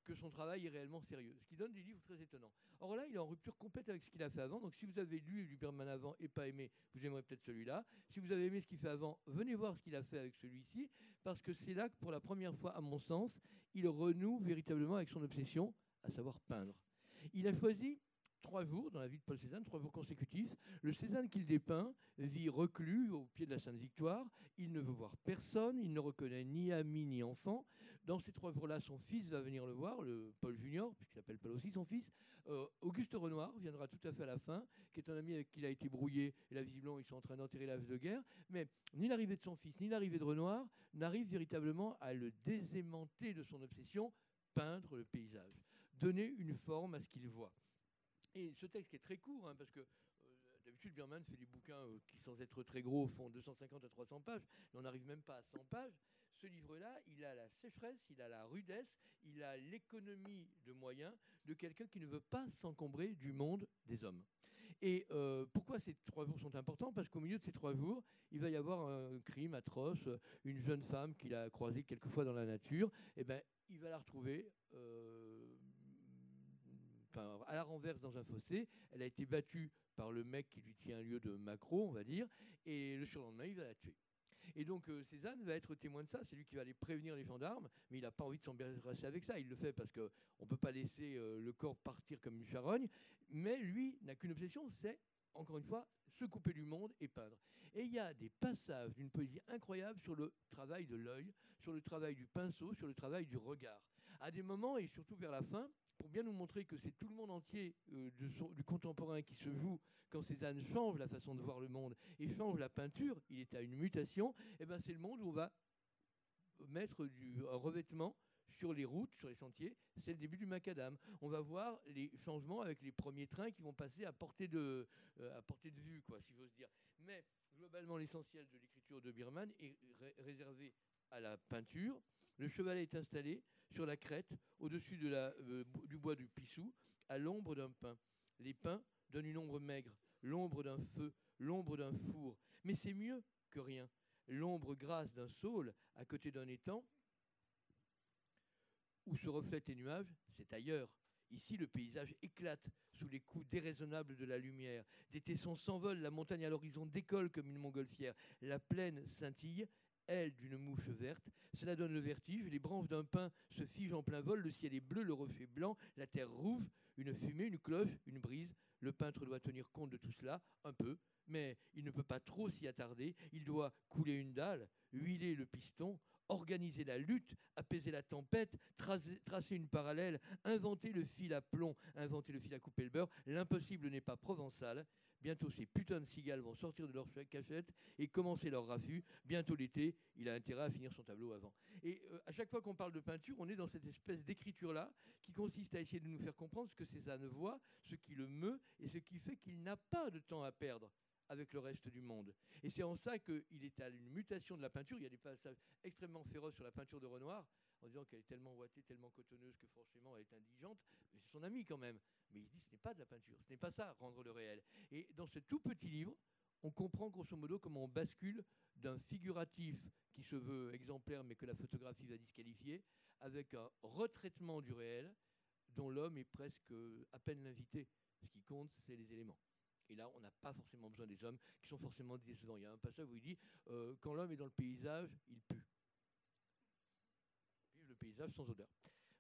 [0.06, 2.52] que son travail est réellement sérieux, ce qui donne des livres très étonnants.
[2.80, 4.60] Or là, il est en rupture complète avec ce qu'il a fait avant.
[4.60, 7.84] Donc si vous avez lu Liberman avant et pas aimé, vous aimerez peut-être celui-là.
[8.08, 10.36] Si vous avez aimé ce qu'il fait avant, venez voir ce qu'il a fait avec
[10.36, 10.90] celui-ci,
[11.24, 13.42] parce que c'est là que pour la première fois, à mon sens,
[13.74, 16.76] il renoue véritablement avec son obsession, à savoir peindre.
[17.34, 18.00] Il a choisi
[18.46, 20.56] trois jours dans la vie de Paul Cézanne, trois jours consécutifs.
[20.84, 24.24] Le Cézanne qu'il dépeint vit reclus au pied de la Sainte Victoire.
[24.60, 27.66] Il ne veut voir personne, il ne reconnaît ni ami ni enfant.
[28.06, 31.40] Dans ces trois jours-là, son fils va venir le voir, le Paul Junior, puisqu'il s'appelle
[31.40, 32.12] Paul aussi son fils.
[32.48, 35.50] Euh, Auguste Renoir viendra tout à fait à la fin, qui est un ami avec
[35.50, 36.36] qui il a été brouillé.
[36.52, 38.22] Et là, visiblement, ils sont en train d'enterrer l'âge de guerre.
[38.52, 43.34] Mais ni l'arrivée de son fils, ni l'arrivée de Renoir n'arrivent véritablement à le désaimanter
[43.34, 44.14] de son obsession,
[44.54, 45.66] peindre le paysage,
[46.00, 47.52] donner une forme à ce qu'il voit.
[48.36, 49.86] Et ce texte qui est très court, hein, parce que euh,
[50.66, 54.20] d'habitude, Birman fait des bouquins euh, qui, sans être très gros, font 250 à 300
[54.20, 56.02] pages, mais on n'arrive même pas à 100 pages.
[56.34, 61.14] Ce livre-là, il a la sécheresse, il a la rudesse, il a l'économie de moyens
[61.46, 64.22] de quelqu'un qui ne veut pas s'encombrer du monde des hommes.
[64.82, 66.92] Et euh, pourquoi ces trois jours sont importants?
[66.92, 70.10] Parce qu'au milieu de ces trois jours, il va y avoir un crime atroce,
[70.44, 72.92] une jeune femme qu'il a croisée quelquefois dans la nature.
[73.16, 74.52] Et eh ben, il va la retrouver
[77.18, 78.68] à la renverse dans un fossé.
[78.92, 82.04] Elle a été battue par le mec qui lui tient lieu de macro, on va
[82.04, 82.28] dire,
[82.66, 83.96] et le surlendemain, il va la tuer.
[84.56, 87.16] Et donc euh, Cézanne va être témoin de ça, c'est lui qui va aller prévenir
[87.16, 89.92] les gendarmes, mais il n'a pas envie de s'embarrasser avec ça, il le fait parce
[89.92, 90.10] qu'on
[90.42, 92.88] ne peut pas laisser euh, le corps partir comme une charogne,
[93.30, 95.00] mais lui n'a qu'une obsession, c'est,
[95.34, 97.38] encore une fois, se couper du monde et peindre.
[97.74, 101.74] Et il y a des passages d'une poésie incroyable sur le travail de l'œil, sur
[101.74, 103.82] le travail du pinceau, sur le travail du regard.
[104.22, 107.08] À des moments, et surtout vers la fin, pour bien nous montrer que c'est tout
[107.08, 108.10] le monde entier euh,
[108.52, 112.28] du contemporain qui se joue quand Cézanne change la façon de voir le monde et
[112.28, 115.30] change la peinture, il est à une mutation, et eh ben c'est le monde où
[115.30, 115.52] on va
[116.70, 118.16] mettre du, un revêtement
[118.48, 120.98] sur les routes, sur les sentiers, c'est le début du macadam.
[121.22, 124.88] On va voir les changements avec les premiers trains qui vont passer à portée de,
[125.20, 126.68] euh, à portée de vue, quoi, si j'ose dire.
[127.00, 129.76] Mais globalement, l'essentiel de l'écriture de Birman est
[130.20, 130.74] réservé
[131.12, 132.02] à la peinture.
[132.38, 133.42] Le chevalet est installé,
[133.72, 136.74] sur la crête, au-dessus euh, du bois du Pissou,
[137.10, 137.98] à l'ombre d'un pin.
[138.40, 142.38] Les pins donnent une ombre maigre, l'ombre d'un feu, l'ombre d'un four.
[142.64, 143.90] Mais c'est mieux que rien.
[144.28, 146.84] L'ombre grasse d'un saule à côté d'un étang,
[149.06, 150.90] où se reflètent les nuages, c'est ailleurs.
[151.32, 154.84] Ici, le paysage éclate sous les coups déraisonnables de la lumière.
[155.12, 158.14] Des tessons s'envolent, la montagne à l'horizon décolle comme une montgolfière.
[158.42, 159.68] La plaine scintille,
[160.08, 161.30] elle d'une mouche verte.
[161.54, 162.48] Cela donne le vertige.
[162.50, 164.42] Les branches d'un pin se figent en plein vol.
[164.42, 168.20] Le ciel est bleu, le rocher blanc, la terre rouge, une fumée, une cloche, une
[168.20, 168.54] brise.
[168.82, 172.20] Le peintre doit tenir compte de tout cela, un peu, mais il ne peut pas
[172.20, 173.16] trop s'y attarder.
[173.32, 179.20] Il doit couler une dalle, huiler le piston, organiser la lutte, apaiser la tempête, tracer,
[179.56, 183.10] une parallèle, inventer le fil à plomb, inventer le fil à couper le beurre.
[183.26, 184.86] L'impossible n'est pas provençal.
[185.26, 189.04] Bientôt, ces putains de cigales vont sortir de leur cachette et commencer leur raffut.
[189.24, 191.52] Bientôt l'été, il a intérêt à finir son tableau avant.
[191.82, 194.94] Et euh, à chaque fois qu'on parle de peinture, on est dans cette espèce d'écriture-là
[195.24, 198.28] qui consiste à essayer de nous faire comprendre ce que Cézanne voit, ce qui le
[198.28, 200.92] meut et ce qui fait qu'il n'a pas de temps à perdre
[201.30, 202.32] avec le reste du monde.
[202.62, 204.98] Et c'est en ça qu'il est à une mutation de la peinture.
[204.98, 207.48] Il y a des passages extrêmement féroces sur la peinture de Renoir,
[207.82, 210.80] en disant qu'elle est tellement ouatée, tellement cotonneuse que forcément elle est indigente.
[211.12, 212.00] C'est son ami quand même.
[212.32, 214.24] Mais il se dit ce n'est pas de la peinture, ce n'est pas ça, rendre
[214.24, 214.62] le réel.
[214.92, 216.16] Et dans ce tout petit livre,
[216.64, 218.44] on comprend grosso modo comment on bascule
[218.76, 219.78] d'un figuratif
[220.12, 222.84] qui se veut exemplaire mais que la photographie va disqualifier,
[223.22, 225.14] avec un retraitement du réel
[225.70, 226.74] dont l'homme est presque
[227.12, 227.88] à peine l'invité.
[228.22, 229.38] Ce qui compte, c'est les éléments.
[229.90, 232.58] Et là, on n'a pas forcément besoin des hommes qui sont forcément décevants.
[232.58, 233.38] Il y a un passage où il dit
[233.70, 235.62] euh, Quand l'homme est dans le paysage, il pue.
[238.06, 238.68] Paysage sans odeur.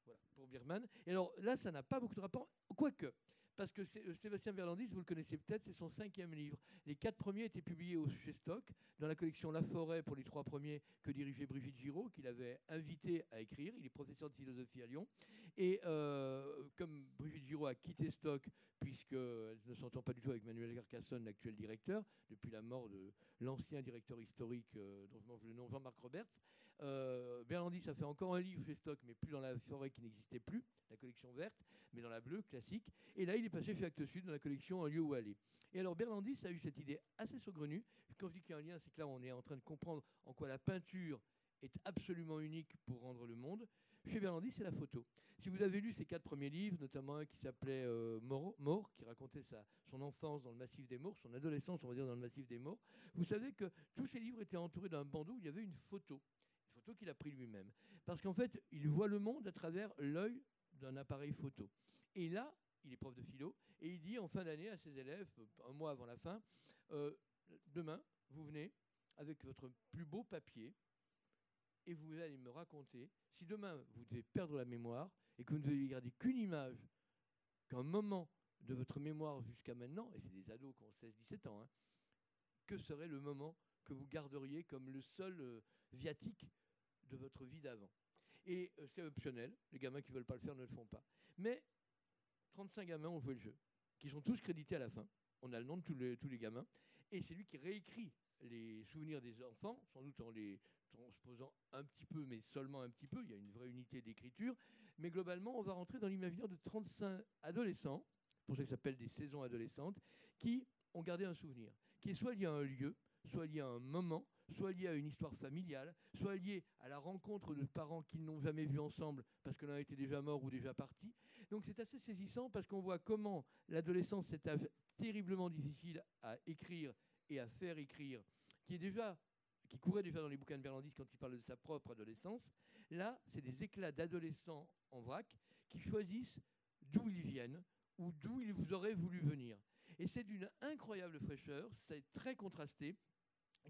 [0.03, 0.87] Voilà, pour Birman.
[1.07, 3.11] Et alors là, ça n'a pas beaucoup de rapport, quoique.
[3.55, 6.57] Parce que euh, Sébastien Verlandis, vous le connaissez peut-être, c'est son cinquième livre.
[6.85, 8.63] Les quatre premiers étaient publiés au chez Stock,
[8.99, 12.59] dans la collection La Forêt pour les trois premiers que dirigeait Brigitte Giraud, qu'il avait
[12.67, 13.73] invité à écrire.
[13.77, 15.07] Il est professeur de philosophie à Lyon.
[15.57, 18.45] Et euh, comme Brigitte Giraud a quitté Stock,
[18.81, 23.13] puisqu'elle ne s'entend pas du tout avec Manuel Carcassonne, l'actuel directeur, depuis la mort de
[23.39, 26.27] l'ancien directeur historique, euh, dont je m'en le nom, Jean-Marc Roberts,
[26.81, 30.39] euh, Berlandis fait encore un livre chez Stock, mais plus dans la forêt qui n'existait
[30.39, 32.88] plus, la collection verte, mais dans la bleue, classique.
[33.15, 35.38] Et là, il est passé chez Actes Sud, dans la collection Un lieu où aller.
[35.73, 37.84] Et alors, Berlandis a eu cette idée assez saugrenue.
[38.18, 39.57] Quand je dis qu'il y a un lien, c'est que là, on est en train
[39.57, 41.19] de comprendre en quoi la peinture
[41.61, 43.68] est absolument unique pour rendre le monde.
[44.06, 45.06] Chez Berlandis, c'est la photo.
[45.39, 49.03] Si vous avez lu ses quatre premiers livres, notamment un qui s'appelait euh, Mort, qui
[49.03, 52.15] racontait sa, son enfance dans le massif des Morts, son adolescence, on va dire, dans
[52.15, 52.80] le massif des Morts,
[53.15, 55.76] vous savez que tous ces livres étaient entourés d'un bandeau où il y avait une
[55.89, 56.22] photo
[56.93, 57.69] qu'il a pris lui-même.
[58.05, 60.41] Parce qu'en fait, il voit le monde à travers l'œil
[60.73, 61.69] d'un appareil photo.
[62.13, 64.97] Et là, il est prof de philo, et il dit en fin d'année à ses
[64.97, 65.27] élèves,
[65.67, 66.41] un mois avant la fin,
[66.91, 67.13] euh,
[67.67, 68.71] demain, vous venez
[69.17, 70.73] avec votre plus beau papier,
[71.87, 75.59] et vous allez me raconter, si demain vous devez perdre la mémoire, et que vous
[75.59, 76.87] ne devez garder qu'une image,
[77.67, 78.29] qu'un moment
[78.61, 81.69] de votre mémoire jusqu'à maintenant, et c'est des ados qui ont 16-17 ans, hein,
[82.65, 85.61] que serait le moment que vous garderiez comme le seul euh,
[85.93, 86.47] viatique
[87.10, 87.90] de votre vie d'avant.
[88.45, 90.86] Et euh, c'est optionnel, les gamins qui ne veulent pas le faire ne le font
[90.86, 91.03] pas.
[91.38, 91.64] Mais
[92.52, 93.56] 35 gamins ont joué le jeu,
[93.98, 95.07] qui sont tous crédités à la fin.
[95.41, 96.65] On a le nom de tous les, gamins.
[97.11, 98.11] Et c'est lui qui réécrit
[98.41, 100.60] les souvenirs des enfants, sans doute en les
[100.95, 103.22] transposant un petit peu, mais seulement un petit peu.
[103.23, 104.56] Il y a une vraie unité d'écriture.
[104.98, 108.06] Mais globalement, on va rentrer dans l'imaginaire de 35 adolescents,
[108.45, 109.99] pour ça que ça s'appelle des saisons adolescentes,
[110.38, 112.95] qui ont gardé un souvenir, qui est soit lié à un lieu,
[113.26, 116.97] soit lié à un moment, soit lié à une histoire familiale, soit lié à la
[116.97, 120.49] rencontre de parents qu'ils n'ont jamais vus ensemble parce que l'un était déjà mort ou
[120.49, 121.13] déjà parti.
[121.49, 124.49] Donc c'est assez saisissant parce qu'on voit comment l'adolescence, c'est
[124.97, 126.93] terriblement difficile à écrire
[127.30, 128.22] et à faire écrire,
[128.65, 129.17] qui est déjà
[129.67, 132.47] qui courait déjà dans les bouquins de Berlandis quand il parle de sa propre adolescence.
[132.91, 135.26] Là, c'est des éclats d'adolescents en vrac
[135.67, 136.39] qui choisissent
[136.81, 137.63] d'où ils viennent
[137.97, 139.57] ou d'où ils vous auraient voulu venir.
[139.97, 142.95] Et c'est d'une incroyable fraîcheur, c'est très contrasté.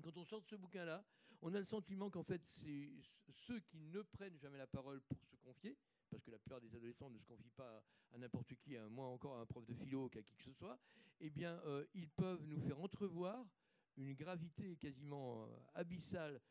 [0.01, 1.03] Quand on sort de ce bouquin-là,
[1.41, 2.91] on a le sentiment qu'en fait, c'est
[3.29, 5.77] ceux qui ne prennent jamais la parole pour se confier,
[6.09, 9.07] parce que la plupart des adolescents ne se confient pas à n'importe qui, à moins
[9.07, 10.79] encore à un prof de philo qu'à qui que ce soit,
[11.19, 13.45] eh bien, euh, ils peuvent nous faire entrevoir
[13.97, 16.41] une gravité quasiment euh, abyssale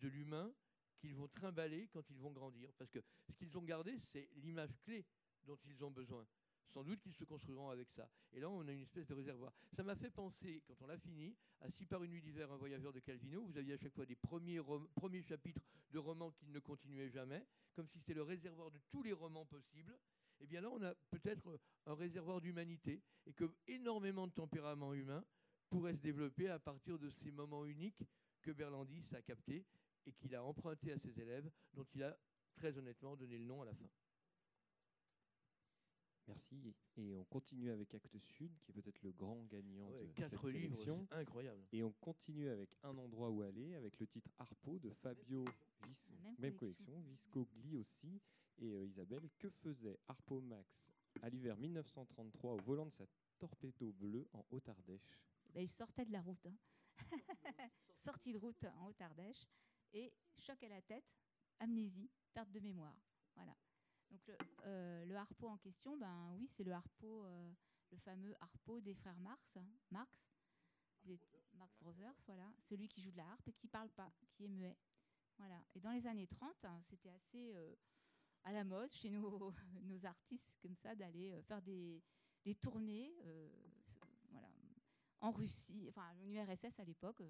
[0.00, 0.52] de l'humain
[0.98, 2.72] qu'ils vont trimballer quand ils vont grandir.
[2.78, 5.04] Parce que ce qu'ils ont gardé, c'est l'image clé
[5.44, 6.26] dont ils ont besoin.
[6.72, 8.08] Sans doute qu'ils se construiront avec ça.
[8.32, 9.52] Et là, on a une espèce de réservoir.
[9.72, 12.56] Ça m'a fait penser, quand on l'a fini, à Si par une nuit d'hiver, un
[12.56, 14.58] voyageur de Calvino, vous aviez à chaque fois des premiers,
[14.94, 19.02] premiers chapitres de romans qui ne continuaient jamais, comme si c'était le réservoir de tous
[19.02, 19.92] les romans possibles.
[20.40, 24.94] Et eh bien là, on a peut-être un réservoir d'humanité et que énormément de tempéraments
[24.94, 25.24] humains
[25.68, 28.02] pourraient se développer à partir de ces moments uniques
[28.40, 29.66] que Berlandis a captés
[30.06, 32.18] et qu'il a empruntés à ses élèves, dont il a
[32.54, 33.88] très honnêtement donné le nom à la fin.
[36.28, 36.74] Merci.
[36.96, 40.54] Et on continue avec Actes Sud, qui est peut-être le grand gagnant de quatre cette
[40.54, 41.06] livres, sélection.
[41.10, 41.60] incroyable.
[41.72, 45.44] Et on continue avec Un endroit où aller, avec le titre Harpo de Fabio,
[45.86, 46.02] Vis
[46.38, 48.20] même, collection, Viscogli aussi.
[48.58, 50.86] Et euh, Isabelle, que faisait Harpo Max
[51.22, 53.04] à l'hiver 1933 au volant de sa
[53.38, 55.18] Torpedo bleue en Haute-Ardèche?
[55.52, 56.46] Ben, Il sortait de la route.
[56.46, 56.56] Hein.
[57.96, 59.46] Sortie de route en Haute-Ardèche.
[59.92, 61.04] Et choc à la tête,
[61.58, 62.96] amnésie, perte de mémoire.
[63.34, 63.54] Voilà.
[64.12, 64.36] Donc le,
[64.66, 67.52] euh, harpeau en question, ben oui, c'est le harpeau, euh,
[67.90, 70.28] le fameux harpeau des frères Marx, hein, Marx,
[71.54, 74.48] Marx Brothers, voilà, celui qui joue de la harpe et qui parle pas, qui est
[74.48, 74.76] muet.
[75.38, 75.64] Voilà.
[75.74, 77.74] Et dans les années 30, hein, c'était assez euh,
[78.44, 82.02] à la mode chez nos, nos artistes comme ça d'aller faire des,
[82.44, 83.14] des tournées,
[84.30, 84.48] voilà,
[85.20, 87.22] en Russie, enfin l'URSS à l'époque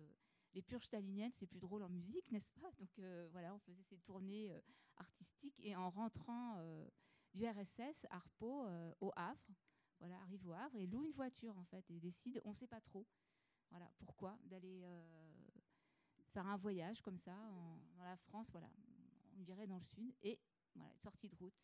[0.54, 2.70] les purges staliniennes, c'est plus drôle en musique, n'est-ce pas?
[2.78, 4.60] Donc euh, voilà, on faisait ces tournées euh,
[4.96, 6.86] artistiques et en rentrant euh,
[7.34, 8.66] du RSS, Arpo,
[9.00, 9.54] au Havre,
[9.98, 12.66] voilà, arrive au Havre et loue une voiture en fait et décide, on ne sait
[12.66, 13.06] pas trop,
[13.70, 14.84] voilà, pourquoi, d'aller
[16.28, 17.34] faire un voyage comme ça
[17.96, 18.68] dans la France, voilà,
[19.38, 20.38] on dirait dans le sud et
[20.74, 21.58] voilà, sortie de route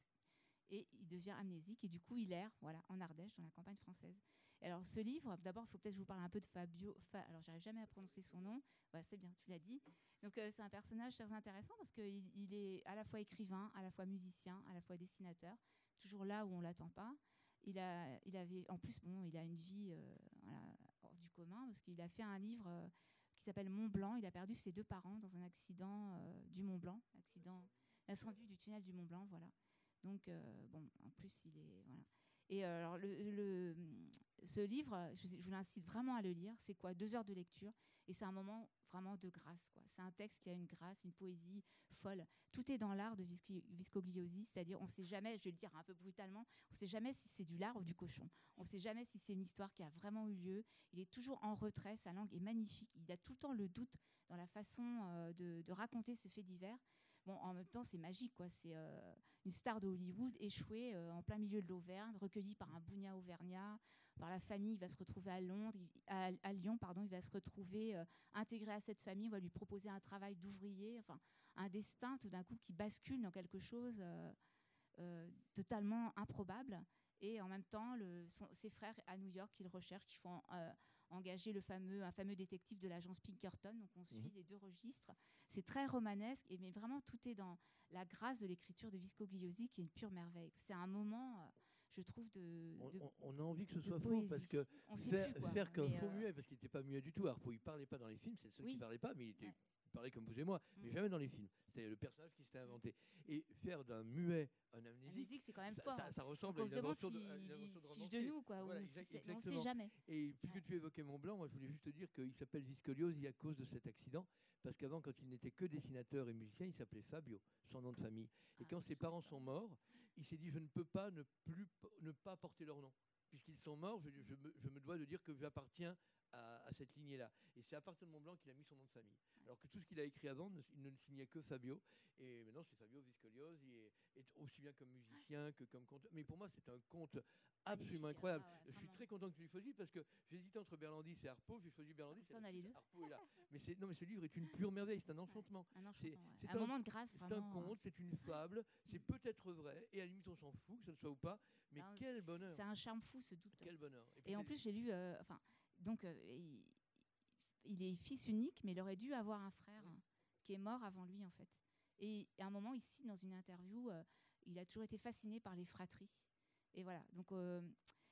[0.70, 3.76] et il devient amnésique et du coup il erre voilà, en Ardèche, dans la campagne
[3.76, 4.22] française.
[4.66, 6.96] Alors ce livre, d'abord il faut peut-être que je vous parle un peu de Fabio,
[7.12, 8.62] alors j'arrive jamais à prononcer son nom,
[9.02, 9.80] c'est bien, tu l'as dit.
[10.22, 13.70] Donc euh, c'est un personnage très intéressant parce qu'il il est à la fois écrivain,
[13.74, 15.56] à la fois musicien, à la fois dessinateur,
[15.98, 17.14] toujours là où on l'attend pas.
[17.64, 20.16] Il a, il avait, en plus, bon, il a une vie euh,
[21.02, 22.88] hors du commun parce qu'il a fait un livre euh,
[23.36, 24.16] qui s'appelle Mont Blanc.
[24.16, 26.20] Il a perdu ses deux parents dans un accident
[26.50, 27.64] du Mont Blanc, accident
[28.08, 29.50] incendie du tunnel du Mont Blanc, voilà.
[30.02, 30.30] Donc,
[30.70, 31.84] bon, en plus, il est.
[32.48, 33.76] Et alors, le,
[34.44, 36.54] ce livre, je, vous incite vraiment à le lire.
[36.58, 36.94] C'est quoi?
[36.94, 37.72] Deux heures de lecture.
[38.06, 39.78] Et c'est un moment vraiment de grâce.
[39.88, 41.62] C'est un texte qui a une grâce, une poésie
[41.98, 42.24] folle.
[42.52, 45.74] Tout est dans l'art de Viscogliosi, c'est-à-dire on ne sait jamais, je vais le dire
[45.74, 48.28] un peu brutalement, on ne sait jamais si c'est du lard ou du cochon.
[48.56, 50.64] On ne sait jamais si c'est une histoire qui a vraiment eu lieu.
[50.92, 52.90] Il est toujours en retrait, sa langue est magnifique.
[52.96, 53.94] Il a tout le temps le doute
[54.28, 56.78] dans la façon euh, de, raconter ce fait divers.
[57.26, 58.32] Bon, en même temps, c'est magique.
[58.48, 62.74] C'est euh, une star de Hollywood échouée euh, en plein milieu de l'Auvergne, recueillie par
[62.74, 63.78] un bougnat auvergnat,
[64.18, 64.74] par la famille.
[64.74, 67.02] Il va se retrouver à Londres, à, Lyon, pardon.
[67.02, 68.04] Il va se retrouver euh,
[68.34, 69.28] intégré à cette famille.
[69.28, 71.18] On va lui proposer un travail d'ouvrier, enfin,
[71.56, 74.02] un destin tout d'un coup qui bascule dans quelque chose
[75.54, 76.80] totalement improbable.
[77.20, 80.42] Et en même temps, le, ses frères à New York qu'il recherche, qui font
[81.10, 83.74] engager le fameux, un fameux détective de l'agence Pinkerton.
[83.74, 84.34] Donc on suit mhm.
[84.34, 85.10] les deux registres.
[85.48, 87.58] C'est très romanesque, et, mais vraiment tout est dans
[87.90, 90.52] la grâce de l'écriture de Viscogliosi qui est une pure merveille.
[90.56, 91.50] C'est un moment, euh,
[91.96, 92.76] je trouve, de,
[93.20, 94.64] on, a envie que ce soit faux parce que
[94.96, 97.26] faire, faire qu'un faux euh, muet, parce qu'il n'était pas muet du tout.
[97.26, 99.30] Alors, il parlait pas dans les films, c'est le seul qui parlait pas, mais il
[99.30, 99.52] était
[99.88, 100.92] parlait comme vous et moi, mais mm.
[100.92, 101.48] jamais dans les films.
[101.66, 102.94] C'était le personnage qui s'était inventé.
[103.28, 105.96] Et faire d'un muet un amnésique, c'est quand même fort.
[106.10, 108.64] Ça, ressemble à une invention de, de nous, quoi.
[108.64, 109.90] on ne sait jamais.
[110.08, 113.26] Et puisque tu évoquais Mont Blanc, moi je voulais juste te dire qu'il s'appelle Viscoliosi
[113.26, 114.26] à cause de cet accident,
[114.62, 117.40] parce qu'avant, quand il n'était que dessinateur et musicien, il s'appelait Fabio,
[117.70, 118.28] son nom de famille.
[118.58, 119.70] Et ah, quand ses parents sont morts,
[120.18, 121.66] il s'est dit je ne peux pas ne plus
[122.02, 122.92] ne pas porter leur nom.
[123.28, 125.96] Puisqu'ils sont morts, je, je, me, dois de dire que j'appartiens
[126.32, 127.30] à, cette lignée-là.
[127.56, 129.16] Et c'est à partir de Mont Blanc qu'il a mis son nom de famille.
[129.44, 131.80] Alors que tout ce qu'il a écrit avant, il ne signait que Fabio.
[132.20, 133.74] Et maintenant, c'est Fabio Viscoliosi,
[134.16, 136.06] et, aussi bien comme musicien que comme conte.
[136.12, 137.18] Mais pour moi, c'est un conte
[137.64, 138.44] absolument incroyable.
[138.48, 141.28] Ah je suis très content que tu l'aies choisi parce que j'hésitais entre Berlandis et
[141.28, 141.60] Harpo.
[141.60, 142.24] J'ai choisi Berlandis.
[142.24, 142.72] Ça, on a les deux.
[142.74, 143.20] Harpo est là.
[143.52, 145.00] Mais non, mais ce livre est une pure merveille.
[145.00, 145.66] C'est un enchantement.
[146.00, 146.16] c'est
[146.48, 147.10] un, moment de grâce.
[147.10, 148.64] C'est un conte, c'est une fable.
[148.90, 149.88] C'est peut-être vrai.
[149.92, 151.38] Et à la limite, on s'en fout que ce soit ou pas.
[151.70, 152.54] Mais quel bonheur.
[152.56, 153.54] C'est un charme fou, ce doute.
[153.60, 154.04] Quel bonheur.
[154.24, 154.90] Et, en plus, j'ai lu.
[154.90, 155.16] Euh,
[155.80, 156.14] donc, euh,
[157.64, 159.84] il, est fils unique, mais il aurait dû avoir un frère
[160.40, 161.48] qui est mort avant lui, en fait.
[162.00, 164.02] Et à un moment, ici, dans une interview, euh,
[164.46, 166.10] il a toujours été fasciné par les fratries.
[166.74, 167.02] Et voilà.
[167.12, 167.32] Donc,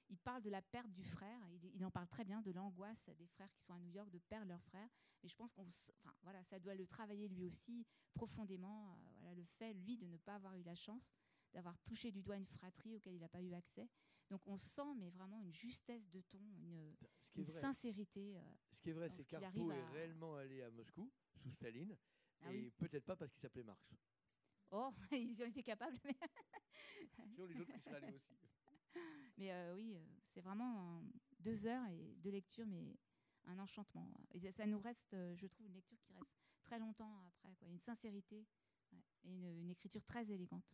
[0.08, 1.40] il parle de la perte du frère.
[1.74, 4.18] Il, en parle très bien de l'angoisse des frères qui sont à New York de
[4.18, 4.88] perdre leur frère.
[5.22, 8.98] Et je pense qu'on, enfin, voilà, ça doit le travailler lui aussi profondément.
[9.18, 11.12] voilà, le fait, lui, de ne pas avoir eu la chance
[11.56, 13.88] d'avoir touché du doigt une fratrie auquel il n'a pas eu accès.
[14.30, 16.94] Donc on sent, mais vraiment une justesse de ton, une,
[17.44, 18.36] sincérité.
[18.36, 18.40] Euh,
[18.72, 21.10] Ce qui est vrai, c'est qu'Arpo est réellement allé à Moscou
[21.42, 21.96] sous Staline,
[22.40, 23.82] ah et peut-être pas parce qu'il s'appelait Marx.
[24.70, 25.98] Oh, ils ont été capables.
[26.04, 26.14] Mais
[27.26, 28.34] les autres, ils seraient allés aussi.
[29.38, 31.02] Mais euh, oui, euh, c'est vraiment
[31.40, 32.96] deux heures et deux lectures, mais
[33.44, 34.10] un enchantement.
[34.32, 36.32] Et ça nous reste, je trouve, une lecture qui reste
[36.62, 37.54] très longtemps après.
[37.56, 37.68] Quoi.
[37.68, 38.46] Une sincérité
[39.24, 40.64] et une écriture très élégante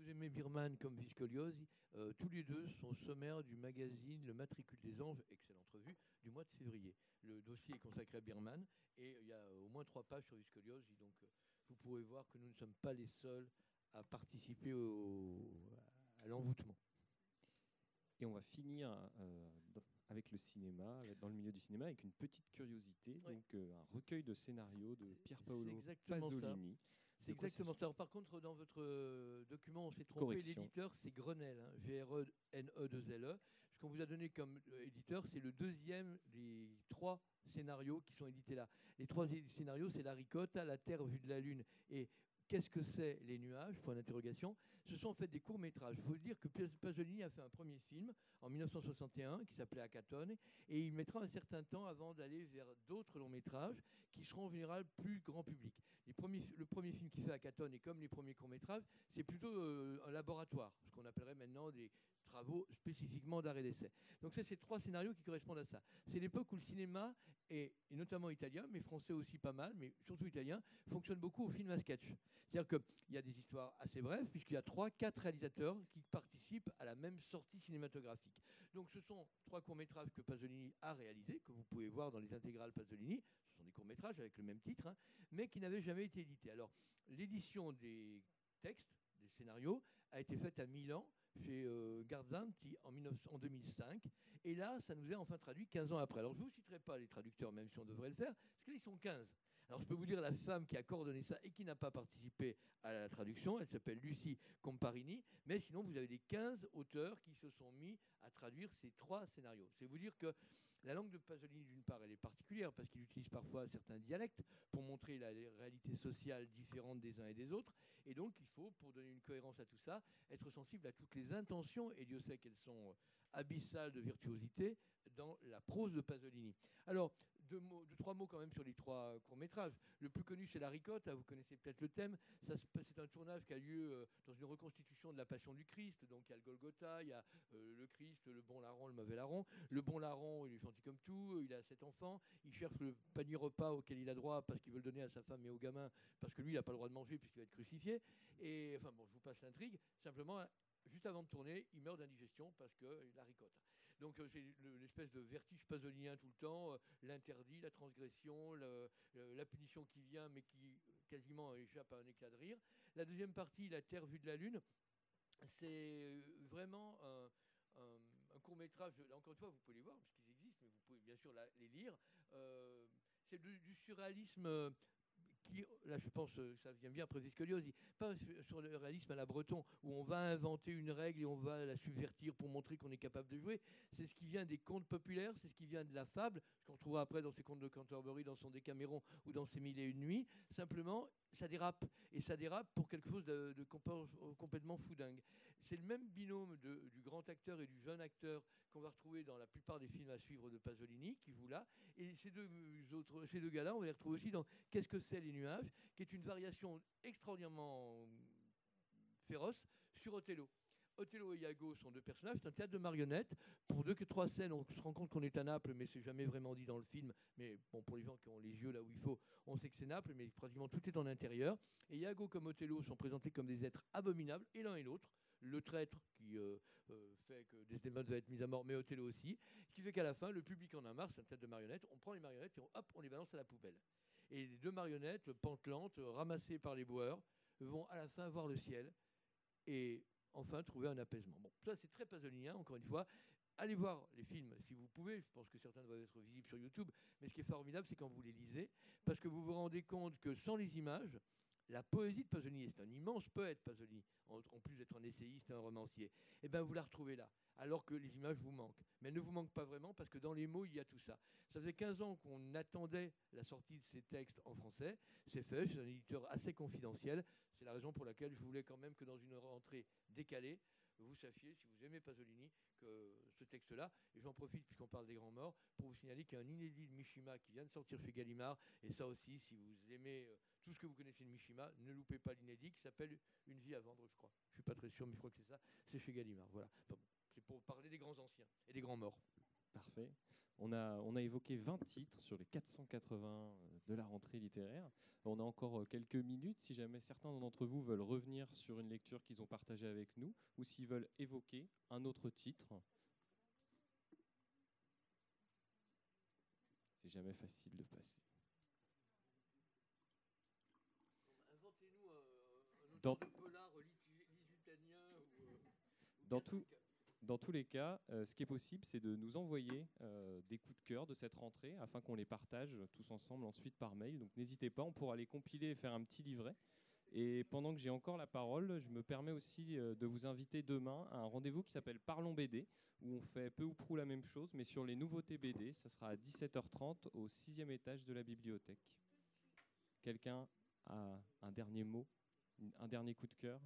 [0.00, 4.78] vous aimez Birman comme Viscoliosi, euh, tous les deux sont sommaires du magazine Le Matricule
[4.82, 6.94] des Anges, excellente revue, du mois de février.
[7.22, 8.64] Le dossier est consacré à Birman
[8.96, 11.26] et il y a au moins trois pages sur Viscoliosi, donc euh,
[11.68, 13.46] vous pourrez voir que nous ne sommes pas les seuls
[13.92, 15.36] à participer au,
[16.22, 16.76] à l'envoûtement.
[18.20, 18.90] Et on va finir
[20.08, 24.22] avec le cinéma, dans le milieu du cinéma, avec une petite curiosité, donc un recueil
[24.22, 26.76] de scénarios de Pier Paolo Pasolini.
[27.20, 27.92] C'est exactement ça.
[27.92, 30.40] par contre, dans votre document, on s'est trompé.
[30.40, 33.38] L'éditeur, c'est Grenelle, hein, G-R-E-N-E-2-L-E.
[33.72, 38.26] Ce qu'on vous a donné comme éditeur, c'est le deuxième des trois scénarios qui sont
[38.26, 38.68] édités là.
[38.98, 42.08] Les trois scénarios, c'est La Ricotta, La Terre vue de la Lune et
[42.50, 43.76] Qu'est-ce que c'est les nuages?
[43.76, 45.94] Ce sont en fait des courts-métrages.
[45.98, 48.12] Il faut dire que Pasolini a fait un premier film
[48.42, 50.36] en 1961 qui s'appelait Acatone
[50.68, 54.84] et il mettra un certain temps avant d'aller vers d'autres longs-métrages qui seront en général
[54.96, 55.72] plus grand public.
[56.08, 60.10] Le premier film qu'il fait Acatone et comme les premiers courts-métrages, c'est plutôt euh, un
[60.10, 61.88] laboratoire, ce qu'on appellerait maintenant des
[62.30, 63.90] travaux spécifiquement d'arrêt d'essai.
[64.22, 65.82] Donc c'est ces trois scénarios qui correspondent à ça.
[66.06, 67.14] C'est l'époque où le cinéma,
[67.50, 71.70] et, notamment italien, mais français aussi pas mal, mais surtout italien, fonctionne beaucoup au film
[71.70, 72.14] à sketch.
[72.46, 76.00] C'est-à-dire qu'il y a des histoires assez brèves, puisqu'il y a trois, quatre réalisateurs qui
[76.10, 78.34] participent à la même sortie cinématographique.
[78.72, 82.32] Donc ce sont trois courts-métrages que Pasolini a réalisés, que vous pouvez voir dans les
[82.32, 83.20] intégrales Pasolini.
[83.48, 84.96] Ce sont des courts-métrages avec le même titre, hein,
[85.32, 86.50] mais qui n'avaient jamais été édités.
[86.50, 86.70] Alors
[87.08, 88.22] l'édition des
[88.60, 88.99] textes,
[89.30, 89.82] des scénarios,
[90.12, 91.06] a été faite à Milan
[91.44, 92.92] chez euh, Garzanti en,
[93.30, 94.02] en, 2005.
[94.44, 96.20] Et là, ça nous est enfin traduit 15 ans après.
[96.20, 98.64] Alors, je ne vous citerai pas les traducteurs, même si on devrait le faire, parce
[98.64, 99.28] que là, ils sont 15.
[99.68, 101.92] Alors, je peux vous dire la femme qui a coordonné ça et qui n'a pas
[101.92, 105.22] participé à la traduction, elle s'appelle Lucie Comparini.
[105.46, 109.26] Mais sinon, vous avez les 15 auteurs qui se sont mis à traduire ces trois
[109.26, 109.68] scénarios.
[109.78, 110.34] C'est vous dire que
[110.84, 114.42] la langue de Pasolini, d'une part, elle est particulière parce qu'il utilise parfois certains dialectes
[114.70, 115.28] pour montrer la
[115.58, 117.72] réalité sociale différente des uns et des autres.
[118.06, 121.14] Et donc, il faut, pour donner une cohérence à tout ça, être sensible à toutes
[121.14, 122.94] les intentions, et Dieu sait qu'elles sont
[123.32, 124.76] abyssales de virtuosité,
[125.16, 126.54] dans la prose de Pasolini.
[126.86, 127.12] Alors,
[127.50, 129.76] deux, mots, trois mots quand même sur les trois courts-métrages.
[130.00, 132.16] Le plus connu, c'est La Ricotte, vous connaissez peut-être le thème.
[132.82, 136.04] C'est un tournage qui a lieu euh, dans une reconstitution de la Passion du Christ.
[136.08, 137.22] Donc il y a le Golgotha, il y a
[137.54, 139.44] euh, le Christ, le bon larron, le mauvais larron.
[139.70, 142.94] Le bon larron, il est gentil comme tout, il a sept enfants, il cherche le
[143.12, 145.50] panier repas auquel il a droit parce qu'il veut le donner à sa femme et
[145.50, 145.90] aux gamins,
[146.20, 148.00] parce que lui, il n'a pas le droit de manger puisqu'il va être crucifié.
[148.38, 149.78] Et enfin bon, je vous passe l'intrigue.
[150.02, 150.40] Simplement,
[150.86, 153.52] juste avant de tourner, il meurt d'indigestion parce que la ricotte.
[154.00, 154.42] Donc euh, c'est
[154.80, 160.28] l'espèce de vertige pasolinien tout le temps, euh, l'interdit, la transgression, la punition qui vient
[160.30, 162.58] mais qui quasiment échappe à un éclat de rire.
[162.96, 164.60] La deuxième partie, la Terre vue de la Lune,
[165.46, 167.28] c'est vraiment un,
[168.40, 168.94] court métrage.
[169.14, 171.32] Encore une fois, vous pouvez les voir parce qu'ils existent, mais vous pouvez bien sûr
[171.58, 171.94] les lire.
[172.32, 172.86] Euh,
[173.28, 174.72] c'est du surréalisme
[175.86, 177.64] là je pense, euh, ça vient bien après Viscoliose,
[177.98, 178.12] pas
[178.42, 181.64] sur le réalisme à la breton, où on va inventer une règle et on va
[181.64, 183.60] la subvertir pour montrer qu'on est capable de jouer.
[183.92, 186.66] C'est ce qui vient des contes populaires, c'est ce qui vient de la fable, ce
[186.66, 189.78] qu'on trouvera après dans ses contes de Canterbury, dans son Décaméron ou dans ses Mille
[189.78, 190.26] et une nuits.
[190.50, 191.84] Simplement, ça dérape.
[192.12, 193.54] Et ça dérape pour quelque chose de,
[194.36, 195.20] complètement foudingue.
[195.62, 196.56] C'est le même binôme
[196.92, 198.42] du grand acteur et du jeune acteur
[198.72, 201.66] qu'on va retrouver dans la plupart des films à suivre de Pasolini, qui vous là.
[201.96, 202.48] Et ces deux,
[202.92, 205.70] autres, ces deux gars-là, on va les retrouver aussi dans Qu'est-ce que c'est les nuages,
[205.94, 208.06] qui est une variation extraordinairement
[209.26, 209.66] féroce
[209.96, 210.48] sur Othello.
[210.96, 213.34] Othello et Iago sont deux personnages, c'est un théâtre de marionnettes.
[213.66, 216.02] Pour deux que trois scènes, on se rend compte qu'on est à Naples, mais c'est
[216.02, 217.12] jamais vraiment dit dans le film.
[217.38, 219.68] Mais bon, pour les gens qui ont les yeux là où il faut, on sait
[219.68, 221.56] que c'est Naples, mais pratiquement tout est en intérieur.
[221.88, 225.08] Et Iago comme Othello sont présentés comme des êtres abominables, et l'un et l'autre.
[225.42, 226.58] Le traître qui euh,
[226.90, 229.38] euh, fait que Desdemona va être mise à mort, mais Othello aussi.
[229.66, 231.46] Ce qui fait qu'à la fin, le public en a marre, c'est un théâtre de
[231.46, 231.86] marionnettes.
[231.90, 233.76] On prend les marionnettes et hop, on les balance à la poubelle.
[234.30, 237.18] Et les deux marionnettes, pantelantes, ramassées par les boueurs,
[237.60, 238.92] vont à la fin voir le ciel.
[239.66, 241.36] Et enfin trouver un apaisement.
[241.40, 243.06] Bon, ça c'est très pasolinien, encore une fois.
[243.56, 246.58] Allez voir les films si vous pouvez, je pense que certains doivent être visibles sur
[246.58, 246.90] YouTube,
[247.20, 248.70] mais ce qui est formidable, c'est quand vous les lisez,
[249.04, 251.18] parce que vous vous rendez compte que sans les images,
[251.70, 255.54] la poésie de Pasolini, c'est un immense poète Pasolini, en, plus d'être un essayiste et
[255.54, 256.10] un romancier,
[256.42, 257.28] eh bien vous la retrouvez là,
[257.58, 258.82] alors que les images vous manquent.
[259.00, 260.84] Mais elles ne vous manquent pas vraiment parce que dans les mots, il y a
[260.84, 261.18] tout ça.
[261.48, 264.98] Ça faisait 15 ans qu'on attendait la sortie de ces textes en français.
[265.26, 267.24] C'est fait, c'est un éditeur assez confidentiel.
[267.56, 270.58] C'est la raison pour laquelle je voulais quand même que dans une rentrée décalée,
[271.04, 275.14] vous sachiez, si vous aimez Pasolini, que ce texte-là, et j'en profite puisqu'on parle des
[275.14, 277.70] grands morts, pour vous signaler qu'il y a un inédit de Mishima qui vient de
[277.70, 281.24] sortir chez Gallimard, et ça aussi, si vous aimez euh, tout ce que vous connaissez
[281.24, 283.16] de Mishima, ne loupez pas l'inédit qui s'appelle
[283.46, 284.30] Une vie à vendre, je crois.
[284.48, 285.60] Je suis pas très sûr, mais je crois que c'est ça.
[285.88, 286.46] C'est chez Gallimard.
[286.52, 286.68] Voilà.
[287.34, 289.18] c'est pour parler des grands anciens et des grands morts.
[289.72, 290.10] Parfait.
[290.58, 294.90] On a, on a évoqué 20 titres sur les 480 euh, de la rentrée littéraire.
[295.24, 298.88] On a encore euh, quelques minutes si jamais certains d'entre vous veulent revenir sur une
[298.88, 302.74] lecture qu'ils ont partagée avec nous ou s'ils veulent évoquer un autre titre.
[307.02, 308.20] C'est jamais facile de passer.
[311.50, 313.70] Inventez-nous un, dans, polar
[316.30, 316.64] dans tout,
[317.22, 320.58] Dans tous les cas, euh, ce qui est possible, c'est de nous envoyer euh, des
[320.58, 324.18] coups de cœur de cette rentrée afin qu'on les partage tous ensemble ensuite par mail.
[324.18, 326.56] Donc n'hésitez pas, on pourra les compiler et faire un petit livret.
[327.12, 330.62] Et pendant que j'ai encore la parole, je me permets aussi euh, de vous inviter
[330.62, 332.66] demain à un rendez-vous qui s'appelle Parlons BD,
[333.02, 335.74] où on fait peu ou prou la même chose, mais sur les nouveautés BD.
[335.74, 338.80] Ça sera à 17h30 au sixième étage de la bibliothèque.
[340.02, 340.48] Quelqu'un
[340.86, 342.06] a un dernier mot,
[342.78, 343.60] un dernier coup de cœur?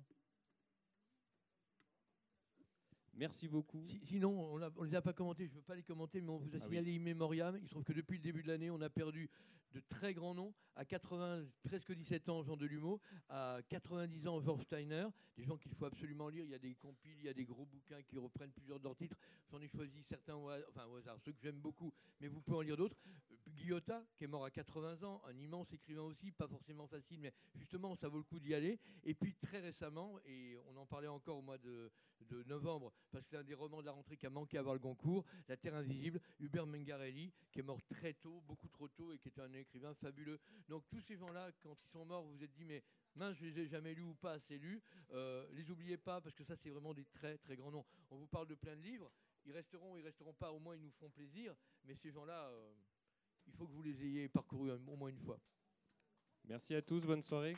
[3.17, 3.87] Merci beaucoup.
[4.03, 6.37] sinon, on ne les a pas commentés, je ne veux pas les commenter, mais on
[6.37, 7.59] vous a ah signalé immémorial.
[7.61, 9.31] Il se trouve que depuis le début de l'année, on a perdu
[9.73, 10.55] de très grands noms.
[10.77, 13.01] À 80, presque 17 ans, Jean Delumeau.
[13.29, 15.07] À 90 ans, George Steiner.
[15.37, 16.45] Des gens qu'il faut absolument lire.
[16.45, 18.85] Il y a des compiles, il y a des gros bouquins qui reprennent plusieurs de
[18.85, 19.17] leurs titres.
[19.51, 22.57] J'en ai choisi certains au, enfin, au hasard, ceux que j'aime beaucoup, mais vous pouvez
[22.57, 22.97] en lire d'autres.
[23.51, 27.33] Guillotta, qui est mort à 80 ans, un immense écrivain aussi, pas forcément facile, mais
[27.55, 28.79] justement, ça vaut le coup d'y aller.
[29.05, 31.91] Et puis très récemment, et on en parlait encore au mois de,
[32.47, 34.75] novembre, parce que c'est un des romans de la rentrée qui a manqué à voir
[34.75, 39.13] le Goncourt, La Terre Invisible, Hubert Mengarelli, qui est mort très tôt, beaucoup trop tôt,
[39.13, 40.41] et qui était un écrivain fabuleux.
[40.69, 42.83] Donc tous ces gens-là, quand ils sont morts, vous vous êtes dit, mais
[43.15, 44.83] mince, je les ai jamais lus ou pas assez lus.
[45.13, 47.85] Euh, les oubliez pas, parce que ça, c'est vraiment des très très grands noms.
[48.11, 49.11] On vous parle de plein de livres.
[49.45, 51.55] Ils resteront, ils resteront pas, au moins ils nous feront plaisir.
[51.85, 52.73] Mais ces gens-là, euh,
[53.47, 55.39] il faut que vous les ayez parcourus au moins une fois.
[56.47, 57.57] Merci à tous, bonne soirée.